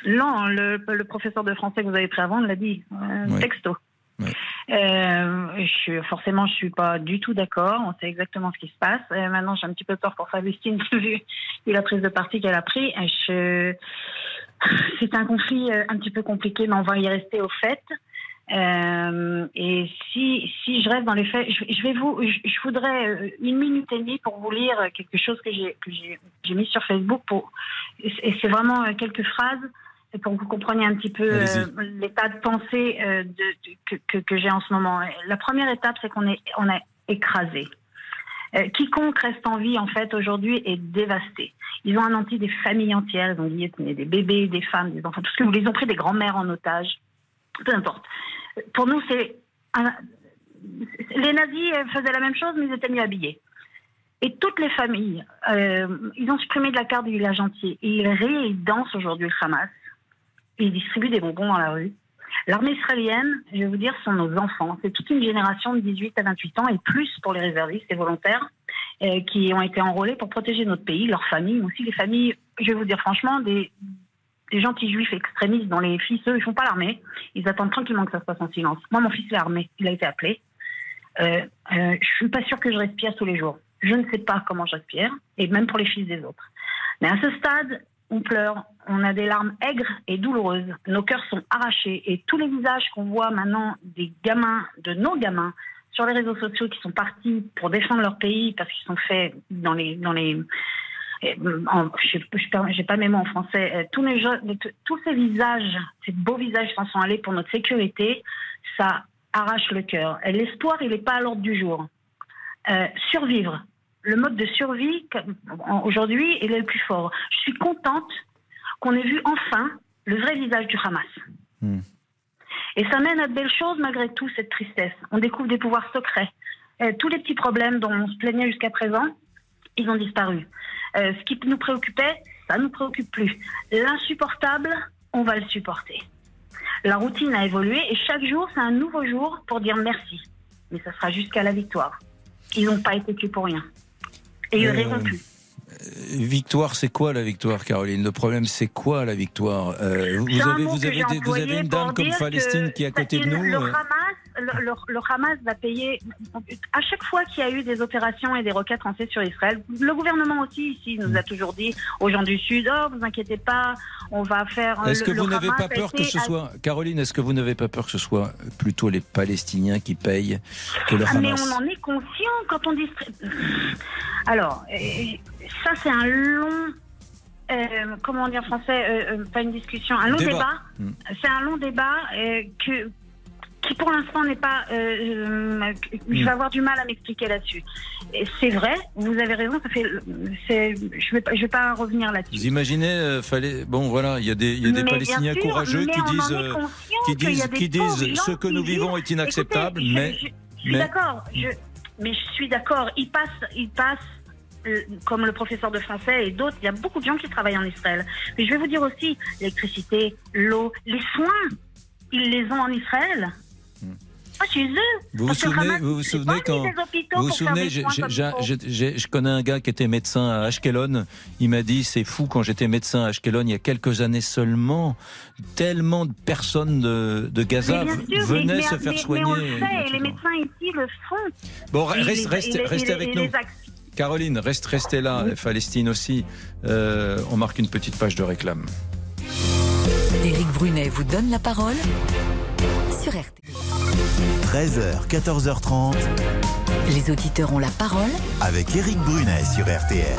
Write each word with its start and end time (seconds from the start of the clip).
Non, 0.06 0.46
le, 0.46 0.76
le, 0.76 1.04
professeur 1.04 1.44
de 1.44 1.54
français 1.54 1.82
que 1.82 1.88
vous 1.88 1.94
avez 1.94 2.08
pris 2.08 2.22
avant 2.22 2.40
l'a 2.40 2.56
dit, 2.56 2.82
euh, 2.92 3.38
texto. 3.38 3.76
Euh, 4.70 5.66
je, 5.86 6.00
forcément, 6.02 6.46
je 6.46 6.54
suis 6.54 6.70
pas 6.70 6.98
du 6.98 7.18
tout 7.18 7.34
d'accord. 7.34 7.80
On 7.86 7.92
sait 7.98 8.08
exactement 8.08 8.52
ce 8.52 8.58
qui 8.58 8.68
se 8.68 8.78
passe. 8.78 9.00
Euh, 9.10 9.28
maintenant, 9.28 9.56
j'ai 9.56 9.66
un 9.66 9.72
petit 9.72 9.84
peu 9.84 9.96
peur 9.96 10.14
pour 10.14 10.28
Faustine 10.30 10.80
vu, 10.92 11.20
la 11.66 11.82
prise 11.82 12.00
de 12.00 12.08
parti 12.08 12.40
qu'elle 12.40 12.54
a 12.54 12.62
pris. 12.62 12.92
Je... 13.26 13.74
C'est 15.00 15.14
un 15.14 15.24
conflit 15.24 15.72
euh, 15.72 15.84
un 15.88 15.98
petit 15.98 16.10
peu 16.10 16.22
compliqué, 16.22 16.66
mais 16.66 16.74
on 16.74 16.82
va 16.82 16.98
y 16.98 17.08
rester 17.08 17.40
au 17.40 17.48
fait. 17.48 17.82
Euh, 18.52 19.46
et 19.54 19.88
si, 20.12 20.52
si 20.64 20.82
je 20.82 20.88
reste 20.88 21.04
dans 21.04 21.14
les 21.14 21.24
faits, 21.24 21.48
je, 21.48 21.82
vais 21.82 21.92
vous, 21.92 22.20
je, 22.22 22.60
voudrais 22.64 23.36
une 23.40 23.56
minute 23.56 23.90
et 23.92 23.98
demie 23.98 24.18
pour 24.18 24.38
vous 24.38 24.50
lire 24.50 24.76
quelque 24.92 25.16
chose 25.18 25.40
que 25.44 25.52
j'ai 25.52 25.76
que 25.80 25.92
j'ai 26.42 26.54
mis 26.54 26.66
sur 26.66 26.82
Facebook 26.82 27.22
et 28.02 28.34
c'est 28.42 28.48
vraiment 28.48 28.92
quelques 28.94 29.22
phrases 29.22 29.70
pour 30.18 30.36
que 30.36 30.42
vous 30.42 30.48
compreniez 30.48 30.86
un 30.86 30.96
petit 30.96 31.10
peu 31.10 31.30
euh, 31.30 31.66
l'état 32.00 32.28
de 32.28 32.38
pensée 32.40 32.98
euh, 33.00 33.22
de, 33.22 33.96
que, 34.08 34.18
que, 34.18 34.36
j'ai 34.36 34.50
en 34.50 34.60
ce 34.60 34.72
moment. 34.72 35.00
La 35.26 35.36
première 35.36 35.70
étape, 35.70 35.96
c'est 36.02 36.08
qu'on 36.08 36.26
est, 36.26 36.40
on 36.58 36.68
est 36.68 36.82
écrasé. 37.08 37.68
Euh, 38.56 38.68
quiconque 38.70 39.18
reste 39.20 39.46
en 39.46 39.58
vie, 39.58 39.78
en 39.78 39.86
fait, 39.86 40.12
aujourd'hui, 40.12 40.62
est 40.64 40.76
dévasté. 40.76 41.54
Ils 41.84 41.96
ont 41.96 42.02
anéanti 42.02 42.38
des 42.38 42.48
familles 42.64 42.94
entières, 42.94 43.36
ils 43.36 43.40
ont 43.40 43.46
des 43.78 44.04
bébés, 44.04 44.48
des 44.48 44.62
femmes, 44.62 44.90
des 44.90 45.06
enfants, 45.06 45.22
tout 45.22 45.30
ce 45.30 45.36
que 45.36 45.44
vous 45.44 45.52
Ils 45.54 45.68
ont 45.68 45.72
pris 45.72 45.86
des 45.86 45.94
grands-mères 45.94 46.36
en 46.36 46.48
otage. 46.48 47.00
Peu 47.64 47.72
importe. 47.74 48.04
Pour 48.74 48.86
nous, 48.86 49.00
c'est. 49.08 49.36
Les 51.14 51.32
nazis 51.32 51.72
faisaient 51.92 52.12
la 52.12 52.20
même 52.20 52.34
chose, 52.34 52.54
mais 52.56 52.66
ils 52.66 52.72
étaient 52.72 52.88
mieux 52.88 53.02
habillés. 53.02 53.40
Et 54.22 54.36
toutes 54.36 54.58
les 54.58 54.68
familles, 54.70 55.24
ils 55.48 56.30
ont 56.30 56.38
supprimé 56.38 56.70
de 56.70 56.76
la 56.76 56.84
carte 56.84 57.06
du 57.06 57.12
village 57.12 57.40
entier. 57.40 57.78
Et 57.80 58.00
ils 58.00 58.08
rient 58.08 58.48
ils 58.48 58.64
dansent 58.64 58.94
aujourd'hui 58.94 59.28
le 59.28 59.34
Hamas 59.40 59.68
ils 60.60 60.72
distribuent 60.72 61.08
des 61.08 61.20
bonbons 61.20 61.46
dans 61.46 61.58
la 61.58 61.70
rue. 61.70 61.92
L'armée 62.46 62.72
israélienne, 62.72 63.42
je 63.52 63.58
vais 63.58 63.66
vous 63.66 63.76
dire, 63.76 63.94
sont 64.04 64.12
nos 64.12 64.36
enfants. 64.36 64.78
C'est 64.82 64.92
toute 64.92 65.10
une 65.10 65.22
génération 65.22 65.74
de 65.74 65.80
18 65.80 66.18
à 66.18 66.22
28 66.22 66.58
ans 66.58 66.68
et 66.68 66.78
plus 66.78 67.08
pour 67.22 67.32
les 67.32 67.40
réservistes 67.40 67.86
et 67.90 67.94
volontaires 67.94 68.48
euh, 69.02 69.20
qui 69.30 69.52
ont 69.52 69.62
été 69.62 69.80
enrôlés 69.80 70.16
pour 70.16 70.28
protéger 70.28 70.64
notre 70.64 70.84
pays, 70.84 71.06
leurs 71.06 71.24
familles, 71.28 71.56
mais 71.60 71.66
aussi 71.66 71.82
les 71.82 71.92
familles, 71.92 72.34
je 72.60 72.66
vais 72.66 72.74
vous 72.74 72.84
dire 72.84 72.98
franchement, 73.00 73.40
des, 73.40 73.70
gentils 74.52 74.92
juifs 74.92 75.12
extrémistes 75.12 75.68
dont 75.68 75.78
les 75.78 75.98
fils, 75.98 76.20
eux, 76.26 76.36
ils 76.36 76.42
font 76.42 76.54
pas 76.54 76.64
l'armée. 76.64 77.00
Ils 77.34 77.48
attendent 77.48 77.70
tranquillement 77.70 78.04
que 78.04 78.12
ça 78.12 78.20
se 78.20 78.24
passe 78.24 78.40
en 78.40 78.50
silence. 78.50 78.78
Moi, 78.90 79.00
mon 79.00 79.10
fils 79.10 79.30
est 79.32 79.36
armé. 79.36 79.70
Il 79.78 79.86
a 79.86 79.92
été 79.92 80.06
appelé. 80.06 80.40
Euh, 81.20 81.42
euh, 81.72 81.96
je 82.00 82.08
suis 82.16 82.28
pas 82.28 82.42
sûre 82.44 82.58
que 82.58 82.72
je 82.72 82.76
respire 82.76 83.14
tous 83.14 83.24
les 83.24 83.36
jours. 83.38 83.58
Je 83.80 83.94
ne 83.94 84.08
sais 84.10 84.18
pas 84.18 84.44
comment 84.46 84.66
je 84.66 84.76
respire, 84.76 85.12
et 85.38 85.46
même 85.46 85.66
pour 85.66 85.78
les 85.78 85.86
fils 85.86 86.06
des 86.06 86.22
autres. 86.24 86.50
Mais 87.00 87.08
à 87.08 87.16
ce 87.20 87.30
stade, 87.38 87.82
on 88.10 88.20
pleure, 88.20 88.64
on 88.88 89.02
a 89.04 89.12
des 89.12 89.26
larmes 89.26 89.54
aigres 89.62 89.90
et 90.08 90.18
douloureuses. 90.18 90.72
Nos 90.86 91.02
cœurs 91.02 91.24
sont 91.30 91.42
arrachés 91.50 92.02
et 92.12 92.22
tous 92.26 92.36
les 92.38 92.48
visages 92.48 92.84
qu'on 92.94 93.04
voit 93.04 93.30
maintenant 93.30 93.74
des 93.82 94.12
gamins, 94.24 94.66
de 94.84 94.94
nos 94.94 95.16
gamins, 95.16 95.54
sur 95.92 96.06
les 96.06 96.12
réseaux 96.14 96.36
sociaux 96.36 96.68
qui 96.68 96.80
sont 96.80 96.92
partis 96.92 97.44
pour 97.56 97.70
défendre 97.70 98.00
leur 98.02 98.18
pays 98.18 98.52
parce 98.54 98.70
qu'ils 98.72 98.86
sont 98.86 98.96
faits 99.08 99.34
dans 99.50 99.72
les 99.74 99.96
euh, 101.22 101.64
en- 101.70 101.90
je 102.02 102.76
n'ai 102.78 102.84
pas 102.84 102.96
mes 102.96 103.08
mots 103.08 103.18
en 103.18 103.24
français. 103.26 103.72
euh, 103.76 103.84
Tous, 103.92 104.02
tous 104.86 104.98
ces 105.04 105.14
visages, 105.14 105.76
ces 106.06 106.12
beaux 106.12 106.36
visages 106.38 106.72
s'en 106.74 106.86
sont 106.86 107.00
allés 107.00 107.18
pour 107.18 107.32
notre 107.34 107.50
sécurité, 107.50 108.22
ça 108.78 109.04
arrache 109.32 109.70
le 109.70 109.82
cœur. 109.82 110.18
L'espoir, 110.24 110.78
il 110.80 110.88
n'est 110.90 110.98
pas 110.98 111.14
à 111.16 111.20
l'ordre 111.20 111.42
du 111.42 111.58
jour. 111.58 111.86
Euh, 112.70 112.86
survivre. 113.10 113.62
Le 114.02 114.16
mode 114.16 114.36
de 114.36 114.46
survie, 114.46 115.06
aujourd'hui, 115.84 116.38
est 116.40 116.46
le 116.46 116.62
plus 116.62 116.78
fort. 116.80 117.10
Je 117.30 117.36
suis 117.38 117.54
contente 117.54 118.10
qu'on 118.80 118.94
ait 118.94 119.02
vu 119.02 119.20
enfin 119.24 119.70
le 120.06 120.20
vrai 120.20 120.34
visage 120.36 120.66
du 120.66 120.76
Hamas. 120.82 121.04
Hmm. 121.60 121.80
Et 122.76 122.84
ça 122.90 122.98
mène 122.98 123.20
à 123.20 123.28
de 123.28 123.34
belles 123.34 123.52
choses 123.58 123.78
malgré 123.78 124.12
tout, 124.14 124.28
cette 124.36 124.48
tristesse. 124.48 124.92
On 125.10 125.18
découvre 125.18 125.48
des 125.48 125.58
pouvoirs 125.58 125.90
secrets. 125.92 126.30
Euh, 126.82 126.92
tous 126.98 127.08
les 127.08 127.18
petits 127.18 127.34
problèmes 127.34 127.78
dont 127.78 127.92
on 127.92 128.08
se 128.08 128.16
plaignait 128.16 128.46
jusqu'à 128.46 128.70
présent, 128.70 129.04
ils 129.76 129.88
ont 129.90 129.96
disparu. 129.96 130.48
Euh, 130.96 131.12
ce 131.18 131.24
qui 131.24 131.38
nous 131.46 131.58
préoccupait, 131.58 132.22
ça 132.48 132.56
ne 132.56 132.64
nous 132.64 132.70
préoccupe 132.70 133.10
plus. 133.10 133.38
L'insupportable, 133.70 134.74
on 135.12 135.22
va 135.24 135.36
le 135.36 135.46
supporter. 135.48 136.02
La 136.84 136.96
routine 136.96 137.34
a 137.34 137.44
évolué 137.44 137.78
et 137.90 137.96
chaque 138.06 138.24
jour, 138.24 138.48
c'est 138.54 138.60
un 138.60 138.70
nouveau 138.70 139.04
jour 139.04 139.44
pour 139.46 139.60
dire 139.60 139.76
merci. 139.76 140.20
Mais 140.70 140.80
ça 140.80 140.92
sera 140.92 141.10
jusqu'à 141.10 141.42
la 141.42 141.52
victoire. 141.52 141.98
Ils 142.56 142.64
n'ont 142.64 142.80
pas 142.80 142.94
été 142.94 143.14
tués 143.14 143.28
pour 143.28 143.44
rien. 143.44 143.62
Et 144.52 144.66
Euh, 144.66 144.72
rêveront 144.72 145.00
plus. 145.00 145.20
Victoire, 146.10 146.74
c'est 146.74 146.88
quoi 146.90 147.12
la 147.12 147.22
victoire, 147.22 147.64
Caroline? 147.64 148.02
Le 148.02 148.12
problème, 148.12 148.44
c'est 148.44 148.66
quoi 148.66 149.04
la 149.04 149.14
victoire? 149.14 149.76
Euh, 149.80 150.18
Vous 150.18 150.40
avez, 150.48 150.64
mot 150.64 150.70
vous 150.72 150.78
que 150.80 150.86
avez, 150.86 150.96
j'ai 150.96 151.04
des- 151.04 151.14
vous 151.14 151.18
employé 151.20 151.42
avez 151.44 151.56
une 151.60 151.68
dame 151.68 151.94
comme 151.94 152.10
Palestine 152.18 152.68
que 152.68 152.72
qui 152.74 152.82
est 152.82 152.86
à 152.86 152.90
côté 152.90 153.18
de 153.20 153.24
nous. 153.26 153.42
Le 153.42 153.54
euh, 153.54 153.68
Hamas, 153.68 153.74
le, 154.40 154.64
le- 154.64 154.72
le 154.94 155.00
Hamas 155.08 155.38
va 155.44 155.54
payer. 155.54 155.98
À 156.72 156.80
chaque 156.80 157.02
fois 157.04 157.24
qu'il 157.24 157.44
y 157.44 157.46
a 157.46 157.50
eu 157.50 157.62
des 157.62 157.80
opérations 157.80 158.34
et 158.36 158.42
des 158.42 158.50
roquettes 158.50 158.82
lancées 158.84 159.08
sur 159.10 159.22
Israël, 159.22 159.62
le 159.80 159.94
gouvernement 159.94 160.40
aussi 160.42 160.72
ici 160.72 160.98
nous 160.98 161.16
a 161.16 161.22
toujours 161.22 161.52
dit 161.52 161.74
aux 162.00 162.10
gens 162.10 162.22
du 162.22 162.38
Sud 162.38 162.70
oh, 162.72 162.88
vous 162.92 163.04
inquiétez 163.04 163.36
pas, 163.36 163.74
on 164.10 164.22
va 164.22 164.44
faire. 164.46 164.86
Est-ce 164.86 165.04
le- 165.04 165.12
que 165.14 165.20
vous 165.20 165.26
n'avez 165.28 165.48
pas 165.48 165.68
peur 165.68 165.92
que 165.92 166.02
ce 166.02 166.18
à- 166.18 166.22
soit, 166.22 166.52
Caroline, 166.62 166.98
est-ce 166.98 167.12
que 167.12 167.20
vous 167.20 167.32
n'avez 167.32 167.54
pas 167.54 167.68
peur 167.68 167.84
que 167.84 167.90
ce 167.90 167.98
soit 167.98 168.32
plutôt 168.58 168.88
les 168.88 169.00
Palestiniens 169.00 169.80
qui 169.80 169.94
payent 169.94 170.38
que 170.88 170.96
le 170.96 171.04
Ah, 171.06 171.18
mais 171.20 171.28
Hamas 171.28 171.48
on 171.52 171.62
en 171.62 171.66
est 171.66 171.80
conscient 171.80 172.36
quand 172.48 172.66
on 172.66 172.72
dit. 172.72 172.88
Alors, 174.26 174.64
euh, 174.72 174.76
ça, 175.64 175.70
c'est 175.82 175.90
un 175.90 176.04
long. 176.06 176.66
euh, 177.50 177.96
comment 178.02 178.28
dire 178.28 178.42
en 178.42 178.46
français 178.46 178.84
euh, 178.88 179.18
euh, 179.18 179.24
Pas 179.32 179.42
une 179.42 179.52
discussion, 179.52 179.96
un 179.98 180.08
long 180.10 180.16
Débat. 180.18 180.32
débat. 180.32 180.52
Hmm. 180.78 180.90
C'est 181.20 181.28
un 181.28 181.40
long 181.40 181.56
débat 181.56 181.96
euh, 182.16 182.42
que, 182.64 182.90
qui, 183.62 183.74
pour 183.74 183.90
l'instant, 183.90 184.24
n'est 184.24 184.36
pas. 184.36 184.64
euh, 184.70 184.74
euh, 184.74 185.72
je 185.92 185.96
Hmm. 186.20 186.24
vais 186.24 186.30
avoir 186.30 186.50
du 186.50 186.60
mal 186.60 186.78
à 186.78 186.84
m'expliquer 186.84 187.26
là-dessus. 187.26 187.62
C'est 188.40 188.48
vrai, 188.50 188.74
vous 188.96 189.12
avez 189.18 189.34
raison, 189.34 189.60
ça 189.62 189.68
fait. 189.68 189.82
Je 189.84 190.52
ne 190.54 191.12
vais, 191.12 191.20
pas- 191.20 191.34
je 191.34 191.40
vais 191.42 191.48
pas 191.48 191.74
revenir 191.74 192.10
là-dessus. 192.12 192.36
Vous 192.36 192.46
imaginez, 192.46 192.88
euh, 192.90 193.22
fallait, 193.22 193.64
bon 193.66 193.88
voilà, 193.88 194.18
il 194.18 194.26
y 194.26 194.30
a 194.30 194.34
des, 194.34 194.54
y 194.56 194.66
a 194.68 194.72
des 194.72 194.84
Palestiniens 194.84 195.34
sûr, 195.34 195.42
courageux 195.42 195.86
qui 195.86 196.02
disent, 196.10 196.32
euh, 196.32 196.54
qui 197.06 197.16
disent, 197.16 197.48
qui 197.48 197.68
disent, 197.68 198.14
ce 198.24 198.32
que 198.32 198.48
nous 198.48 198.62
vivons 198.64 198.96
est 198.96 199.10
inacceptable, 199.10 199.80
Écoutez, 199.80 199.94
mais, 199.94 200.12
je, 200.14 200.18
suis 200.18 200.72
mais- 200.72 200.78
d'accord. 200.78 201.24
Mais 202.02 202.14
je 202.14 202.32
suis 202.32 202.48
d'accord. 202.48 202.90
Il 202.96 203.10
passe, 203.10 203.28
il 203.54 203.68
passe. 203.70 203.98
euh, 204.66 204.80
Comme 205.06 205.24
le 205.24 205.32
professeur 205.32 205.70
de 205.70 205.78
français 205.78 206.26
et 206.28 206.30
d'autres, 206.32 206.56
il 206.62 206.66
y 206.66 206.68
a 206.68 206.72
beaucoup 206.72 207.00
de 207.00 207.04
gens 207.06 207.16
qui 207.16 207.28
travaillent 207.28 207.56
en 207.58 207.64
Israël. 207.64 208.04
Mais 208.36 208.44
je 208.46 208.50
vais 208.50 208.58
vous 208.58 208.66
dire 208.66 208.82
aussi, 208.82 209.16
l'électricité, 209.40 210.14
l'eau, 210.34 210.70
les 210.86 211.00
soins, 211.14 211.48
ils 212.12 212.28
les 212.30 212.44
ont 212.52 212.60
en 212.60 212.68
Israël. 212.68 213.30
Pas 214.40 214.46
chez 214.46 214.64
eux. 214.64 214.74
Vous 215.12 215.26
vous 215.26 215.34
souvenez, 215.34 215.78
vous 215.80 215.96
vous 215.96 216.02
quand, 216.46 216.62
vous 217.16 217.22
vous 217.24 217.30
souvenez, 217.30 217.68
je 217.68 219.06
connais 219.06 219.28
un 219.28 219.42
gars 219.42 219.60
qui 219.60 219.68
était 219.68 219.86
médecin 219.86 220.30
à 220.30 220.40
Ashkelon. 220.46 221.04
Il 221.40 221.50
m'a 221.50 221.62
dit, 221.62 221.84
c'est 221.84 222.04
fou 222.04 222.26
quand 222.26 222.42
j'étais 222.42 222.66
médecin 222.66 223.04
à 223.04 223.08
Ashkelon 223.08 223.42
il 223.42 223.50
y 223.50 223.54
a 223.54 223.58
quelques 223.58 224.00
années 224.00 224.22
seulement, 224.22 224.96
tellement 225.56 226.06
de 226.06 226.12
personnes 226.24 226.80
de, 226.80 227.28
de 227.30 227.42
Gaza 227.42 227.84
sûr, 227.84 227.96
venaient 228.24 228.54
mais- 228.56 228.62
se 228.62 228.74
mais- 228.76 228.80
faire 228.80 228.92
mais 228.92 228.98
soigner. 228.98 229.24
on 229.26 229.34
le 229.34 229.58
fait, 229.58 229.88
et 229.88 229.92
les 229.92 230.00
médecins 230.00 230.34
ici 230.38 230.72
le 230.74 230.86
font. 231.08 231.16
Bon, 231.72 231.84
reste, 231.84 232.30
les- 232.30 232.64
restez 232.64 232.92
avec 232.94 233.14
nous. 233.14 233.28
Caroline, 233.94 234.38
reste, 234.38 234.64
restez 234.66 235.02
là, 235.02 235.26
Palestine 235.42 235.90
aussi. 235.90 236.24
Euh, 236.64 237.18
on 237.30 237.36
marque 237.36 237.58
une 237.58 237.68
petite 237.68 237.98
page 237.98 238.14
de 238.14 238.22
réclame. 238.22 238.64
Éric 240.24 240.46
Brunet 240.54 240.88
vous 240.88 241.04
donne 241.04 241.28
la 241.30 241.38
parole 241.38 241.74
sur 243.10 243.20
RT. 243.20 243.42
13h, 244.52 245.06
14h30 245.08 245.96
Les 246.94 247.10
auditeurs 247.10 247.52
ont 247.52 247.58
la 247.58 247.70
parole 247.70 248.10
avec 248.40 248.74
Éric 248.74 248.98
Brunet 248.98 249.44
sur 249.54 249.64
RTL. 249.64 250.16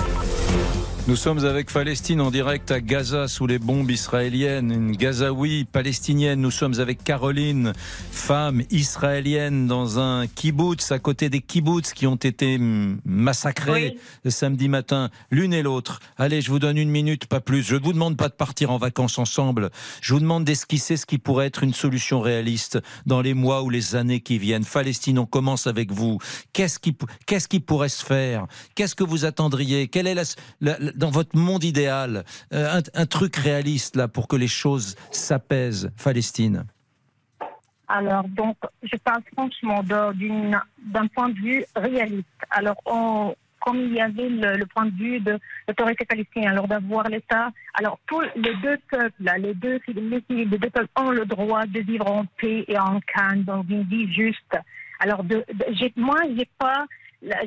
Nous 1.07 1.15
sommes 1.15 1.43
avec 1.45 1.71
Palestine 1.73 2.21
en 2.21 2.29
direct 2.29 2.69
à 2.69 2.79
Gaza 2.79 3.27
sous 3.27 3.47
les 3.47 3.57
bombes 3.57 3.89
israéliennes, 3.89 4.71
une 4.71 4.91
Gazaoui 4.95 5.65
palestinienne. 5.65 6.39
Nous 6.39 6.51
sommes 6.51 6.79
avec 6.79 7.03
Caroline, 7.03 7.73
femme 8.11 8.61
israélienne 8.69 9.65
dans 9.65 9.99
un 9.99 10.27
kibbutz 10.27 10.91
à 10.91 10.99
côté 10.99 11.29
des 11.29 11.41
kibbutz 11.41 11.93
qui 11.93 12.05
ont 12.05 12.15
été 12.15 12.57
massacrés 13.03 13.93
Oui. 13.95 13.99
le 14.23 14.29
samedi 14.31 14.69
matin, 14.69 15.09
l'une 15.31 15.53
et 15.53 15.63
l'autre. 15.63 15.99
Allez, 16.17 16.39
je 16.39 16.51
vous 16.51 16.59
donne 16.59 16.77
une 16.77 16.91
minute, 16.91 17.25
pas 17.25 17.41
plus. 17.41 17.63
Je 17.63 17.75
ne 17.75 17.83
vous 17.83 17.93
demande 17.93 18.15
pas 18.15 18.29
de 18.29 18.35
partir 18.35 18.69
en 18.71 18.77
vacances 18.77 19.17
ensemble. 19.17 19.71
Je 20.01 20.13
vous 20.13 20.19
demande 20.19 20.45
d'esquisser 20.45 20.97
ce 20.97 21.07
qui 21.07 21.17
pourrait 21.17 21.47
être 21.47 21.63
une 21.63 21.73
solution 21.73 22.21
réaliste 22.21 22.77
dans 23.07 23.21
les 23.21 23.33
mois 23.33 23.63
ou 23.63 23.71
les 23.71 23.95
années 23.95 24.21
qui 24.21 24.37
viennent. 24.37 24.63
Palestine, 24.65 25.17
on 25.17 25.25
commence 25.25 25.65
avec 25.65 25.91
vous. 25.91 26.19
Qu'est-ce 26.53 26.77
qui, 26.79 26.91
pou- 26.93 27.07
qu'est-ce 27.25 27.47
qui 27.47 27.59
pourrait 27.59 27.89
se 27.89 28.05
faire? 28.05 28.45
Qu'est-ce 28.75 28.95
que 28.95 29.03
vous 29.03 29.25
attendriez? 29.25 29.87
Quelle 29.87 30.05
est 30.07 30.13
la, 30.15 30.23
la- 30.61 30.77
dans 30.95 31.11
votre 31.11 31.37
monde 31.37 31.63
idéal 31.63 32.23
euh, 32.53 32.81
un, 32.93 33.05
truc 33.05 33.35
réaliste 33.35 33.95
là 33.95 34.07
pour 34.07 34.27
que 34.27 34.35
les 34.35 34.47
choses 34.47 34.95
s'apaisent, 35.11 35.91
Palestine 36.03 36.65
Alors, 37.87 38.27
donc, 38.27 38.57
je 38.83 38.95
parle 38.97 39.21
franchement 39.33 39.83
d'un 39.83 41.07
point 41.07 41.29
de 41.29 41.39
vue 41.39 41.65
réaliste. 41.75 42.25
Alors, 42.49 42.77
comme 43.61 43.77
il 43.77 43.93
y 43.93 44.01
avait 44.01 44.29
le, 44.29 44.65
point 44.65 44.85
de 44.85 44.95
vue 44.95 45.19
de 45.19 45.39
l'autorité 45.67 46.05
palestinienne, 46.05 46.51
alors 46.51 46.67
d'avoir 46.67 47.07
l'État, 47.07 47.51
alors 47.75 47.99
tous 48.07 48.21
les 48.35 48.55
deux 48.55 48.77
peuples, 48.89 49.31
les 49.37 49.53
deux, 49.53 49.79
les, 49.87 50.45
deux 50.45 50.57
peuples 50.57 50.87
ont 50.97 51.11
le 51.11 51.25
droit 51.25 51.65
de 51.65 51.79
vivre 51.79 52.09
en 52.09 52.25
paix 52.39 52.65
et 52.67 52.77
en 52.77 52.99
calme, 53.01 53.43
dans 53.43 53.63
une 53.69 53.83
vie 53.83 54.11
juste. 54.11 54.57
Alors, 54.99 55.23
de, 55.23 55.43
de- 55.53 55.91
moi, 55.95 56.17
j'ai 56.37 56.47
pas, 56.57 56.85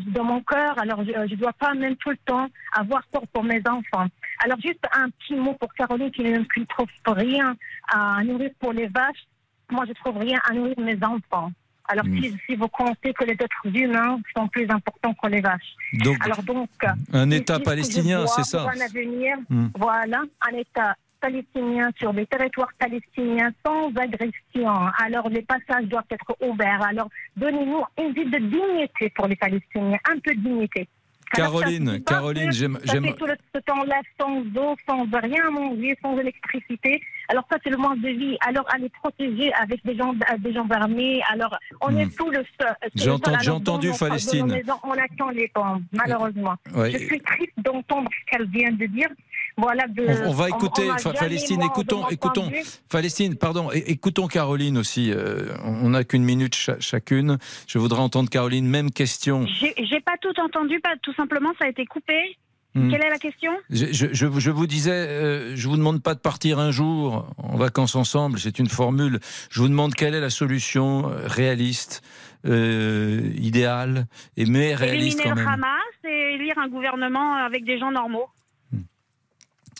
dans 0.06 0.24
mon 0.24 0.40
cœur, 0.42 0.78
alors 0.78 1.02
je 1.04 1.10
ne 1.34 1.36
dois 1.36 1.52
pas 1.52 1.74
même 1.74 1.96
tout 1.96 2.10
le 2.10 2.16
temps 2.24 2.48
avoir 2.72 3.02
peur 3.08 3.22
pour 3.32 3.42
mes 3.42 3.60
enfants. 3.68 4.06
Alors, 4.44 4.60
juste 4.60 4.84
un 4.92 5.08
petit 5.10 5.34
mot 5.34 5.54
pour 5.54 5.72
Caroline 5.74 6.10
qui 6.10 6.22
ne 6.22 6.38
ne 6.38 6.64
trouve 6.66 6.88
rien 7.06 7.56
à 7.88 8.22
nourrir 8.24 8.50
pour 8.60 8.72
les 8.72 8.86
vaches 8.88 9.24
moi, 9.70 9.84
je 9.88 9.94
trouve 9.94 10.18
rien 10.18 10.38
à 10.48 10.52
nourrir 10.52 10.78
mes 10.78 10.98
enfants. 11.02 11.50
Alors, 11.88 12.04
Mm. 12.04 12.22
si, 12.22 12.36
si 12.46 12.54
vous 12.54 12.68
comptez 12.68 13.12
que 13.14 13.24
les 13.24 13.32
êtres 13.32 13.66
humains 13.74 14.20
sont 14.36 14.46
plus 14.48 14.66
importants 14.70 15.14
que 15.14 15.28
les 15.28 15.40
vaches. 15.40 15.74
Donc, 15.94 16.18
Alors, 16.24 16.42
donc. 16.42 16.68
un 17.12 17.30
État 17.30 17.58
palestinien, 17.60 18.26
c'est 18.26 18.44
ça 18.44 18.62
un 18.70 18.80
avenir, 18.80 19.36
Mm. 19.48 19.68
voilà, 19.76 20.22
un 20.50 20.56
État 20.56 20.94
palestinien 21.28 21.90
sur 21.98 22.12
des 22.12 22.26
territoires 22.26 22.72
palestiniens 22.78 23.50
sans 23.64 23.88
agression. 23.96 24.68
Alors, 25.04 25.28
les 25.30 25.42
passages 25.42 25.86
doivent 25.86 26.10
être 26.10 26.30
ouverts. 26.48 26.82
Alors, 26.82 27.08
donnez-nous 27.36 27.82
une 27.98 28.12
vie 28.12 28.26
de 28.30 28.38
dignité 28.38 29.10
pour 29.16 29.26
les 29.26 29.36
Palestiniens, 29.36 29.98
un 30.12 30.18
peu 30.18 30.34
de 30.34 30.40
dignité. 30.40 30.86
Caroline, 31.32 32.00
Caroline, 32.04 32.52
j'aime- 32.52 32.78
tout 33.18 33.26
le- 33.26 33.34
ce 33.54 33.60
temps-là 33.62 34.00
sans 34.20 34.38
eau, 34.62 34.76
sans 34.86 35.04
rien 35.20 35.50
manger, 35.50 35.96
sans 36.00 36.16
électricité. 36.18 37.02
Alors 37.28 37.44
ça, 37.50 37.56
c'est 37.64 37.70
le 37.70 37.76
manque 37.78 37.98
de 38.00 38.10
vie. 38.10 38.36
Alors, 38.46 38.64
aller 38.72 38.88
protéger 39.02 39.52
avec 39.54 39.84
des 39.84 39.96
gens, 39.96 40.14
des 40.38 40.52
gens 40.52 40.68
armés. 40.70 41.20
Alors, 41.32 41.56
on 41.80 41.90
Hmm. 41.90 41.98
est 42.02 42.16
tout 42.16 42.30
le 42.30 42.44
seul. 42.60 42.72
J'ai 42.94 43.10
entendu- 43.50 43.90
Palestine. 43.98 44.62
On 44.84 44.92
attend 44.92 45.30
les 45.30 45.50
bombes, 45.54 45.82
malheureusement. 45.92 46.54
Ouais. 46.72 46.92
Je 46.92 46.98
suis 46.98 47.20
triste 47.20 47.54
d'entendre 47.56 48.08
ce 48.16 48.30
qu'elle 48.30 48.48
vient 48.50 48.70
de 48.70 48.86
dire. 48.86 49.08
Voilà, 49.56 49.86
de, 49.86 50.04
On, 50.24 50.30
on 50.30 50.32
va 50.32 50.48
écouter, 50.48 50.88
Palestine, 51.18 51.62
écoutons, 51.62 52.08
écoutons, 52.08 52.50
Palestine, 52.90 53.36
pardon, 53.36 53.70
écoutons 53.72 54.26
Caroline 54.26 54.76
aussi. 54.78 55.12
euh, 55.12 55.54
on 55.64 55.90
n'a 55.90 56.02
qu'une 56.02 56.24
minute 56.24 56.54
cha- 56.56 56.80
chacune. 56.80 57.38
Je 57.68 57.78
voudrais 57.78 58.00
entendre 58.00 58.28
Caroline, 58.28 58.66
même 58.66 58.90
question. 58.90 59.46
J'ai 59.46 60.00
pas 60.00 60.16
tout 60.20 60.38
entendu, 60.40 60.80
pas 60.80 60.94
tout 61.02 61.14
simplement, 61.14 61.50
ça 61.58 61.66
a 61.66 61.68
été 61.68 61.86
coupé. 61.86 62.36
Hmm. 62.76 62.90
Quelle 62.90 63.04
est 63.04 63.10
la 63.10 63.18
question? 63.18 63.52
Je, 63.70 63.86
je- 63.92 64.06
je- 64.12 64.40
je 64.40 64.50
vous 64.50 64.66
disais, 64.66 64.90
euh, 64.90 65.54
je 65.54 65.68
vous 65.68 65.76
demande 65.76 66.02
pas 66.02 66.14
de 66.14 66.18
partir 66.18 66.58
un 66.58 66.72
jour 66.72 67.28
en 67.38 67.56
vacances 67.56 67.94
ensemble, 67.94 68.40
c'est 68.40 68.58
une 68.58 68.68
formule. 68.68 69.20
Je 69.50 69.60
vous 69.60 69.68
demande 69.68 69.94
quelle 69.94 70.16
est 70.16 70.20
la 70.20 70.30
solution 70.30 71.08
euh, 71.08 71.28
réaliste, 71.28 72.02
euh, 72.46 73.30
idéale, 73.36 74.06
et 74.36 74.46
mais 74.46 74.74
réaliste 74.74 75.20
Éliminer 75.20 75.22
quand 75.22 75.30
le 75.30 75.44
même. 75.44 75.54
Hamas 75.54 75.80
et 76.04 76.34
élire 76.34 76.58
un 76.58 76.66
gouvernement 76.68 77.34
avec 77.36 77.64
des 77.64 77.78
gens 77.78 77.92
normaux. 77.92 78.26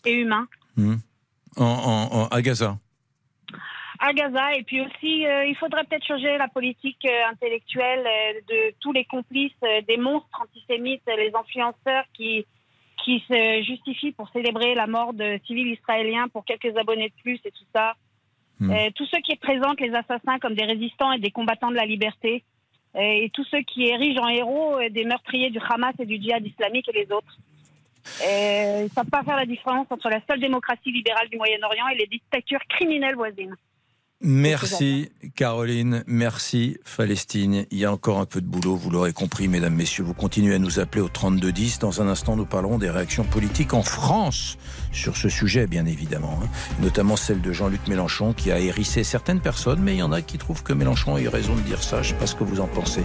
Et 0.04 0.12
humain. 0.12 0.46
Hmm. 0.76 0.96
En, 1.56 1.64
en- 1.64 2.16
en- 2.22 2.26
à 2.28 2.42
Gaza. 2.42 2.76
à 4.00 4.12
Gaza. 4.12 4.54
Et 4.56 4.62
puis 4.64 4.80
aussi, 4.80 5.26
euh, 5.26 5.46
il 5.46 5.56
faudrait 5.56 5.84
peut-être 5.84 6.06
changer 6.06 6.36
la 6.36 6.48
politique 6.48 7.04
euh, 7.06 7.30
intellectuelle 7.32 8.04
euh, 8.06 8.40
de 8.48 8.74
tous 8.80 8.92
les 8.92 9.04
complices 9.04 9.52
des 9.88 9.96
monstres 9.96 10.28
antisémites, 10.42 11.02
les 11.06 11.32
influenceurs 11.34 12.04
qui, 12.12 12.44
qui 13.04 13.22
se 13.28 13.62
justifient 13.62 14.12
pour 14.12 14.28
célébrer 14.30 14.74
la 14.74 14.86
mort 14.86 15.14
de 15.14 15.38
civils 15.46 15.68
israéliens 15.72 16.28
pour 16.28 16.44
quelques 16.44 16.76
abonnés 16.76 17.08
de 17.08 17.22
plus 17.22 17.40
et 17.44 17.50
tout 17.50 17.64
ça. 17.74 17.94
Hmm. 18.60 18.72
Tous 18.94 19.06
ceux 19.06 19.20
qui 19.20 19.36
présentent 19.36 19.80
les 19.80 19.94
assassins 19.94 20.38
comme 20.40 20.54
des 20.54 20.64
résistants 20.64 21.12
et 21.12 21.18
des 21.18 21.30
combattants 21.30 21.70
de 21.70 21.76
la 21.76 21.86
liberté. 21.86 22.44
Et 22.96 23.28
tous 23.34 23.44
ceux 23.50 23.62
qui 23.62 23.86
érigent 23.88 24.20
en 24.22 24.28
héros 24.28 24.78
des 24.90 25.04
meurtriers 25.04 25.50
du 25.50 25.58
Hamas 25.58 25.94
et 25.98 26.06
du 26.06 26.16
djihad 26.22 26.46
islamique 26.46 26.88
et 26.88 26.92
les 27.04 27.10
autres. 27.10 27.36
Euh, 28.26 28.80
ils 28.80 28.84
ne 28.84 28.88
savent 28.88 29.10
pas 29.10 29.22
faire 29.22 29.36
la 29.36 29.46
différence 29.46 29.86
entre 29.90 30.08
la 30.08 30.20
seule 30.28 30.40
démocratie 30.40 30.92
libérale 30.92 31.28
du 31.28 31.36
Moyen-Orient 31.36 31.88
et 31.88 31.96
les 31.96 32.06
dictatures 32.06 32.64
criminelles 32.68 33.16
voisines. 33.16 33.56
Merci 34.26 35.10
Caroline, 35.36 36.02
merci 36.06 36.78
Palestine. 36.96 37.66
Il 37.70 37.76
y 37.76 37.84
a 37.84 37.92
encore 37.92 38.20
un 38.20 38.24
peu 38.24 38.40
de 38.40 38.46
boulot, 38.46 38.74
vous 38.74 38.88
l'aurez 38.88 39.12
compris, 39.12 39.48
mesdames, 39.48 39.74
messieurs. 39.74 40.02
Vous 40.02 40.14
continuez 40.14 40.54
à 40.54 40.58
nous 40.58 40.80
appeler 40.80 41.02
au 41.02 41.08
3210. 41.10 41.78
Dans 41.78 42.00
un 42.00 42.08
instant, 42.08 42.34
nous 42.34 42.46
parlerons 42.46 42.78
des 42.78 42.88
réactions 42.88 43.24
politiques 43.24 43.74
en 43.74 43.82
France 43.82 44.56
sur 44.92 45.18
ce 45.18 45.28
sujet, 45.28 45.66
bien 45.66 45.84
évidemment. 45.84 46.40
hein. 46.42 46.48
Notamment 46.80 47.16
celle 47.16 47.42
de 47.42 47.52
Jean-Luc 47.52 47.86
Mélenchon 47.86 48.32
qui 48.32 48.50
a 48.50 48.58
hérissé 48.58 49.04
certaines 49.04 49.40
personnes, 49.40 49.80
mais 49.82 49.92
il 49.92 49.98
y 49.98 50.02
en 50.02 50.12
a 50.12 50.22
qui 50.22 50.38
trouvent 50.38 50.62
que 50.62 50.72
Mélenchon 50.72 51.16
a 51.16 51.20
eu 51.20 51.28
raison 51.28 51.54
de 51.54 51.60
dire 51.60 51.82
ça. 51.82 52.00
Je 52.00 52.08
ne 52.08 52.14
sais 52.14 52.20
pas 52.20 52.26
ce 52.26 52.34
que 52.34 52.44
vous 52.44 52.60
en 52.60 52.66
pensez. 52.66 53.04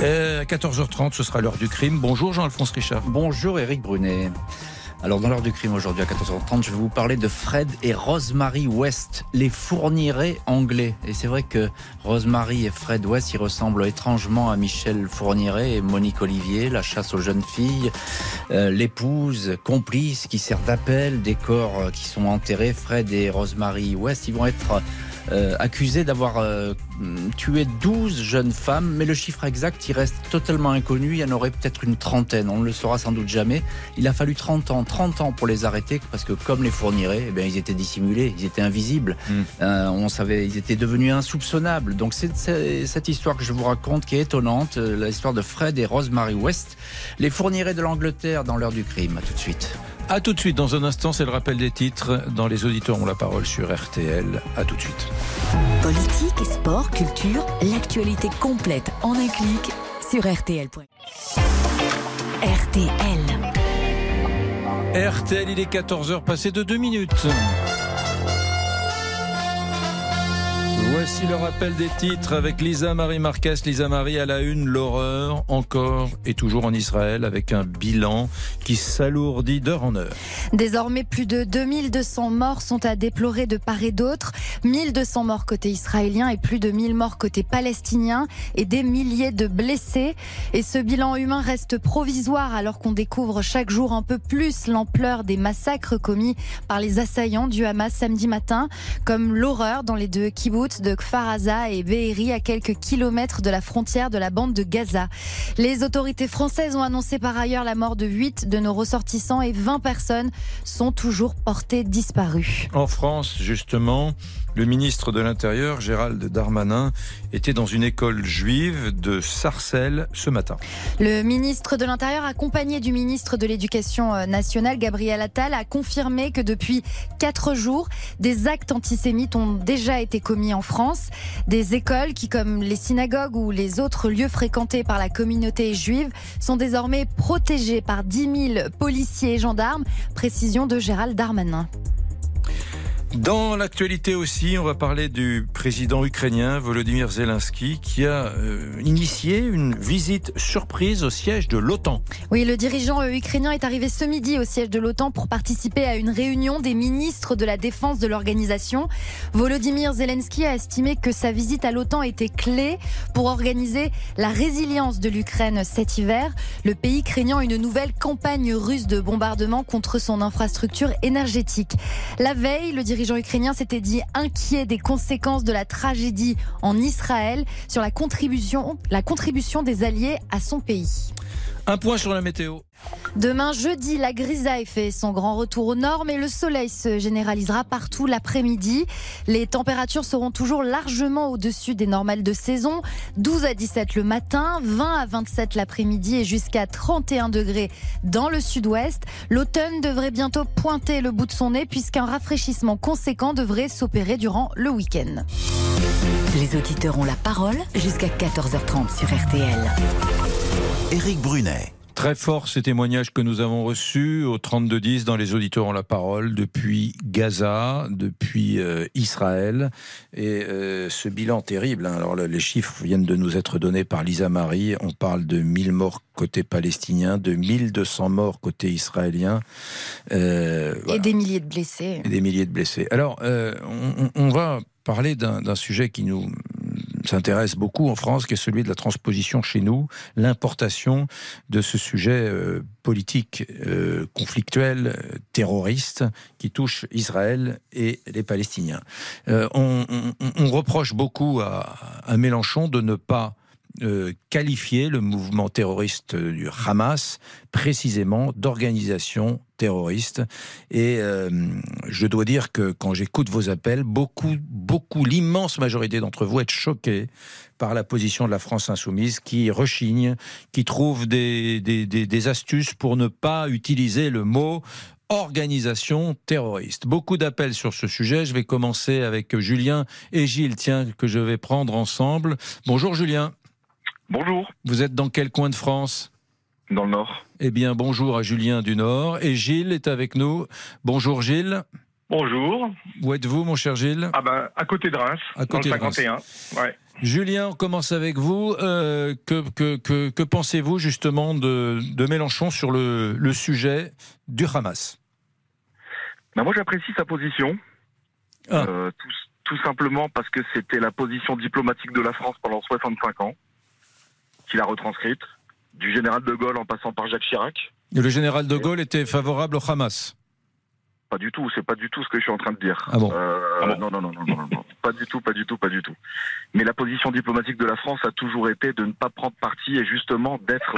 Euh, 0.00 0.40
à 0.40 0.44
14h30, 0.44 1.12
ce 1.12 1.24
sera 1.24 1.42
l'heure 1.42 1.58
du 1.58 1.68
crime. 1.68 1.98
Bonjour 1.98 2.32
Jean-Alphonse 2.32 2.70
Richard. 2.70 3.02
Bonjour 3.02 3.60
Eric 3.60 3.82
Brunet. 3.82 4.30
Alors 5.00 5.20
dans 5.20 5.28
l'heure 5.28 5.42
du 5.42 5.52
crime 5.52 5.74
aujourd'hui 5.74 6.02
à 6.02 6.06
14h30, 6.06 6.64
je 6.64 6.70
vais 6.70 6.76
vous 6.76 6.88
parler 6.88 7.16
de 7.16 7.28
Fred 7.28 7.68
et 7.84 7.94
Rosemary 7.94 8.66
West, 8.66 9.24
les 9.32 9.48
fournirés 9.48 10.40
anglais. 10.46 10.96
Et 11.06 11.14
c'est 11.14 11.28
vrai 11.28 11.44
que 11.44 11.68
Rosemary 12.02 12.66
et 12.66 12.70
Fred 12.70 13.06
West, 13.06 13.32
ils 13.32 13.36
ressemblent 13.36 13.86
étrangement 13.86 14.50
à 14.50 14.56
Michel 14.56 15.06
Fourniret 15.08 15.74
et 15.74 15.80
Monique 15.82 16.20
Olivier, 16.20 16.68
la 16.68 16.82
chasse 16.82 17.14
aux 17.14 17.20
jeunes 17.20 17.42
filles, 17.42 17.92
euh, 18.50 18.70
l'épouse, 18.70 19.56
complice 19.62 20.26
qui 20.26 20.38
sert 20.38 20.58
d'appel, 20.66 21.22
des 21.22 21.36
corps 21.36 21.78
euh, 21.78 21.90
qui 21.92 22.04
sont 22.04 22.26
enterrés. 22.26 22.72
Fred 22.72 23.12
et 23.12 23.30
Rosemary 23.30 23.94
West, 23.94 24.26
ils 24.26 24.34
vont 24.34 24.46
être 24.46 24.82
euh, 25.32 25.54
accusés 25.58 26.04
d'avoir 26.04 26.38
euh, 26.38 26.74
tué 27.36 27.66
12 27.80 28.22
jeunes 28.22 28.52
femmes, 28.52 28.94
mais 28.96 29.04
le 29.04 29.14
chiffre 29.14 29.44
exact, 29.44 29.88
il 29.88 29.92
reste 29.92 30.16
totalement 30.30 30.70
inconnu. 30.70 31.12
Il 31.12 31.18
y 31.18 31.24
en 31.24 31.30
aurait 31.30 31.50
peut-être 31.50 31.84
une 31.84 31.96
trentaine, 31.96 32.48
on 32.48 32.58
ne 32.58 32.64
le 32.64 32.72
saura 32.72 32.98
sans 32.98 33.12
doute 33.12 33.28
jamais. 33.28 33.62
Il 33.96 34.06
a 34.08 34.12
fallu 34.12 34.34
30 34.34 34.70
ans, 34.70 34.84
30 34.84 35.20
ans 35.20 35.32
pour 35.32 35.46
les 35.46 35.64
arrêter, 35.64 36.00
parce 36.10 36.24
que 36.24 36.32
comme 36.32 36.62
les 36.62 36.70
fournirait, 36.70 37.26
eh 37.28 37.30
bien, 37.30 37.44
ils 37.44 37.56
étaient 37.56 37.74
dissimulés, 37.74 38.34
ils 38.38 38.44
étaient 38.44 38.62
invisibles. 38.62 39.16
Mm. 39.28 39.32
Euh, 39.62 39.88
on 39.88 40.08
savait, 40.08 40.46
ils 40.46 40.56
étaient 40.56 40.76
devenus 40.76 41.12
insoupçonnables. 41.12 41.94
Donc 41.96 42.14
c'est 42.14 42.36
c'est 42.36 42.86
cette 42.86 43.08
histoire 43.08 43.36
que 43.36 43.44
je 43.44 43.52
vous 43.52 43.64
raconte 43.64 44.06
qui 44.06 44.16
est 44.16 44.20
étonnante, 44.20 44.78
euh, 44.78 45.06
l'histoire 45.06 45.34
de 45.34 45.42
Fred 45.42 45.78
et 45.78 45.86
Rosemary 45.86 46.34
West, 46.34 46.76
les 47.18 47.30
fournirait 47.30 47.74
de 47.74 47.82
l'Angleterre 47.82 48.44
dans 48.44 48.56
l'heure 48.56 48.72
du 48.72 48.84
crime. 48.84 49.18
À 49.18 49.22
tout 49.22 49.32
de 49.32 49.38
suite. 49.38 49.76
À 50.10 50.20
tout 50.20 50.32
de 50.32 50.40
suite. 50.40 50.56
Dans 50.56 50.74
un 50.74 50.84
instant, 50.84 51.12
c'est 51.12 51.26
le 51.26 51.30
rappel 51.30 51.58
des 51.58 51.70
titres. 51.70 52.22
Dans 52.34 52.48
les 52.48 52.64
auditeurs 52.64 53.00
ont 53.00 53.04
la 53.04 53.14
parole 53.14 53.44
sur 53.44 53.74
RTL. 53.74 54.42
À 54.56 54.64
tout 54.64 54.74
de 54.74 54.80
suite. 54.80 55.08
Politique, 55.82 56.46
sport, 56.46 56.90
culture, 56.90 57.44
l'actualité 57.62 58.28
complète 58.40 58.90
en 59.02 59.12
un 59.12 59.28
clic 59.28 59.70
sur 60.10 60.20
RTL. 60.20 60.68
RTL. 62.42 63.20
RTL, 64.94 65.50
il 65.50 65.60
est 65.60 65.70
14h 65.70 66.22
passé 66.24 66.52
de 66.52 66.62
2 66.62 66.76
minutes. 66.78 67.26
Voici 71.10 71.26
le 71.26 71.36
rappel 71.36 71.74
des 71.76 71.88
titres 71.96 72.34
avec 72.34 72.60
Lisa 72.60 72.92
Marie 72.92 73.18
Marquez. 73.18 73.54
Lisa 73.64 73.88
Marie 73.88 74.18
à 74.18 74.26
la 74.26 74.40
une, 74.40 74.66
l'horreur 74.66 75.42
encore 75.48 76.10
et 76.26 76.34
toujours 76.34 76.66
en 76.66 76.74
Israël 76.74 77.24
avec 77.24 77.50
un 77.50 77.64
bilan 77.64 78.28
qui 78.62 78.76
s'alourdit 78.76 79.62
d'heure 79.62 79.84
en 79.84 79.96
heure. 79.96 80.12
Désormais, 80.52 81.04
plus 81.04 81.24
de 81.24 81.44
2200 81.44 82.28
morts 82.28 82.60
sont 82.60 82.84
à 82.84 82.94
déplorer 82.94 83.46
de 83.46 83.56
part 83.56 83.82
et 83.82 83.90
d'autre. 83.90 84.32
1200 84.64 85.24
morts 85.24 85.46
côté 85.46 85.70
israélien 85.70 86.28
et 86.28 86.36
plus 86.36 86.60
de 86.60 86.70
1000 86.70 86.94
morts 86.94 87.16
côté 87.16 87.42
palestinien 87.42 88.26
et 88.54 88.66
des 88.66 88.82
milliers 88.82 89.32
de 89.32 89.46
blessés. 89.46 90.14
Et 90.52 90.62
ce 90.62 90.76
bilan 90.76 91.16
humain 91.16 91.40
reste 91.40 91.78
provisoire 91.78 92.54
alors 92.54 92.78
qu'on 92.78 92.92
découvre 92.92 93.40
chaque 93.40 93.70
jour 93.70 93.94
un 93.94 94.02
peu 94.02 94.18
plus 94.18 94.66
l'ampleur 94.66 95.24
des 95.24 95.38
massacres 95.38 95.98
commis 95.98 96.36
par 96.68 96.80
les 96.80 96.98
assaillants 96.98 97.48
du 97.48 97.64
Hamas 97.64 97.94
samedi 97.94 98.28
matin, 98.28 98.68
comme 99.06 99.34
l'horreur 99.34 99.84
dans 99.84 99.96
les 99.96 100.08
deux 100.08 100.28
kibbutz 100.28 100.82
de 100.82 100.97
Kfar 100.98 101.28
Aza 101.28 101.70
et 101.70 101.82
Be'eri 101.82 102.32
à 102.32 102.40
quelques 102.40 102.74
kilomètres 102.78 103.40
de 103.40 103.50
la 103.50 103.60
frontière 103.60 104.10
de 104.10 104.18
la 104.18 104.30
bande 104.30 104.52
de 104.52 104.62
Gaza. 104.62 105.08
Les 105.56 105.82
autorités 105.84 106.28
françaises 106.28 106.76
ont 106.76 106.82
annoncé 106.82 107.18
par 107.18 107.38
ailleurs 107.38 107.64
la 107.64 107.74
mort 107.74 107.96
de 107.96 108.06
8 108.06 108.48
de 108.48 108.58
nos 108.58 108.74
ressortissants 108.74 109.40
et 109.40 109.52
20 109.52 109.78
personnes 109.78 110.30
sont 110.64 110.92
toujours 110.92 111.34
portées 111.34 111.84
disparues. 111.84 112.68
En 112.74 112.86
France, 112.86 113.36
justement, 113.38 114.12
le 114.54 114.64
ministre 114.64 115.12
de 115.12 115.20
l'Intérieur, 115.20 115.80
Gérald 115.80 116.24
Darmanin, 116.24 116.92
était 117.32 117.52
dans 117.52 117.66
une 117.66 117.82
école 117.82 118.24
juive 118.24 118.92
de 118.98 119.20
Sarcelles 119.20 120.08
ce 120.12 120.30
matin. 120.30 120.56
Le 120.98 121.22
ministre 121.22 121.76
de 121.76 121.84
l'Intérieur, 121.84 122.24
accompagné 122.24 122.80
du 122.80 122.92
ministre 122.92 123.36
de 123.36 123.46
l'Éducation 123.46 124.14
euh, 124.14 124.26
nationale, 124.26 124.78
Gabriel 124.78 125.20
Attal, 125.20 125.54
a 125.54 125.64
confirmé 125.64 126.32
que 126.32 126.40
depuis 126.40 126.82
quatre 127.18 127.54
jours, 127.54 127.88
des 128.18 128.46
actes 128.48 128.72
antisémites 128.72 129.36
ont 129.36 129.54
déjà 129.54 130.00
été 130.00 130.20
commis 130.20 130.54
en 130.54 130.62
France. 130.62 131.10
Des 131.46 131.74
écoles 131.74 132.14
qui, 132.14 132.28
comme 132.28 132.62
les 132.62 132.76
synagogues 132.76 133.36
ou 133.36 133.50
les 133.50 133.80
autres 133.80 134.08
lieux 134.10 134.28
fréquentés 134.28 134.84
par 134.84 134.98
la 134.98 135.08
communauté 135.08 135.74
juive, 135.74 136.10
sont 136.40 136.56
désormais 136.56 137.06
protégées 137.16 137.80
par 137.80 138.04
10 138.04 138.52
000 138.54 138.68
policiers 138.78 139.34
et 139.34 139.38
gendarmes. 139.38 139.84
Précision 140.14 140.66
de 140.66 140.78
Gérald 140.78 141.14
Darmanin. 141.14 141.68
Dans 143.14 143.56
l'actualité 143.56 144.14
aussi, 144.14 144.58
on 144.58 144.64
va 144.64 144.74
parler 144.74 145.08
du 145.08 145.46
président 145.54 146.04
ukrainien 146.04 146.58
Volodymyr 146.58 147.10
Zelensky 147.10 147.78
qui 147.80 148.04
a 148.04 148.26
euh, 148.26 148.82
initié 148.84 149.38
une 149.38 149.74
visite 149.74 150.30
surprise 150.36 151.04
au 151.04 151.08
siège 151.08 151.48
de 151.48 151.56
l'OTAN. 151.56 152.02
Oui, 152.30 152.44
le 152.44 152.58
dirigeant 152.58 153.00
euh, 153.00 153.08
ukrainien 153.08 153.52
est 153.52 153.64
arrivé 153.64 153.88
ce 153.88 154.04
midi 154.04 154.38
au 154.38 154.44
siège 154.44 154.68
de 154.68 154.78
l'OTAN 154.78 155.10
pour 155.10 155.26
participer 155.26 155.86
à 155.86 155.96
une 155.96 156.10
réunion 156.10 156.60
des 156.60 156.74
ministres 156.74 157.34
de 157.34 157.46
la 157.46 157.56
défense 157.56 157.98
de 157.98 158.06
l'organisation. 158.06 158.88
Volodymyr 159.32 159.94
Zelensky 159.94 160.44
a 160.44 160.54
estimé 160.54 160.94
que 160.94 161.10
sa 161.10 161.32
visite 161.32 161.64
à 161.64 161.72
l'OTAN 161.72 162.02
était 162.02 162.28
clé 162.28 162.78
pour 163.14 163.24
organiser 163.24 163.90
la 164.18 164.28
résilience 164.28 165.00
de 165.00 165.08
l'Ukraine 165.08 165.62
cet 165.64 165.96
hiver, 165.96 166.30
le 166.62 166.74
pays 166.74 167.02
craignant 167.02 167.40
une 167.40 167.56
nouvelle 167.56 167.94
campagne 167.98 168.54
russe 168.54 168.86
de 168.86 169.00
bombardement 169.00 169.64
contre 169.64 169.98
son 169.98 170.20
infrastructure 170.20 170.92
énergétique. 171.02 171.72
La 172.18 172.34
veille, 172.34 172.72
le 172.72 172.82
dirigeant 172.82 172.97
ukrainien 173.04 173.52
s'était 173.52 173.80
dit 173.80 174.02
inquiet 174.14 174.66
des 174.66 174.78
conséquences 174.78 175.44
de 175.44 175.52
la 175.52 175.64
tragédie 175.64 176.36
en 176.62 176.76
Israël 176.76 177.44
sur 177.68 177.82
la 177.82 177.90
contribution, 177.90 178.78
la 178.90 179.02
contribution 179.02 179.62
des 179.62 179.84
alliés 179.84 180.16
à 180.30 180.40
son 180.40 180.60
pays. 180.60 181.12
Un 181.70 181.76
point 181.76 181.98
sur 181.98 182.14
la 182.14 182.22
météo. 182.22 182.60
Demain 183.16 183.52
jeudi, 183.52 183.98
la 183.98 184.14
grisaille 184.14 184.64
fait 184.64 184.90
son 184.90 185.12
grand 185.12 185.36
retour 185.36 185.66
au 185.66 185.74
nord, 185.74 186.06
mais 186.06 186.16
le 186.16 186.26
soleil 186.26 186.70
se 186.70 186.98
généralisera 186.98 187.62
partout 187.62 188.06
l'après-midi. 188.06 188.86
Les 189.26 189.46
températures 189.46 190.06
seront 190.06 190.30
toujours 190.30 190.62
largement 190.62 191.30
au-dessus 191.30 191.74
des 191.74 191.86
normales 191.86 192.22
de 192.22 192.32
saison. 192.32 192.80
12 193.18 193.44
à 193.44 193.52
17 193.52 193.96
le 193.96 194.02
matin, 194.02 194.60
20 194.64 194.94
à 194.94 195.04
27 195.04 195.56
l'après-midi 195.56 196.16
et 196.16 196.24
jusqu'à 196.24 196.66
31 196.66 197.28
degrés 197.28 197.70
dans 198.02 198.30
le 198.30 198.40
sud-ouest. 198.40 199.02
L'automne 199.28 199.82
devrait 199.82 200.10
bientôt 200.10 200.46
pointer 200.46 201.02
le 201.02 201.10
bout 201.10 201.26
de 201.26 201.32
son 201.32 201.50
nez 201.50 201.66
puisqu'un 201.66 202.06
rafraîchissement 202.06 202.78
conséquent 202.78 203.34
devrait 203.34 203.68
s'opérer 203.68 204.16
durant 204.16 204.50
le 204.56 204.70
week-end. 204.70 205.22
Les 206.34 206.56
auditeurs 206.56 206.98
ont 206.98 207.04
la 207.04 207.16
parole 207.16 207.58
jusqu'à 207.74 208.08
14h30 208.08 208.96
sur 208.96 209.14
RTL. 209.14 209.70
Éric 210.92 211.18
Brunet. 211.20 211.72
Très 211.94 212.14
fort 212.14 212.46
ces 212.46 212.62
témoignages 212.62 213.12
que 213.12 213.20
nous 213.20 213.40
avons 213.40 213.64
reçus 213.64 214.22
au 214.24 214.38
3210 214.38 215.04
dans 215.04 215.16
les 215.16 215.34
auditeurs 215.34 215.66
ont 215.66 215.72
la 215.72 215.82
parole 215.82 216.32
depuis 216.34 216.92
Gaza, 217.04 217.88
depuis 217.90 218.60
euh, 218.60 218.86
Israël 218.94 219.70
et 220.14 220.44
euh, 220.48 220.88
ce 220.90 221.08
bilan 221.08 221.40
terrible. 221.40 221.86
hein. 221.86 221.94
Alors 221.96 222.14
le- 222.14 222.26
les 222.26 222.38
chiffres 222.38 222.84
viennent 222.84 223.02
de 223.04 223.16
nous 223.16 223.36
être 223.36 223.58
donnés 223.58 223.82
par 223.82 224.04
Lisa 224.04 224.28
Marie. 224.28 224.76
On 224.80 224.92
parle 224.92 225.26
de 225.26 225.40
1000 225.40 225.72
morts 225.72 226.02
côté 226.14 226.44
palestinien, 226.44 227.18
de 227.18 227.32
1200 227.34 228.08
morts 228.10 228.38
côté 228.38 228.70
israélien. 228.70 229.40
Euh, 230.12 230.76
Et 230.86 231.00
des 231.00 231.12
milliers 231.14 231.40
de 231.40 231.46
blessés. 231.46 232.00
et 232.04 232.08
des 232.08 232.20
milliers 232.20 232.46
de 232.46 232.52
blessés. 232.52 232.86
Alors, 232.92 233.16
euh, 233.22 233.54
on, 233.68 234.10
on 234.14 234.28
va 234.28 234.60
parler 234.84 235.16
d'un 235.16 235.54
sujet 235.54 235.90
qui 235.90 236.02
nous 236.04 236.30
s'intéresse 237.08 237.56
beaucoup 237.56 237.88
en 237.88 237.96
France, 237.96 238.26
qui 238.26 238.34
est 238.34 238.36
celui 238.36 238.62
de 238.62 238.68
la 238.68 238.74
transposition 238.74 239.42
chez 239.42 239.60
nous, 239.60 239.88
l'importation 240.16 241.06
de 241.48 241.60
ce 241.60 241.78
sujet 241.78 242.10
euh, 242.28 242.62
politique, 242.82 243.44
euh, 243.66 244.06
conflictuel, 244.14 245.20
terroriste, 245.32 246.04
qui 246.38 246.50
touche 246.50 246.86
Israël 246.92 247.60
et 247.72 248.00
les 248.06 248.22
Palestiniens. 248.22 248.80
On, 249.26 249.84
on, 250.36 250.50
reproche 250.50 250.94
beaucoup 250.94 251.40
à, 251.40 252.16
Mélenchon 252.16 252.68
de 252.68 252.80
ne 252.80 252.94
pas 252.94 253.36
euh, 253.82 254.12
qualifier 254.30 254.88
le 254.88 255.00
mouvement 255.00 255.48
terroriste 255.48 256.16
du 256.16 256.48
Hamas 256.66 257.20
précisément 257.52 258.32
d'organisation 258.34 259.40
terroriste. 259.58 260.22
Et 260.70 260.96
euh, 261.00 261.28
je 261.86 262.06
dois 262.06 262.24
dire 262.24 262.50
que 262.50 262.72
quand 262.72 262.94
j'écoute 262.94 263.28
vos 263.28 263.50
appels, 263.50 263.82
beaucoup, 263.82 264.36
beaucoup, 264.48 265.04
l'immense 265.04 265.58
majorité 265.58 266.00
d'entre 266.00 266.24
vous 266.24 266.40
êtes 266.40 266.50
choqués 266.50 267.08
par 267.58 267.74
la 267.74 267.84
position 267.84 268.24
de 268.24 268.30
la 268.30 268.38
France 268.38 268.70
insoumise 268.70 269.20
qui 269.20 269.50
rechigne, 269.50 270.16
qui 270.52 270.64
trouve 270.64 271.06
des, 271.06 271.60
des, 271.60 271.86
des 271.86 272.28
astuces 272.28 272.72
pour 272.72 272.96
ne 272.96 273.08
pas 273.08 273.50
utiliser 273.50 274.08
le 274.08 274.24
mot 274.24 274.62
organisation 275.10 276.16
terroriste. 276.26 276.86
Beaucoup 276.86 277.16
d'appels 277.16 277.54
sur 277.54 277.72
ce 277.72 277.86
sujet. 277.86 278.26
Je 278.26 278.34
vais 278.34 278.44
commencer 278.44 279.02
avec 279.02 279.38
Julien 279.38 279.86
et 280.12 280.26
Gilles, 280.26 280.56
tiens, 280.56 280.86
que 280.96 281.06
je 281.06 281.18
vais 281.18 281.38
prendre 281.38 281.74
ensemble. 281.74 282.36
Bonjour 282.66 282.94
Julien. 282.94 283.32
Bonjour. 284.10 284.50
Vous 284.64 284.82
êtes 284.82 284.94
dans 284.94 285.08
quel 285.08 285.30
coin 285.30 285.50
de 285.50 285.54
France? 285.54 286.12
Dans 286.70 286.84
le 286.84 286.90
Nord. 286.90 287.24
Eh 287.40 287.52
bien, 287.52 287.76
bonjour 287.76 288.18
à 288.18 288.22
Julien 288.22 288.62
du 288.62 288.74
Nord. 288.74 289.18
Et 289.22 289.36
Gilles 289.36 289.72
est 289.72 289.86
avec 289.86 290.16
nous. 290.16 290.46
Bonjour 290.84 291.22
Gilles. 291.22 291.62
Bonjour. 292.10 292.68
Où 293.02 293.14
êtes-vous, 293.14 293.44
mon 293.44 293.54
cher 293.54 293.76
Gilles? 293.76 294.10
Ah 294.12 294.22
ben, 294.22 294.48
à 294.56 294.64
côté 294.64 294.90
de 294.90 294.96
Reims, 294.96 295.20
à 295.36 295.46
côté 295.46 295.68
dans 295.70 295.76
le 295.76 295.92
51. 295.92 296.16
Ouais. 296.60 296.76
Julien, 297.00 297.48
on 297.48 297.52
commence 297.52 297.92
avec 297.92 298.18
vous. 298.18 298.56
Euh, 298.58 299.14
que, 299.24 299.48
que, 299.50 299.76
que, 299.76 300.10
que 300.10 300.22
pensez-vous 300.24 300.80
justement 300.80 301.32
de, 301.32 301.78
de, 301.94 302.06
Mélenchon 302.06 302.50
sur 302.50 302.72
le, 302.72 303.12
le 303.12 303.32
sujet 303.32 303.92
du 304.26 304.44
Hamas? 304.52 304.98
Ben 306.34 306.42
Moi, 306.42 306.52
j'apprécie 306.56 306.92
sa 306.96 307.04
position. 307.04 307.56
Ah. 308.50 308.64
Euh, 308.68 308.90
tout, 308.98 309.08
tout 309.44 309.62
simplement 309.62 310.08
parce 310.08 310.28
que 310.30 310.40
c'était 310.54 310.80
la 310.80 310.90
position 310.90 311.36
diplomatique 311.36 311.92
de 311.92 312.00
la 312.00 312.12
France 312.12 312.34
pendant 312.42 312.62
65 312.62 313.20
ans 313.20 313.34
qu'il 314.50 314.60
a 314.60 314.64
retranscrite, 314.64 315.20
du 315.78 315.94
général 315.94 316.22
de 316.22 316.32
Gaulle 316.34 316.56
en 316.58 316.64
passant 316.64 316.92
par 316.92 317.08
Jacques 317.08 317.22
Chirac. 317.22 317.72
Et 317.94 318.00
le 318.00 318.08
général 318.08 318.46
de 318.46 318.56
Gaulle 318.56 318.80
était 318.80 319.06
favorable 319.06 319.56
au 319.56 319.70
Hamas 319.70 320.16
Pas 321.08 321.18
du 321.18 321.32
tout, 321.32 321.48
c'est 321.54 321.64
pas 321.64 321.74
du 321.74 321.88
tout 321.90 322.02
ce 322.02 322.08
que 322.08 322.18
je 322.18 322.22
suis 322.24 322.32
en 322.32 322.38
train 322.38 322.52
de 322.52 322.58
dire. 322.58 322.88
Ah 322.92 322.98
bon, 322.98 323.10
euh, 323.12 323.40
ah 323.62 323.66
Non, 323.78 323.90
non, 323.90 324.00
non, 324.02 324.12
non, 324.12 324.24
non, 324.26 324.48
non, 324.50 324.64
pas 324.82 324.92
du 324.92 325.06
tout, 325.06 325.20
pas 325.20 325.32
du 325.32 325.46
tout, 325.46 325.56
pas 325.56 325.68
du 325.68 325.82
tout. 325.82 325.94
Mais 326.54 326.64
la 326.64 326.74
position 326.74 327.10
diplomatique 327.10 327.56
de 327.56 327.66
la 327.66 327.76
France 327.76 328.00
a 328.04 328.12
toujours 328.12 328.48
été 328.50 328.72
de 328.72 328.84
ne 328.84 328.92
pas 328.92 329.10
prendre 329.10 329.36
parti 329.40 329.76
et 329.76 329.84
justement 329.84 330.38
d'être, 330.46 330.74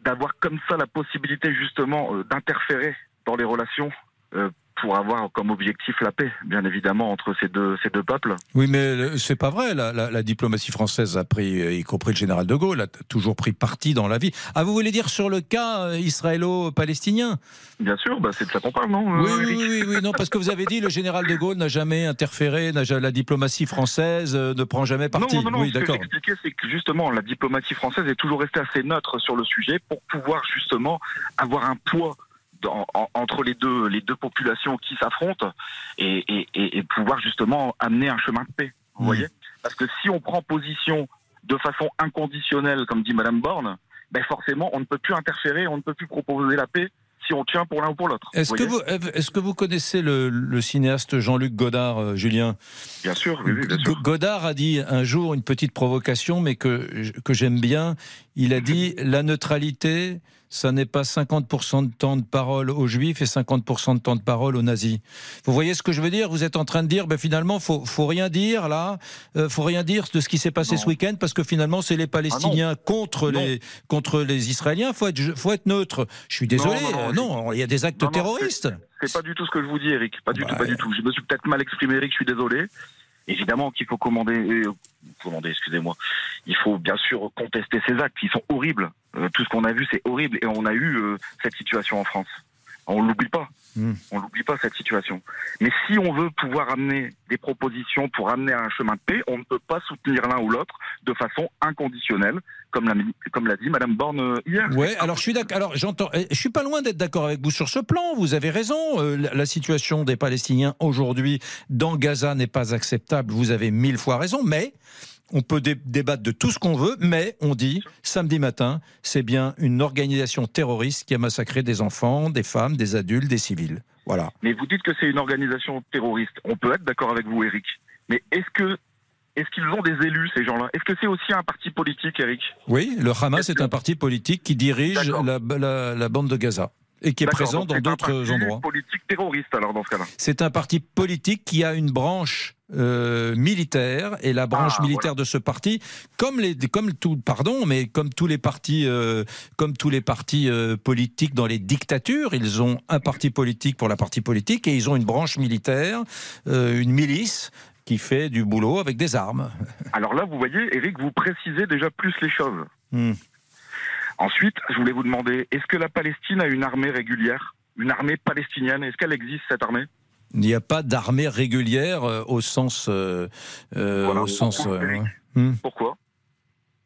d'avoir 0.00 0.34
comme 0.40 0.58
ça 0.68 0.76
la 0.76 0.86
possibilité 0.86 1.54
justement 1.54 2.14
euh, 2.14 2.24
d'interférer 2.24 2.96
dans 3.26 3.36
les 3.36 3.44
relations 3.44 3.90
euh, 4.34 4.50
pour 4.80 4.96
avoir 4.96 5.30
comme 5.32 5.50
objectif 5.50 5.94
la 6.00 6.12
paix, 6.12 6.30
bien 6.46 6.64
évidemment, 6.64 7.12
entre 7.12 7.34
ces 7.40 7.48
deux, 7.48 7.76
ces 7.82 7.90
deux 7.90 8.02
peuples. 8.02 8.34
Oui, 8.54 8.66
mais 8.68 9.16
c'est 9.18 9.36
pas 9.36 9.50
vrai. 9.50 9.74
La, 9.74 9.92
la, 9.92 10.22
diplomatie 10.22 10.72
française 10.72 11.18
a 11.18 11.24
pris, 11.24 11.60
euh, 11.60 11.72
y 11.72 11.82
compris 11.82 12.12
le 12.12 12.16
général 12.16 12.46
de 12.46 12.54
Gaulle, 12.54 12.80
a 12.80 12.86
toujours 12.86 13.36
pris 13.36 13.52
parti 13.52 13.94
dans 13.94 14.08
la 14.08 14.18
vie. 14.18 14.32
Ah, 14.54 14.64
vous 14.64 14.72
voulez 14.72 14.90
dire 14.90 15.08
sur 15.08 15.28
le 15.28 15.40
cas 15.40 15.86
euh, 15.86 15.98
israélo-palestinien? 15.98 17.38
Bien 17.80 17.96
sûr, 17.96 18.20
bah 18.20 18.30
c'est 18.32 18.46
de 18.46 18.50
ça 18.50 18.60
qu'on 18.60 18.70
parle, 18.70 18.90
non 18.90 19.04
oui, 19.22 19.30
oui, 19.38 19.56
oui, 19.56 19.84
oui, 19.86 19.96
non, 20.02 20.12
parce 20.12 20.28
que 20.28 20.38
vous 20.38 20.50
avez 20.50 20.64
dit 20.66 20.80
le 20.80 20.88
général 20.88 21.26
de 21.26 21.34
Gaulle 21.34 21.56
n'a 21.56 21.68
jamais 21.68 22.06
interféré, 22.06 22.72
n'a 22.72 22.82
la 22.84 23.10
diplomatie 23.10 23.66
française 23.66 24.36
ne 24.36 24.64
prend 24.64 24.84
jamais 24.84 25.08
parti. 25.08 25.36
Non, 25.36 25.42
non, 25.42 25.50
non. 25.50 25.60
Oui, 25.62 25.72
ce 25.74 25.78
que 25.80 25.92
j'expliquais, 25.92 26.34
c'est 26.42 26.50
que 26.52 26.68
justement, 26.68 27.10
la 27.10 27.22
diplomatie 27.22 27.74
française 27.74 28.06
est 28.06 28.14
toujours 28.14 28.40
restée 28.40 28.60
assez 28.60 28.82
neutre 28.82 29.18
sur 29.18 29.36
le 29.36 29.44
sujet 29.44 29.78
pour 29.88 30.00
pouvoir 30.02 30.42
justement 30.54 31.00
avoir 31.36 31.64
un 31.64 31.76
poids 31.76 32.16
entre 33.14 33.42
les 33.42 33.54
deux, 33.54 33.88
les 33.88 34.00
deux 34.00 34.16
populations 34.16 34.76
qui 34.76 34.94
s'affrontent 35.00 35.52
et, 35.98 36.84
pouvoir 36.94 37.20
justement 37.20 37.74
amener 37.78 38.08
un 38.08 38.18
chemin 38.18 38.42
de 38.42 38.52
paix. 38.56 38.72
Vous 38.94 39.02
mmh. 39.02 39.06
voyez? 39.06 39.26
Parce 39.62 39.74
que 39.74 39.84
si 40.00 40.10
on 40.10 40.20
prend 40.20 40.42
position 40.42 41.08
de 41.44 41.56
façon 41.58 41.88
inconditionnelle, 41.98 42.84
comme 42.86 43.02
dit 43.02 43.14
Madame 43.14 43.40
Borne, 43.40 43.76
ben 44.10 44.22
forcément, 44.24 44.70
on 44.72 44.80
ne 44.80 44.84
peut 44.84 44.98
plus 44.98 45.14
interférer, 45.14 45.66
on 45.66 45.78
ne 45.78 45.82
peut 45.82 45.94
plus 45.94 46.06
proposer 46.06 46.56
la 46.56 46.66
paix 46.66 46.88
si 47.26 47.34
on 47.34 47.44
tient 47.44 47.64
pour 47.64 47.82
l'un 47.82 47.90
ou 47.90 47.94
pour 47.94 48.08
l'autre. 48.08 48.28
Est-ce 48.34 48.52
que, 48.52 48.62
vous, 48.62 48.80
est 48.80 49.30
que 49.30 49.40
vous 49.40 49.54
connaissez 49.54 50.02
le, 50.02 50.60
cinéaste 50.60 51.18
Jean-Luc 51.20 51.54
Godard, 51.54 51.98
euh, 51.98 52.16
Julien? 52.16 52.56
Bien 53.02 53.14
sûr, 53.14 53.40
oui, 53.44 53.66
bien 53.66 53.78
sûr. 53.78 54.00
Godard 54.02 54.44
a 54.44 54.54
dit 54.54 54.80
un 54.86 55.04
jour 55.04 55.34
une 55.34 55.42
petite 55.42 55.72
provocation, 55.72 56.40
mais 56.40 56.56
que, 56.56 57.12
que 57.20 57.32
j'aime 57.32 57.60
bien. 57.60 57.96
Il 58.36 58.54
a 58.54 58.60
dit 58.60 58.94
la 58.98 59.22
neutralité, 59.22 60.20
ça 60.48 60.70
n'est 60.70 60.86
pas 60.86 61.02
50% 61.02 61.88
de 61.88 61.94
temps 61.94 62.16
de 62.16 62.22
parole 62.22 62.70
aux 62.70 62.86
juifs 62.86 63.22
et 63.22 63.24
50% 63.24 63.96
de 63.96 64.00
temps 64.00 64.16
de 64.16 64.22
parole 64.22 64.56
aux 64.56 64.62
nazis. 64.62 64.98
Vous 65.44 65.52
voyez 65.52 65.74
ce 65.74 65.82
que 65.82 65.92
je 65.92 66.00
veux 66.00 66.10
dire? 66.10 66.28
Vous 66.28 66.44
êtes 66.44 66.56
en 66.56 66.64
train 66.64 66.82
de 66.82 66.88
dire, 66.88 67.06
ben 67.06 67.18
finalement, 67.18 67.58
faut, 67.58 67.84
faut 67.84 68.06
rien 68.06 68.28
dire 68.28 68.68
là, 68.68 68.98
euh, 69.36 69.48
faut 69.48 69.62
rien 69.62 69.82
dire 69.82 70.04
de 70.12 70.20
ce 70.20 70.28
qui 70.28 70.38
s'est 70.38 70.50
passé 70.50 70.76
ce 70.76 70.86
week-end 70.86 71.14
parce 71.18 71.32
que 71.32 71.42
finalement, 71.42 71.82
c'est 71.82 71.96
les 71.96 72.06
Palestiniens 72.06 72.72
ah 72.74 72.82
contre 72.84 73.30
les 73.30 73.60
contre 73.88 74.22
les 74.22 74.50
Israéliens. 74.50 74.92
Faut 74.92 75.08
être 75.08 75.36
faut 75.36 75.52
être 75.52 75.66
neutre. 75.66 76.06
Je 76.28 76.36
suis 76.36 76.48
désolé. 76.48 76.80
Non, 77.14 77.52
il 77.52 77.58
y 77.58 77.62
a 77.62 77.66
des 77.66 77.84
actes 77.84 78.10
terroristes. 78.12 78.68
C'est 79.00 79.12
pas 79.12 79.22
du 79.22 79.34
tout 79.34 79.44
ce 79.44 79.50
que 79.50 79.62
je 79.62 79.66
vous 79.66 79.78
dis, 79.78 79.88
Eric. 79.88 80.14
Pas 80.24 80.32
du 80.32 80.44
tout, 80.44 80.54
pas 80.54 80.66
du 80.66 80.76
tout. 80.76 80.92
Je 80.96 81.02
me 81.02 81.10
suis 81.12 81.22
peut-être 81.22 81.46
mal 81.46 81.60
exprimé, 81.60 81.96
Eric. 81.96 82.10
Je 82.12 82.16
suis 82.16 82.26
désolé. 82.26 82.66
Évidemment 83.28 83.70
qu'il 83.70 83.86
faut 83.86 83.96
commander, 83.96 84.38
euh, 84.38 84.72
commander, 85.22 85.50
excusez-moi. 85.50 85.96
Il 86.46 86.56
faut 86.56 86.78
bien 86.78 86.96
sûr 86.96 87.30
contester 87.34 87.80
ces 87.86 87.98
actes. 87.98 88.16
Ils 88.22 88.30
sont 88.30 88.42
horribles. 88.48 88.90
Euh, 89.16 89.28
tout 89.32 89.44
ce 89.44 89.48
qu'on 89.48 89.64
a 89.64 89.72
vu, 89.72 89.86
c'est 89.90 90.02
horrible. 90.04 90.38
Et 90.42 90.46
on 90.46 90.66
a 90.66 90.72
eu 90.72 90.96
euh, 90.96 91.18
cette 91.42 91.54
situation 91.54 92.00
en 92.00 92.04
France. 92.04 92.28
On 92.86 93.02
l'oublie 93.02 93.28
pas. 93.28 93.48
Hmm. 93.76 93.92
On 94.10 94.20
l'oublie 94.20 94.42
pas 94.42 94.56
cette 94.60 94.74
situation. 94.74 95.22
Mais 95.60 95.70
si 95.86 95.98
on 95.98 96.12
veut 96.12 96.30
pouvoir 96.30 96.70
amener 96.70 97.10
des 97.30 97.38
propositions 97.38 98.08
pour 98.10 98.28
amener 98.28 98.52
un 98.52 98.68
chemin 98.70 98.94
de 98.94 99.00
paix, 99.06 99.22
on 99.28 99.38
ne 99.38 99.44
peut 99.44 99.60
pas 99.66 99.80
soutenir 99.86 100.22
l'un 100.28 100.40
ou 100.40 100.50
l'autre 100.50 100.74
de 101.04 101.14
façon 101.14 101.48
inconditionnelle, 101.60 102.40
comme 102.70 102.86
l'a 102.86 102.94
comme 103.32 103.46
l'a 103.46 103.56
dit 103.56 103.70
Madame 103.70 103.94
Borne 103.96 104.20
euh, 104.20 104.40
hier. 104.46 104.68
Ouais, 104.76 104.96
alors 104.96 105.16
je 105.16 105.22
suis 105.22 105.32
d'accord. 105.32 105.56
Alors 105.56 105.76
j'entends. 105.76 106.10
Eh, 106.12 106.26
je 106.30 106.36
suis 106.36 106.50
pas 106.50 106.62
loin 106.62 106.82
d'être 106.82 106.96
d'accord 106.96 107.26
avec 107.26 107.40
vous 107.40 107.50
sur 107.50 107.68
ce 107.68 107.78
plan. 107.78 108.14
Vous 108.16 108.34
avez 108.34 108.50
raison. 108.50 108.76
la 109.16 109.46
situation 109.46 110.04
des 110.04 110.16
Palestiniens 110.16 110.74
aujourd'hui 110.80 111.40
dans 111.70 111.96
Gaza 111.96 112.34
n'est 112.34 112.46
pas 112.46 112.74
acceptable. 112.74 113.32
Vous 113.32 113.50
avez 113.50 113.70
mille 113.70 113.98
fois 113.98 114.18
raison. 114.18 114.42
Mais 114.42 114.72
on 115.32 115.42
peut 115.42 115.60
débattre 115.60 116.22
de 116.22 116.30
tout 116.30 116.50
ce 116.50 116.58
qu'on 116.58 116.76
veut, 116.76 116.96
mais 117.00 117.36
on 117.40 117.54
dit, 117.54 117.82
samedi 118.02 118.38
matin, 118.38 118.80
c'est 119.02 119.22
bien 119.22 119.54
une 119.58 119.82
organisation 119.82 120.46
terroriste 120.46 121.06
qui 121.08 121.14
a 121.14 121.18
massacré 121.18 121.62
des 121.62 121.80
enfants, 121.80 122.30
des 122.30 122.42
femmes, 122.42 122.76
des 122.76 122.96
adultes, 122.96 123.28
des 123.28 123.38
civils. 123.38 123.82
Voilà. 124.06 124.30
Mais 124.42 124.52
vous 124.52 124.66
dites 124.66 124.82
que 124.82 124.92
c'est 124.98 125.06
une 125.06 125.18
organisation 125.18 125.82
terroriste. 125.92 126.36
On 126.44 126.56
peut 126.56 126.72
être 126.72 126.84
d'accord 126.84 127.12
avec 127.12 127.26
vous, 127.26 127.44
Eric. 127.44 127.64
Mais 128.08 128.22
est-ce 128.32 128.50
que 128.54 128.76
est-ce 129.34 129.48
qu'ils 129.54 129.66
ont 129.68 129.80
des 129.80 130.06
élus, 130.06 130.28
ces 130.36 130.44
gens-là? 130.44 130.68
Est-ce 130.74 130.84
que 130.84 130.92
c'est 131.00 131.06
aussi 131.06 131.32
un 131.32 131.42
parti 131.42 131.70
politique, 131.70 132.20
Eric 132.20 132.40
Oui, 132.68 132.96
le 133.00 133.12
Hamas 133.18 133.48
est, 133.48 133.62
un 133.62 133.68
parti 133.68 133.94
politique 133.94 134.42
qui 134.42 134.56
dirige 134.56 135.10
la, 135.24 136.08
bande 136.08 136.28
de 136.28 136.36
Gaza 136.36 136.72
et 137.02 137.14
qui 137.14 137.24
est 137.24 137.26
présent 137.26 137.64
dans 137.64 137.78
d'autres 137.78 138.30
endroits. 138.30 138.48
C'est 138.48 138.54
un 138.54 138.60
politique 138.60 139.06
terroriste, 139.08 139.54
alors, 139.54 139.72
dans 139.74 139.84
ce 139.84 139.90
cas-là. 139.90 140.04
C'est 140.16 140.42
un 140.42 140.50
parti 140.50 140.80
politique 140.80 141.44
qui 141.44 141.64
a 141.64 141.74
une 141.74 141.90
branche 141.90 142.54
euh, 142.74 143.36
militaire 143.36 144.16
et 144.22 144.32
la 144.32 144.46
branche 144.46 144.76
ah, 144.78 144.82
militaire 144.82 145.14
de 145.14 145.24
ce 145.24 145.36
parti, 145.36 145.82
comme 146.16 146.40
les, 146.40 146.56
comme 146.56 146.94
tout, 146.94 147.18
pardon, 147.18 147.66
mais 147.66 147.86
comme 147.86 148.08
tous 148.08 148.26
les 148.26 148.38
partis, 148.38 148.86
euh, 148.86 149.24
comme 149.56 149.76
tous 149.76 149.90
les 149.90 150.00
partis 150.00 150.48
euh, 150.48 150.78
politiques 150.78 151.34
dans 151.34 151.46
les 151.46 151.58
dictatures, 151.58 152.32
ils 152.32 152.62
ont 152.62 152.78
un 152.88 152.98
parti 152.98 153.30
politique 153.30 153.76
pour 153.76 153.88
la 153.88 153.96
partie 153.96 154.22
politique 154.22 154.66
et 154.68 154.74
ils 154.74 154.88
ont 154.88 154.96
une 154.96 155.04
branche 155.04 155.36
militaire, 155.36 156.02
une 156.46 156.92
milice 156.92 157.50
qui 157.84 157.98
fait 157.98 158.30
du 158.30 158.44
boulot 158.44 158.78
avec 158.78 158.96
des 158.96 159.16
armes. 159.16 159.50
Alors 159.92 160.14
là, 160.14 160.24
vous 160.24 160.38
voyez, 160.38 160.74
Eric, 160.74 160.98
vous 160.98 161.10
précisez 161.10 161.66
déjà 161.66 161.90
plus 161.90 162.14
les 162.22 162.30
choses. 162.30 162.64
Hmm. 162.92 163.12
Ensuite, 164.22 164.54
je 164.70 164.76
voulais 164.76 164.92
vous 164.92 165.02
demander, 165.02 165.48
est-ce 165.50 165.66
que 165.68 165.76
la 165.76 165.88
Palestine 165.88 166.40
a 166.40 166.46
une 166.46 166.62
armée 166.62 166.90
régulière 166.90 167.56
Une 167.76 167.90
armée 167.90 168.16
palestinienne? 168.16 168.84
Est-ce 168.84 168.96
qu'elle 168.96 169.12
existe, 169.12 169.42
cette 169.50 169.64
armée? 169.64 169.86
Il 170.32 170.38
n'y 170.38 170.54
a 170.54 170.60
pas 170.60 170.84
d'armée 170.84 171.26
régulière 171.26 172.04
euh, 172.04 172.22
au 172.28 172.40
sens. 172.40 172.86
Euh, 172.88 173.26
euh, 173.76 174.14
au 174.14 174.28
sens. 174.28 174.68
Pourquoi? 175.60 175.96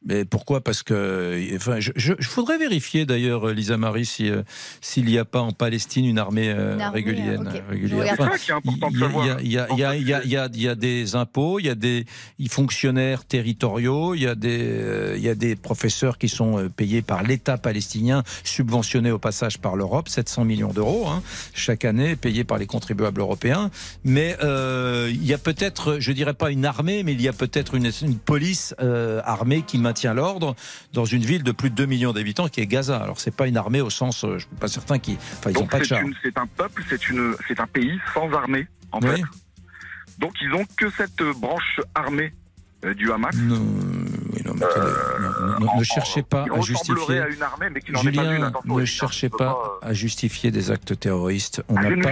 Mais 0.06 0.24
pourquoi 0.24 0.60
Parce 0.62 0.82
que, 0.82 1.36
enfin, 1.56 1.80
je, 1.80 1.90
je, 1.96 2.14
je 2.18 2.30
voudrais 2.30 2.58
vérifier 2.58 3.04
d'ailleurs, 3.06 3.48
Lisa 3.48 3.76
Marie, 3.76 4.06
si 4.06 4.30
euh, 4.30 4.42
s'il 4.80 5.04
n'y 5.06 5.18
a 5.18 5.24
pas 5.24 5.40
en 5.40 5.52
Palestine 5.52 6.04
une 6.06 6.18
armée, 6.18 6.48
euh, 6.48 6.74
Une 6.76 6.80
armée, 6.80 6.94
régulière. 7.04 7.40
ok. 7.40 7.62
régulière. 7.68 8.16
Enfin, 8.18 8.30
C'est 8.32 8.38
ça 8.38 8.38
qui 8.38 8.50
est 8.50 8.52
important 8.54 8.90
de 8.90 8.94
il 8.94 9.00
y 9.00 9.02
a- 9.02 9.06
savoir. 9.06 9.40
il 9.42 9.52
y 9.52 9.58
a- 9.58 9.66
il 9.72 9.78
y 9.78 9.84
a- 9.84 9.96
il 9.96 10.06
y 10.08 10.12
a- 10.14 10.22
il 10.24 10.30
y 10.30 10.36
a- 10.36 10.48
il 10.54 10.62
y 10.62 10.68
a 10.68 10.74
des 10.76 11.16
impôts, 11.16 11.58
il 11.58 11.66
y 11.66 11.70
a 11.70 11.74
des 11.74 12.06
fonctionnaires 12.48 13.24
territoriaux, 13.24 14.14
il 14.14 14.22
y 14.22 14.26
a 14.26 14.34
des, 14.34 14.58
euh, 14.62 15.14
il 15.16 15.22
y 15.22 15.28
a 15.28 15.34
des 15.34 15.56
professeurs 15.56 16.18
qui 16.18 16.28
sont 16.28 16.58
euh, 16.58 16.68
payés 16.68 17.02
par 17.02 17.22
l'État 17.22 17.58
palestinien, 17.58 18.22
subventionnés 18.44 19.10
au 19.10 19.18
passage 19.18 19.58
par 19.58 19.76
l'Europe, 19.76 20.08
700 20.08 20.44
millions 20.44 20.72
d'euros 20.72 21.06
hein, 21.08 21.22
chaque 21.52 21.84
année, 21.84 22.16
payés 22.16 22.44
par 22.44 22.58
les 22.58 22.66
contribuables 22.66 23.20
européens. 23.20 23.70
Mais 24.04 24.36
euh, 24.42 25.10
il 25.12 25.26
y 25.26 25.34
a 25.34 25.38
peut-être, 25.38 25.96
je 25.98 26.12
dirais 26.12 26.34
pas 26.34 26.50
une 26.50 26.64
armée, 26.64 27.02
mais 27.02 27.12
il 27.12 27.20
y 27.22 27.28
a 27.28 27.32
peut-être 27.32 27.74
une, 27.74 27.90
une 28.02 28.16
police 28.18 28.74
euh, 28.80 29.20
armée 29.24 29.62
qui 29.66 29.78
maintient 29.78 29.95
l'ordre 30.04 30.54
dans 30.92 31.04
une 31.04 31.22
ville 31.24 31.42
de 31.42 31.52
plus 31.52 31.70
de 31.70 31.74
2 31.74 31.86
millions 31.86 32.12
d'habitants 32.12 32.48
qui 32.48 32.60
est 32.60 32.66
Gaza. 32.66 32.96
Alors 32.98 33.20
c'est 33.20 33.34
pas 33.34 33.46
une 33.46 33.56
armée 33.56 33.80
au 33.80 33.90
sens, 33.90 34.24
euh, 34.24 34.34
je 34.38 34.46
suis 34.46 34.56
pas 34.56 34.68
certain 34.68 34.98
qu'ils, 34.98 35.16
enfin 35.16 35.50
ils 35.50 35.56
ont 35.58 35.60
Donc 35.62 35.70
pas 35.70 35.78
de 35.80 35.84
char. 35.84 36.00
c'est 36.22 36.36
un 36.38 36.46
peuple, 36.46 36.82
c'est 36.88 37.60
un 37.60 37.66
pays 37.66 37.98
sans 38.14 38.30
armée 38.32 38.66
en 38.92 39.00
Oui. 39.00 39.08
fait. 39.16 39.22
Donc 40.18 40.32
ils 40.40 40.52
ont 40.54 40.64
que 40.76 40.90
cette 40.90 41.20
euh, 41.20 41.32
branche 41.34 41.80
armée 41.94 42.32
du 42.96 43.10
Hamas. 43.10 43.34
Non, 43.36 43.56
oui, 44.32 44.42
non, 44.44 44.52
mais 44.54 44.60
ne- 44.60 45.60
ne, 45.60 45.66
en- 45.66 45.78
ne 45.78 45.82
cherchez 45.82 46.22
pas 46.22 46.44
à 46.54 46.60
justifier. 46.60 47.18
à 47.20 47.28
une 47.28 47.42
armée, 47.42 47.66
mais 47.72 47.80
une. 47.88 47.96
Julien, 47.98 48.52
ne 48.64 48.84
cherchez 48.84 49.28
pas 49.28 49.78
à 49.82 49.92
justifier 49.92 50.50
des 50.50 50.70
actes 50.70 50.98
terroristes. 51.00 51.62
On 51.68 51.76
Ah, 51.76 51.82
n'a 51.90 51.96
pas, 52.02 52.10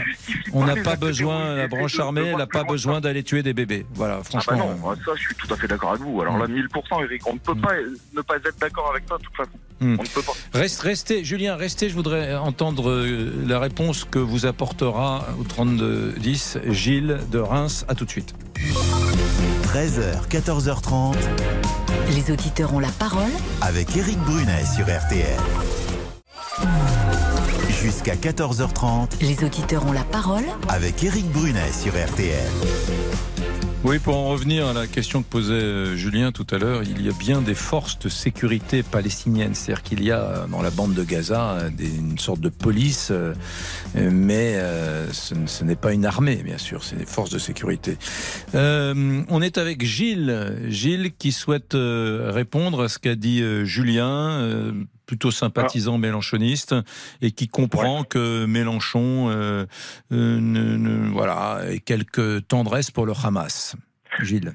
on 0.52 0.60
pas 0.66 0.74
n'a 0.90 0.96
besoin, 0.96 1.54
la 1.54 1.68
branche 1.68 1.98
armée, 2.00 2.22
elle 2.26 2.36
n'a 2.36 2.46
pas 2.46 2.64
besoin 2.64 3.00
d'aller 3.00 3.22
tuer 3.22 3.42
des 3.42 3.52
bébés. 3.54 3.86
Voilà, 3.94 4.14
Ah 4.14 4.18
bah 4.18 4.24
franchement. 4.40 4.74
non, 4.82 4.94
ça 5.04 5.12
je 5.14 5.20
suis 5.20 5.34
tout 5.36 5.52
à 5.52 5.56
fait 5.56 5.68
d'accord 5.68 5.90
avec 5.90 6.02
vous. 6.02 6.20
Alors 6.22 6.38
là, 6.38 6.46
1000%, 6.48 7.02
Eric, 7.04 7.26
on 7.26 7.34
ne 7.34 7.38
peut 7.38 7.54
pas 7.54 7.74
ne 8.16 8.22
pas 8.22 8.36
être 8.36 8.58
d'accord 8.60 8.90
avec 8.90 9.06
toi 9.06 9.18
de 9.18 9.22
toute 9.22 9.36
façon. 9.36 9.50
Hmm. 9.80 9.96
On 9.98 10.02
ne 10.02 10.08
peut 10.08 10.22
pas. 10.22 10.32
Reste, 10.58 10.80
restez, 10.80 11.24
Julien, 11.24 11.56
restez. 11.56 11.88
Je 11.88 11.94
voudrais 11.94 12.34
entendre 12.36 12.90
euh, 12.90 13.30
la 13.46 13.58
réponse 13.60 14.04
que 14.04 14.18
vous 14.18 14.46
apportera 14.46 15.26
au 15.38 15.44
32-10 15.44 16.58
Gilles 16.72 17.18
de 17.30 17.38
Reims. 17.38 17.84
À 17.88 17.94
tout 17.94 18.04
de 18.04 18.10
suite. 18.10 18.34
13h, 19.74 20.28
14h30 20.30 21.16
Les 22.14 22.30
auditeurs 22.30 22.72
ont 22.74 22.78
la 22.78 22.92
parole 22.96 23.32
avec 23.60 23.96
Éric 23.96 24.18
Brunet 24.20 24.64
sur 24.72 24.84
RTL. 24.84 25.36
Jusqu'à 27.82 28.14
14h30 28.14 29.20
Les 29.20 29.42
auditeurs 29.42 29.84
ont 29.84 29.92
la 29.92 30.04
parole 30.04 30.44
avec 30.68 31.02
Éric 31.02 31.28
Brunet 31.32 31.72
sur 31.72 31.90
RTL. 31.92 32.46
Oui, 33.84 33.98
pour 33.98 34.16
en 34.16 34.30
revenir 34.30 34.66
à 34.66 34.72
la 34.72 34.86
question 34.86 35.22
que 35.22 35.28
posait 35.28 35.52
euh, 35.52 35.94
Julien 35.94 36.32
tout 36.32 36.46
à 36.50 36.56
l'heure, 36.56 36.82
il 36.84 37.04
y 37.04 37.08
a 37.10 37.12
bien 37.12 37.42
des 37.42 37.54
forces 37.54 37.98
de 37.98 38.08
sécurité 38.08 38.82
palestiniennes. 38.82 39.54
C'est-à-dire 39.54 39.82
qu'il 39.82 40.02
y 40.02 40.10
a 40.10 40.20
euh, 40.20 40.46
dans 40.46 40.62
la 40.62 40.70
bande 40.70 40.94
de 40.94 41.04
Gaza 41.04 41.58
euh, 41.58 41.70
une 41.78 42.18
sorte 42.18 42.40
de 42.40 42.48
police, 42.48 43.12
mais 43.94 44.58
ce, 45.12 45.64
n'est 45.64 45.76
pas 45.76 45.92
une 45.92 46.06
armée, 46.06 46.36
bien 46.36 46.56
sûr, 46.56 46.82
c'est 46.82 46.96
des 46.96 47.04
forces 47.04 47.28
de 47.28 47.38
sécurité. 47.38 47.98
On 48.54 49.42
est 49.42 49.58
avec 49.58 49.84
Gilles, 49.84 50.62
Gilles 50.68 51.12
qui 51.18 51.30
souhaite 51.30 51.74
répondre 51.74 52.84
à 52.84 52.88
ce 52.88 52.98
qu'a 52.98 53.16
dit 53.16 53.42
Julien. 53.66 54.72
Plutôt 55.06 55.30
sympathisant 55.30 55.98
mélanchoniste 55.98 56.74
et 57.20 57.30
qui 57.30 57.48
comprend 57.48 58.04
que 58.04 58.46
Mélenchon 58.46 59.28
euh, 59.30 59.66
euh, 60.12 60.38
ne- 60.40 60.76
ne- 60.76 61.08
voilà 61.10 61.60
ait 61.70 61.78
quelques 61.80 62.46
tendresses 62.48 62.90
pour 62.90 63.06
le 63.06 63.12
Hamas. 63.24 63.76
Gilles. 64.20 64.54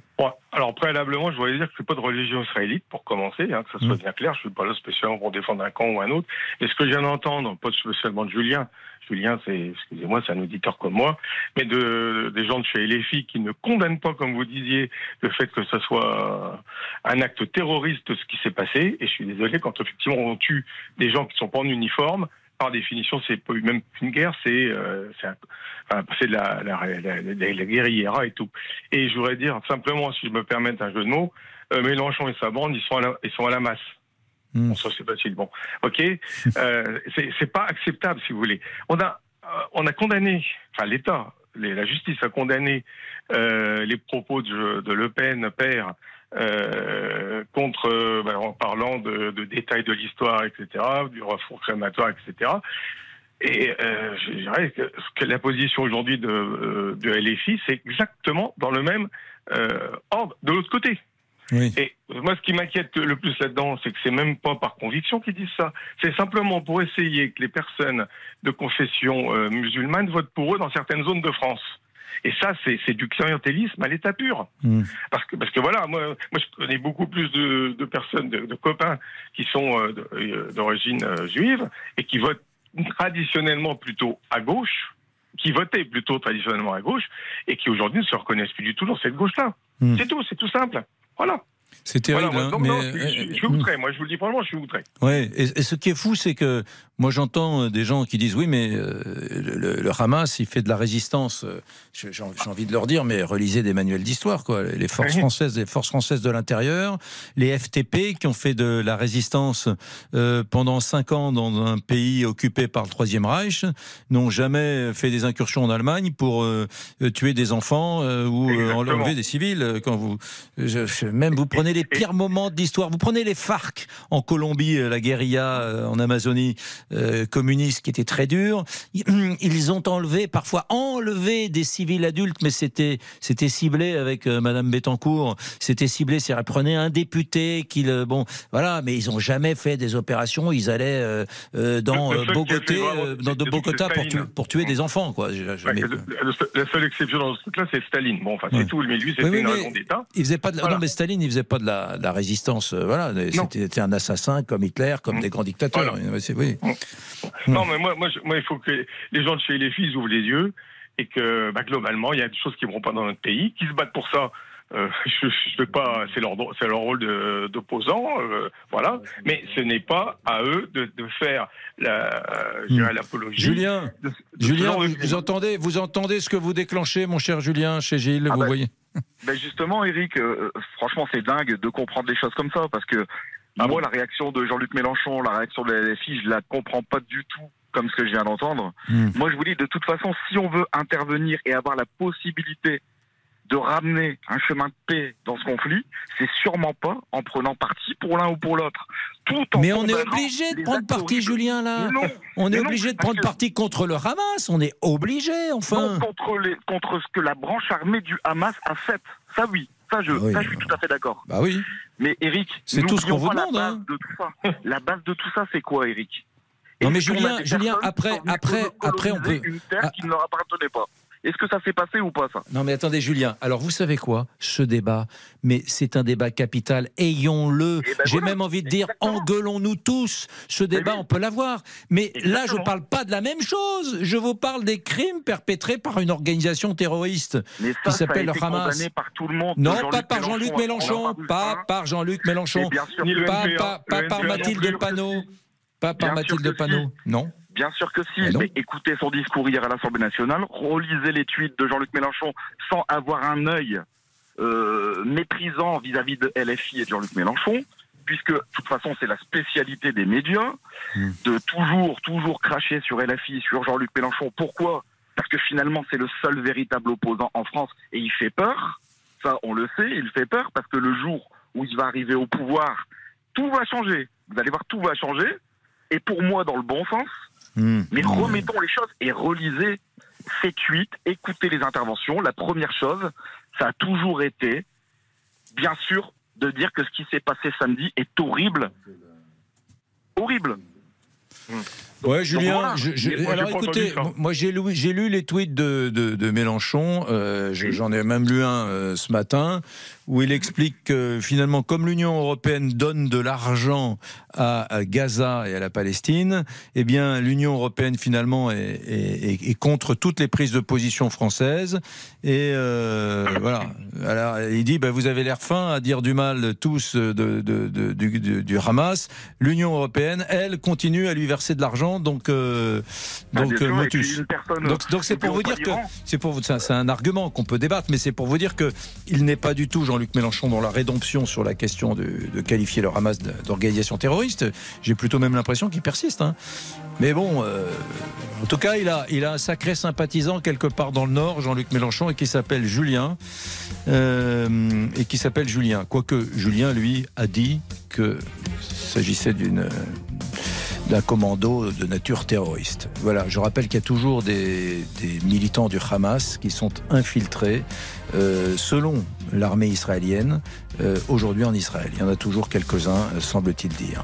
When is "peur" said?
268.29-268.79, 270.25-270.49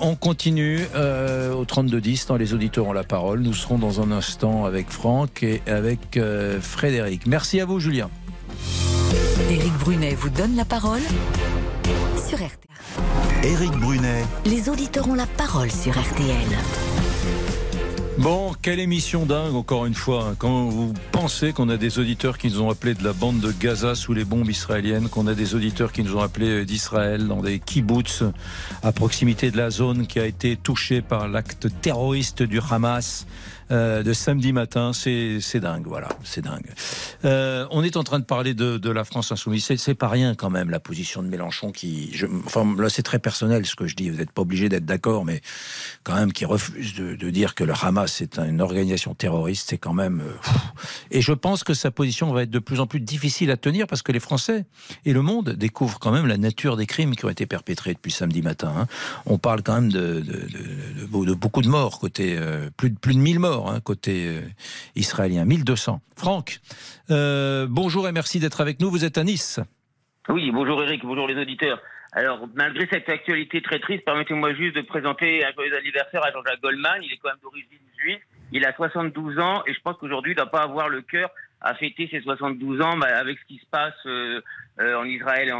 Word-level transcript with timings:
On 0.00 0.14
continue 0.14 0.80
au 0.94 1.64
32-10, 1.64 2.28
dans 2.28 2.36
les 2.36 2.54
auditeurs 2.54 2.86
ont 2.86 2.92
la 2.92 3.04
parole. 3.04 3.40
Nous 3.40 3.54
serons 3.54 3.78
dans 3.78 4.00
un 4.00 4.12
instant 4.12 4.64
avec 4.64 4.90
Franck 4.90 5.42
et 5.42 5.62
avec 5.66 6.20
Frédéric. 6.60 7.26
Merci 7.26 7.60
à 7.60 7.64
vous, 7.64 7.80
Julien. 7.80 8.10
Éric 9.50 9.72
Brunet 9.78 10.14
vous 10.14 10.30
donne 10.30 10.56
la 10.56 10.64
parole 10.64 11.02
sur 12.28 12.38
RTL. 12.38 12.48
Éric 13.44 13.72
Brunet, 13.72 14.24
Les 14.44 14.68
auditeurs 14.68 15.08
ont 15.08 15.14
la 15.14 15.26
parole 15.26 15.70
sur 15.70 15.92
RTL. 15.92 16.58
Bon, 18.18 18.52
quelle 18.62 18.80
émission 18.80 19.26
dingue, 19.26 19.54
encore 19.54 19.86
une 19.86 19.94
fois. 19.94 20.34
Quand 20.38 20.68
vous 20.68 20.94
pensez 21.12 21.52
qu'on 21.52 21.68
a 21.68 21.76
des 21.76 21.98
auditeurs 21.98 22.38
qui 22.38 22.48
nous 22.48 22.62
ont 22.62 22.70
appelés 22.70 22.94
de 22.94 23.04
la 23.04 23.12
bande 23.12 23.40
de 23.40 23.52
Gaza 23.52 23.94
sous 23.94 24.14
les 24.14 24.24
bombes 24.24 24.50
israéliennes, 24.50 25.08
qu'on 25.08 25.26
a 25.26 25.34
des 25.34 25.54
auditeurs 25.54 25.92
qui 25.92 26.02
nous 26.02 26.16
ont 26.16 26.20
appelés 26.20 26.64
d'Israël 26.64 27.28
dans 27.28 27.42
des 27.42 27.58
kibbutz 27.60 28.24
à 28.82 28.90
proximité 28.90 29.50
de 29.50 29.58
la 29.58 29.70
zone 29.70 30.06
qui 30.06 30.18
a 30.18 30.26
été 30.26 30.56
touchée 30.56 31.02
par 31.02 31.28
l'acte 31.28 31.68
terroriste 31.80 32.42
du 32.42 32.58
Hamas? 32.70 33.26
Euh, 33.70 34.02
de 34.02 34.12
samedi 34.12 34.52
matin, 34.52 34.92
c'est 34.92 35.40
dingue, 35.60 35.86
voilà, 35.86 36.08
c'est 36.24 36.42
dingue. 36.42 36.70
Euh, 37.24 37.66
on 37.70 37.82
est 37.82 37.96
en 37.96 38.04
train 38.04 38.18
de 38.18 38.24
parler 38.24 38.54
de, 38.54 38.78
de 38.78 38.90
la 38.90 39.04
France 39.04 39.32
insoumise. 39.32 39.64
C'est- 39.64 39.94
pas 39.96 40.08
rien 40.08 40.34
quand 40.34 40.50
même 40.50 40.68
la 40.68 40.78
position 40.78 41.22
de 41.22 41.28
Mélenchon 41.28 41.72
qui, 41.72 42.12
enfin 42.44 42.66
là 42.78 42.90
c'est 42.90 43.02
très 43.02 43.18
personnel 43.18 43.64
ce 43.64 43.74
que 43.76 43.86
je 43.86 43.96
dis. 43.96 44.10
Vous 44.10 44.18
n'êtes 44.18 44.30
pas 44.30 44.42
obligé 44.42 44.68
d'être 44.68 44.84
d'accord, 44.84 45.24
mais 45.24 45.40
quand 46.04 46.14
même 46.14 46.32
qui 46.34 46.44
refuse 46.44 46.94
de, 46.94 47.30
dire 47.30 47.54
que 47.54 47.64
le 47.64 47.72
Hamas 47.80 48.20
est 48.20 48.38
une 48.38 48.60
organisation 48.60 49.14
terroriste, 49.14 49.70
c'est 49.70 49.78
quand 49.78 49.94
même. 49.94 50.20
euh, 50.20 50.32
et 51.10 51.22
je 51.22 51.32
pense 51.32 51.64
que 51.64 51.72
sa 51.72 51.90
position 51.90 52.30
va 52.32 52.42
être 52.42 52.50
de 52.50 52.58
plus 52.58 52.78
en 52.80 52.86
plus 52.86 53.00
difficile 53.00 53.50
à 53.50 53.56
tenir 53.56 53.86
parce 53.86 54.02
que 54.02 54.12
les 54.12 54.20
Français 54.20 54.66
et 55.06 55.14
le 55.14 55.22
monde 55.22 55.50
découvrent 55.50 55.98
quand 55.98 56.12
même 56.12 56.26
la 56.26 56.36
nature 56.36 56.76
des 56.76 56.86
crimes 56.86 57.16
qui 57.16 57.24
ont 57.24 57.30
été 57.30 57.46
perpétrés 57.46 57.94
depuis 57.94 58.12
samedi 58.12 58.42
matin. 58.42 58.72
hein. 58.76 58.86
On 59.24 59.38
parle 59.38 59.62
quand 59.62 59.74
même 59.80 59.90
de, 59.90 60.22
beaucoup 61.34 61.62
de 61.62 61.68
morts 61.68 61.98
côté 61.98 62.38
plus 62.76 62.90
de 62.90 62.96
plus 62.98 63.14
de 63.14 63.20
1000 63.20 63.38
morts 63.38 63.55
hein, 63.64 63.80
côté 63.80 64.26
euh, 64.26 64.40
israélien, 64.94 65.44
1200. 65.44 66.00
Franck, 66.16 66.58
euh, 67.10 67.66
bonjour 67.68 68.06
et 68.08 68.12
merci 68.12 68.38
d'être 68.38 68.60
avec 68.60 68.80
nous. 68.80 68.90
Vous 68.90 69.04
êtes 69.04 69.18
à 69.18 69.24
Nice. 69.24 69.60
Oui, 70.28 70.50
bonjour 70.50 70.82
Eric, 70.82 71.02
bonjour 71.04 71.26
les 71.26 71.40
auditeurs. 71.40 71.80
Alors, 72.12 72.46
malgré 72.54 72.86
cette 72.90 73.08
actualité 73.08 73.62
très 73.62 73.78
triste, 73.78 74.04
permettez-moi 74.04 74.54
juste 74.54 74.76
de 74.76 74.82
présenter 74.82 75.44
un 75.44 75.52
joyeux 75.52 75.76
anniversaire 75.76 76.24
à 76.24 76.32
Jean-Jacques 76.32 76.60
Goldman. 76.62 77.00
Il 77.02 77.12
est 77.12 77.16
quand 77.16 77.30
même 77.30 77.38
d'origine 77.42 77.78
juive. 77.98 78.18
Il 78.52 78.64
a 78.64 78.74
72 78.74 79.38
ans 79.38 79.62
et 79.66 79.74
je 79.74 79.80
pense 79.80 79.96
qu'aujourd'hui, 79.98 80.32
il 80.32 80.36
ne 80.36 80.42
doit 80.42 80.50
pas 80.50 80.62
avoir 80.62 80.88
le 80.88 81.02
cœur 81.02 81.30
à 81.60 81.74
fêter 81.74 82.08
ses 82.10 82.20
72 82.20 82.80
ans 82.80 82.96
bah, 82.96 83.08
avec 83.18 83.38
ce 83.38 83.44
qui 83.46 83.58
se 83.58 83.66
passe 83.70 83.94
euh, 84.06 84.40
en 84.78 85.04
Israël. 85.04 85.52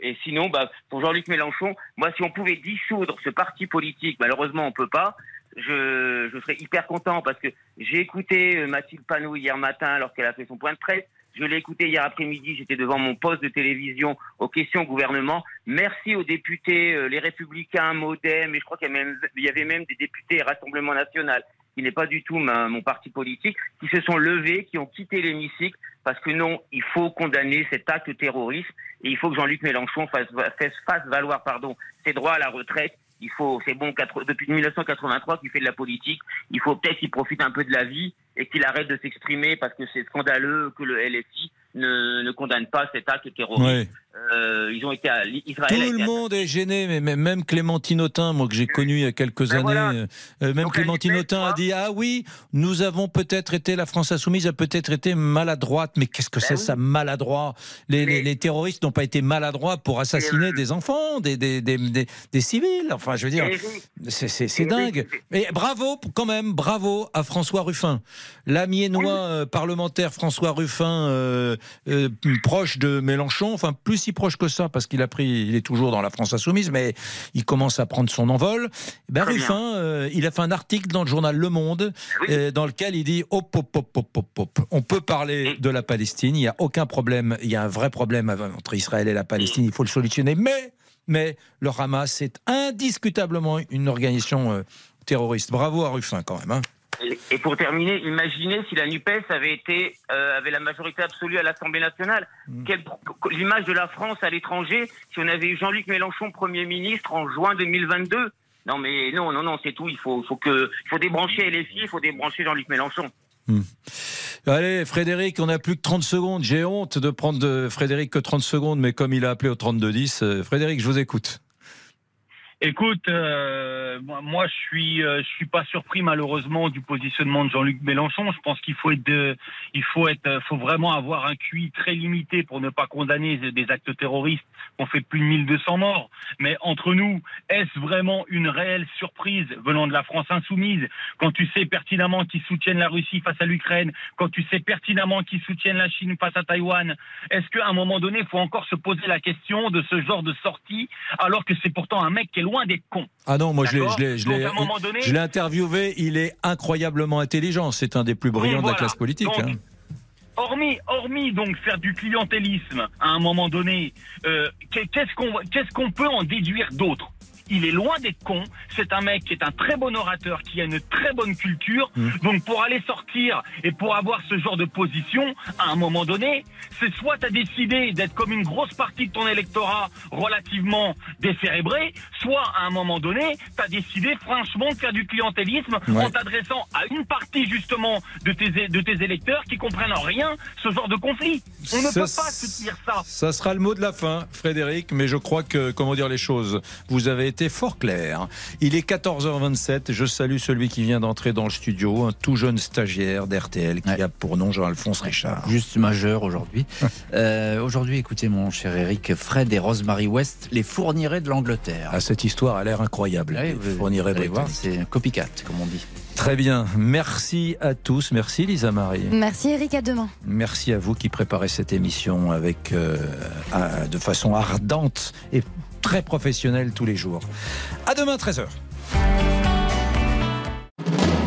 Et, 0.00 0.16
sinon, 0.22 0.48
bah, 0.48 0.70
pour 0.90 1.00
Jean-Luc 1.00 1.28
Mélenchon, 1.28 1.74
moi, 1.96 2.10
si 2.16 2.22
on 2.22 2.30
pouvait 2.30 2.56
dissoudre 2.56 3.16
ce 3.24 3.30
parti 3.30 3.66
politique, 3.66 4.18
malheureusement, 4.20 4.66
on 4.66 4.72
peut 4.72 4.88
pas. 4.88 5.16
Je, 5.56 6.30
serais 6.40 6.56
hyper 6.60 6.86
content 6.86 7.22
parce 7.22 7.38
que 7.38 7.48
j'ai 7.78 7.98
écouté 7.98 8.58
euh, 8.58 8.66
Mathilde 8.66 9.02
Panot 9.04 9.36
hier 9.36 9.56
matin 9.56 9.98
lorsqu'elle 9.98 10.26
a 10.26 10.32
fait 10.32 10.46
son 10.46 10.56
point 10.56 10.72
de 10.72 10.78
presse. 10.78 11.04
Je 11.34 11.44
l'ai 11.44 11.56
écouté 11.56 11.88
hier 11.88 12.04
après-midi, 12.04 12.56
j'étais 12.56 12.76
devant 12.76 12.98
mon 12.98 13.14
poste 13.14 13.42
de 13.42 13.48
télévision 13.48 14.16
aux 14.38 14.48
questions 14.48 14.82
au 14.82 14.86
gouvernement. 14.86 15.44
Merci 15.66 16.16
aux 16.16 16.24
députés, 16.24 16.94
euh, 16.94 17.06
les 17.06 17.18
Républicains, 17.18 17.94
Modem, 17.94 18.54
et 18.54 18.58
je 18.58 18.64
crois 18.64 18.76
qu'il 18.76 18.90
y, 19.36 19.48
avait 19.48 19.64
même 19.64 19.84
des 19.84 19.94
députés 19.94 20.42
Rassemblement 20.42 20.94
National, 20.94 21.44
qui 21.74 21.82
n'est 21.82 21.92
pas 21.92 22.06
du 22.06 22.22
tout 22.24 22.38
mon 22.38 22.82
parti 22.82 23.10
politique, 23.10 23.56
qui 23.80 23.88
se 23.88 24.00
sont 24.02 24.16
levés, 24.16 24.64
qui 24.64 24.78
ont 24.78 24.86
quitté 24.86 25.22
l'hémicycle 25.22 25.78
parce 26.08 26.20
que 26.20 26.30
non, 26.30 26.62
il 26.72 26.82
faut 26.94 27.10
condamner 27.10 27.66
cet 27.70 27.90
acte 27.90 28.16
terroriste 28.16 28.70
et 29.04 29.10
il 29.10 29.18
faut 29.18 29.28
que 29.28 29.36
Jean-Luc 29.36 29.62
Mélenchon 29.62 30.06
fasse, 30.06 30.26
valoir 31.06 31.44
ses 32.06 32.14
droits 32.14 32.32
à 32.32 32.38
la 32.38 32.48
retraite. 32.48 32.94
Il 33.20 33.30
faut, 33.30 33.60
c'est 33.64 33.74
bon, 33.74 33.92
quatre- 33.92 34.24
depuis 34.24 34.50
1983 34.50 35.38
qu'il 35.38 35.50
fait 35.50 35.60
de 35.60 35.64
la 35.64 35.72
politique. 35.72 36.20
Il 36.50 36.60
faut 36.60 36.76
peut-être 36.76 36.98
qu'il 36.98 37.10
profite 37.10 37.42
un 37.42 37.50
peu 37.50 37.64
de 37.64 37.72
la 37.72 37.84
vie 37.84 38.14
et 38.38 38.46
qu'il 38.46 38.64
arrête 38.64 38.88
de 38.88 38.98
s'exprimer 39.02 39.56
parce 39.56 39.74
que 39.74 39.82
c'est 39.92 40.04
scandaleux 40.06 40.72
que 40.78 40.84
le 40.84 40.96
LFI 41.06 41.50
ne, 41.74 42.22
ne 42.22 42.30
condamne 42.32 42.66
pas 42.66 42.88
cet 42.94 43.08
acte 43.10 43.28
terroriste. 43.36 43.66
Ouais. 43.66 43.88
Euh, 44.34 44.72
ils 44.74 44.84
ont 44.84 44.90
été 44.90 45.08
à, 45.08 45.24
Israël 45.46 45.68
Tout 45.68 45.82
été 45.84 45.92
le 45.92 46.04
monde 46.04 46.32
est 46.32 46.46
gêné, 46.46 46.88
mais 46.88 47.00
même- 47.00 47.20
même 47.20 47.44
Clémentine 47.44 48.00
Autain, 48.00 48.32
moi 48.32 48.48
que 48.48 48.54
j'ai 48.54 48.66
connu 48.66 48.94
il 48.94 49.00
y 49.02 49.04
a 49.06 49.12
quelques 49.12 49.48
Ben 49.50 49.52
années, 49.56 49.62
voilà. 49.62 49.90
euh, 49.90 50.06
euh, 50.42 50.54
même 50.54 50.70
Clémentine 50.70 51.14
Autain 51.14 51.44
a 51.44 51.52
dit 51.52 51.72
ah 51.72 51.92
oui, 51.92 52.24
nous 52.52 52.82
avons 52.82 53.06
peut-être 53.06 53.54
été 53.54 53.76
la 53.76 53.86
France 53.86 54.10
insoumise 54.10 54.46
a 54.48 54.52
peut-être 54.52 54.90
été 54.90 55.14
maladroite, 55.14 55.92
mais 55.96 56.06
qu'est-ce 56.06 56.30
que 56.30 56.40
c'est 56.40 56.56
ça 56.56 56.74
maladroit? 56.74 57.54
Les, 57.88 58.06
les- 58.06 58.22
les 58.22 58.36
terroristes 58.36 58.82
n'ont 58.82 58.90
pas 58.90 59.04
été 59.04 59.22
maladroits 59.22 59.76
pour 59.76 60.00
assassiner 60.00 60.52
des 60.52 60.72
enfants, 60.72 61.20
des, 61.20 61.36
des, 61.36 61.60
des, 61.60 61.76
des- 61.76 62.06
des 62.32 62.40
civils. 62.40 62.88
Enfin, 62.90 63.14
je 63.14 63.26
veux 63.26 63.30
dire, 63.30 63.46
c'est 64.08 64.66
dingue. 64.66 65.06
Et 65.32 65.46
bravo 65.52 66.00
quand 66.14 66.26
même, 66.26 66.54
bravo 66.54 67.08
à 67.14 67.22
François 67.22 67.62
Ruffin, 67.62 68.00
l'amiénois 68.46 69.12
euh, 69.12 69.46
parlementaire 69.46 70.12
François 70.12 70.52
Ruffin, 70.52 71.08
euh, 71.08 71.56
euh, 71.88 72.08
proche 72.42 72.78
de 72.78 73.00
Mélenchon, 73.00 73.52
enfin 73.52 73.72
plus 73.72 73.98
si 73.98 74.12
proche 74.12 74.36
que 74.36 74.48
ça 74.48 74.68
parce 74.68 74.86
qu'il 74.86 75.02
a 75.02 75.08
pris, 75.08 75.26
il 75.48 75.54
est 75.54 75.64
toujours 75.66 75.90
dans 75.90 76.02
la 76.02 76.10
France 76.10 76.32
insoumise, 76.32 76.70
mais 76.70 76.94
il 77.34 77.44
commence 77.44 77.78
à 77.80 77.86
prendre 77.86 78.10
son 78.10 78.28
envol. 78.28 78.68
Eh 79.08 79.12
Ben, 79.12 79.24
Ruffin, 79.24 79.74
euh, 79.76 80.08
il 80.12 80.26
a 80.26 80.30
fait 80.30 80.42
un 80.42 80.50
article 80.50 80.88
dans 80.88 81.02
le 81.04 81.08
journal 81.08 81.36
Le 81.36 81.48
Monde 81.48 81.92
dans 82.54 82.66
lequel 82.66 82.94
il 82.96 83.04
dit 83.04 83.24
hop, 83.30 83.54
hop, 83.56 83.76
hop, 83.76 83.96
hop, 83.96 84.16
hop, 84.16 84.38
hop. 84.38 84.58
on 84.70 84.82
peut 84.82 85.00
parler 85.00 85.56
de 85.58 85.70
la 85.70 85.82
Palestine, 85.82 86.36
il 86.36 86.40
n'y 86.40 86.48
a 86.48 86.54
aucun 86.58 86.86
problème, 86.86 87.36
il 87.42 87.50
y 87.50 87.56
a 87.56 87.62
un 87.62 87.68
vrai 87.68 87.90
problème 87.90 88.34
entre 88.56 88.74
Israël 88.74 89.08
et 89.08 89.14
la 89.14 89.24
Palestine, 89.24 89.64
il 89.64 89.72
faut 89.72 89.82
le 89.82 89.88
solutionner, 89.88 90.34
mais, 90.34 90.72
mais 91.06 91.36
le 91.60 91.70
Hamas 91.76 92.20
est 92.22 92.38
indiscutablement 92.46 93.58
une 93.70 93.88
organisation 93.88 94.52
euh, 94.52 94.62
terroriste. 95.06 95.50
Bravo 95.50 95.84
à 95.84 95.90
Ruffin 95.90 96.22
quand 96.22 96.38
même. 96.38 96.50
hein. 96.50 96.60
Et- 97.30 97.38
pour 97.38 97.56
terminer, 97.56 97.98
imaginez 98.04 98.60
si 98.68 98.74
la 98.74 98.86
NUPES 98.86 99.24
avait 99.30 99.54
été 99.54 99.94
euh, 100.10 100.36
avait 100.36 100.50
la 100.50 100.60
majorité 100.60 101.02
absolue 101.02 101.38
à 101.38 101.42
l'Assemblée 101.42 101.80
nationale. 101.80 102.26
Mm. 102.48 102.64
L'image 103.30 103.64
de 103.64 103.72
la 103.72 103.88
France 103.88 104.18
à 104.22 104.30
l'étranger, 104.30 104.90
si 105.12 105.20
on 105.20 105.28
avait 105.28 105.48
eu 105.48 105.56
Jean-Luc 105.56 105.86
Mélenchon 105.86 106.32
Premier 106.32 106.64
ministre 106.64 107.12
en 107.12 107.28
juin 107.28 107.54
2022. 107.54 108.30
Non 108.66 108.78
mais 108.78 109.12
non, 109.12 109.32
non, 109.32 109.42
non, 109.42 109.58
c'est 109.62 109.72
tout. 109.72 109.88
Il 109.88 109.98
faut, 109.98 110.22
faut 110.24 110.36
que, 110.36 110.70
il 110.84 110.88
faut 110.88 110.98
débrancher 110.98 111.50
LFI, 111.50 111.80
il 111.82 111.88
faut 111.88 112.00
débrancher 112.00 112.44
Jean-Luc 112.44 112.68
Mélenchon. 112.68 113.10
Allez, 114.46 114.84
Frédéric, 114.84 115.40
on 115.40 115.46
n'a 115.46 115.58
plus 115.58 115.76
que 115.76 115.82
30 115.82 116.02
secondes. 116.02 116.42
J'ai 116.42 116.64
honte 116.64 116.98
de 116.98 117.10
prendre 117.10 117.38
de 117.38 117.68
Frédéric 117.70 118.10
que 118.10 118.18
30 118.18 118.42
secondes, 118.42 118.78
mais 118.78 118.92
comme 118.92 119.12
il 119.12 119.24
a 119.24 119.30
appelé 119.30 119.50
au 119.50 119.54
32-10, 119.54 120.22
euh, 120.22 120.42
Frédéric, 120.42 120.80
je 120.80 120.86
vous 120.86 120.98
écoute. 120.98 121.40
Écoute, 122.60 123.08
euh, 123.08 124.00
moi, 124.02 124.48
je 124.48 124.52
suis, 124.52 125.00
euh, 125.04 125.22
je 125.22 125.28
suis 125.36 125.46
pas 125.46 125.64
surpris 125.66 126.02
malheureusement 126.02 126.70
du 126.70 126.80
positionnement 126.80 127.44
de 127.44 127.50
Jean-Luc 127.52 127.80
Mélenchon. 127.82 128.32
Je 128.32 128.38
pense 128.40 128.60
qu'il 128.62 128.74
faut 128.74 128.90
être, 128.90 129.04
de- 129.06 129.36
il 129.74 129.84
faut 129.84 130.08
être, 130.08 130.26
euh, 130.26 130.40
faut 130.48 130.56
vraiment 130.56 130.92
avoir 130.92 131.26
un 131.26 131.36
QI 131.36 131.70
très 131.70 131.94
limité 131.94 132.42
pour 132.42 132.60
ne 132.60 132.68
pas 132.70 132.88
condamner 132.88 133.36
des 133.36 133.70
actes 133.70 133.96
terroristes 133.96 134.42
qui 134.76 134.82
ont 134.82 134.86
fait 134.86 135.02
plus 135.02 135.20
de 135.20 135.24
1200 135.24 135.78
morts. 135.78 136.10
Mais 136.40 136.56
entre 136.60 136.94
nous, 136.94 137.22
est-ce 137.48 137.78
vraiment 137.78 138.24
une 138.26 138.48
réelle 138.48 138.88
surprise 138.98 139.46
venant 139.64 139.86
de 139.86 139.92
la 139.92 140.02
France 140.02 140.26
insoumise? 140.28 140.84
Quand 141.18 141.30
tu 141.30 141.46
sais 141.54 141.64
pertinemment 141.64 142.24
qu'ils 142.24 142.42
soutiennent 142.42 142.78
la 142.80 142.88
Russie 142.88 143.20
face 143.20 143.36
à 143.38 143.46
l'Ukraine, 143.46 143.92
quand 144.16 144.30
tu 144.30 144.42
sais 144.50 144.58
pertinemment 144.58 145.22
qu'ils 145.22 145.42
soutiennent 145.42 145.76
la 145.76 145.88
Chine 145.90 146.16
face 146.18 146.36
à 146.36 146.42
Taïwan 146.42 146.96
Est-ce 147.30 147.46
qu'à 147.50 147.68
un 147.68 147.72
moment 147.72 148.00
donné, 148.00 148.18
il 148.18 148.26
faut 148.26 148.38
encore 148.38 148.66
se 148.66 148.74
poser 148.74 149.06
la 149.06 149.20
question 149.20 149.70
de 149.70 149.80
ce 149.88 150.00
genre 150.02 150.24
de 150.24 150.34
sortie 150.42 150.88
alors 151.20 151.44
que 151.44 151.54
c'est 151.62 151.72
pourtant 151.72 152.02
un 152.02 152.10
mec 152.10 152.32
qui 152.32 152.40
est 152.40 152.47
loin 152.50 152.66
d'être 152.66 152.84
con 152.90 153.06
Ah 153.26 153.38
non, 153.38 153.52
moi 153.52 153.66
je 153.66 153.76
l'ai, 153.76 154.18
je 154.18 155.10
je 155.10 155.16
interviewé. 155.16 155.94
Il 155.96 156.16
est 156.16 156.34
incroyablement 156.42 157.20
intelligent. 157.20 157.70
C'est 157.72 157.96
un 157.96 158.04
des 158.04 158.14
plus 158.14 158.30
brillants 158.30 158.62
de 158.62 158.68
la 158.68 158.74
classe 158.74 158.94
politique. 158.94 159.26
Donc, 159.28 159.38
hein. 159.40 159.52
Hormis, 160.36 160.78
hormis 160.86 161.32
donc 161.32 161.56
faire 161.64 161.78
du 161.78 161.92
clientélisme 161.94 162.86
à 163.00 163.08
un 163.08 163.18
moment 163.18 163.48
donné, 163.48 163.92
euh, 164.24 164.48
qu'est- 164.70 164.86
qu'est-ce 164.86 165.12
qu'on 165.16 165.32
qu'est-ce 165.50 165.70
qu'on 165.74 165.90
peut 165.90 166.06
en 166.06 166.22
déduire 166.22 166.68
d'autre? 166.72 167.06
Il 167.50 167.64
est 167.64 167.70
loin 167.70 167.96
d'être 168.00 168.22
con. 168.24 168.42
C'est 168.76 168.92
un 168.92 169.00
mec 169.00 169.24
qui 169.24 169.32
est 169.34 169.42
un 169.42 169.50
très 169.52 169.76
bon 169.76 169.94
orateur, 169.96 170.42
qui 170.42 170.60
a 170.60 170.64
une 170.64 170.80
très 170.80 171.12
bonne 171.14 171.36
culture. 171.36 171.90
Donc 172.22 172.44
pour 172.44 172.62
aller 172.62 172.82
sortir 172.86 173.42
et 173.64 173.72
pour 173.72 173.94
avoir 173.96 174.20
ce 174.28 174.38
genre 174.38 174.56
de 174.56 174.64
position, 174.64 175.34
à 175.58 175.70
un 175.70 175.76
moment 175.76 176.04
donné, 176.04 176.44
c'est 176.80 176.92
soit 176.94 177.18
tu 177.18 177.26
as 177.26 177.30
décidé 177.30 177.92
d'être 177.92 178.14
comme 178.14 178.32
une 178.32 178.42
grosse 178.44 178.74
partie 178.74 179.08
de 179.08 179.12
ton 179.12 179.26
électorat 179.26 179.88
relativement 180.10 180.94
décérébré, 181.20 181.94
soit 182.20 182.42
à 182.58 182.66
un 182.66 182.70
moment 182.70 183.00
donné, 183.00 183.36
tu 183.56 183.62
as 183.62 183.68
décidé 183.68 184.14
franchement 184.20 184.68
de 184.70 184.74
faire 184.74 184.92
du 184.92 185.06
clientélisme 185.06 185.78
Ouais. 185.88 186.04
en 186.04 186.10
t'adressant 186.10 186.66
à 186.74 186.82
une 186.90 187.04
partie 187.06 187.46
justement 187.48 188.00
de 188.24 188.32
tes, 188.32 188.50
de 188.50 188.80
tes 188.80 189.02
électeurs 189.04 189.42
qui 189.44 189.56
comprennent 189.56 189.92
en 189.92 190.00
rien 190.00 190.36
ce 190.62 190.70
genre 190.70 190.88
de 190.88 190.96
conflit. 190.96 191.42
On 191.72 191.76
ne 191.78 191.82
Ça, 191.82 191.92
peut 192.00 192.00
pas 192.00 192.30
soutenir 192.30 192.76
ça. 192.84 193.02
Ça 193.04 193.32
sera 193.32 193.54
le 193.54 193.60
mot 193.60 193.74
de 193.74 193.80
la 193.80 193.92
fin, 193.92 194.26
Frédéric, 194.32 194.92
mais 194.92 195.08
je 195.08 195.16
crois 195.16 195.42
que, 195.42 195.70
comment 195.70 195.94
dire 195.94 196.08
les 196.08 196.18
choses, 196.18 196.60
vous 196.88 197.08
avez 197.08 197.26
été 197.26 197.37
fort 197.48 197.78
clair. 197.78 198.26
Il 198.60 198.74
est 198.74 198.88
14h27, 198.88 199.92
je 199.92 200.04
salue 200.04 200.38
celui 200.38 200.68
qui 200.68 200.82
vient 200.82 200.98
d'entrer 200.98 201.32
dans 201.32 201.44
le 201.44 201.50
studio, 201.50 202.04
un 202.04 202.12
tout 202.12 202.34
jeune 202.34 202.58
stagiaire 202.58 203.28
d'RTL 203.28 203.80
qui 203.80 204.02
a 204.02 204.08
pour 204.08 204.36
nom 204.36 204.50
Jean-Alphonse 204.50 205.00
Richard. 205.02 205.48
Juste 205.48 205.76
majeur 205.76 206.24
aujourd'hui. 206.24 206.66
Euh, 207.14 207.62
aujourd'hui, 207.62 207.96
écoutez 207.98 208.28
mon 208.28 208.50
cher 208.50 208.76
Eric, 208.76 209.14
Fred 209.14 209.52
et 209.52 209.58
Rosemary 209.58 210.06
West, 210.06 210.48
les 210.52 210.62
fourniraient 210.62 211.20
de 211.20 211.28
l'Angleterre. 211.30 211.90
Ah, 211.92 212.00
cette 212.00 212.24
histoire 212.24 212.56
a 212.56 212.64
l'air 212.64 212.80
incroyable. 212.82 213.38
les 213.42 213.54
vous, 213.54 213.76
fourniraient 213.78 214.12
vous 214.12 214.18
allez 214.18 214.28
voir, 214.28 214.46
c'est 214.48 214.88
copycat, 214.88 215.26
comme 215.44 215.60
on 215.60 215.66
dit. 215.66 215.84
Très 216.16 216.34
bien, 216.36 216.66
merci 216.76 217.56
à 217.60 217.74
tous, 217.74 218.10
merci 218.12 218.44
Lisa 218.46 218.72
Marie. 218.72 219.06
Merci 219.10 219.50
Eric, 219.50 219.74
à 219.74 219.82
demain. 219.82 220.08
Merci 220.26 220.72
à 220.72 220.78
vous 220.78 220.94
qui 220.94 221.08
préparez 221.08 221.48
cette 221.48 221.72
émission 221.72 222.30
avec 222.32 222.72
euh, 222.72 222.96
à- 223.52 223.86
de 223.86 223.98
façon 223.98 224.34
ardente 224.34 225.12
et 225.32 225.42
très 225.80 226.02
professionnelle 226.02 226.72
tous 226.72 226.84
les 226.84 226.96
jours. 226.96 227.20
À 227.86 227.94
demain 227.94 228.16
13h. 228.16 228.46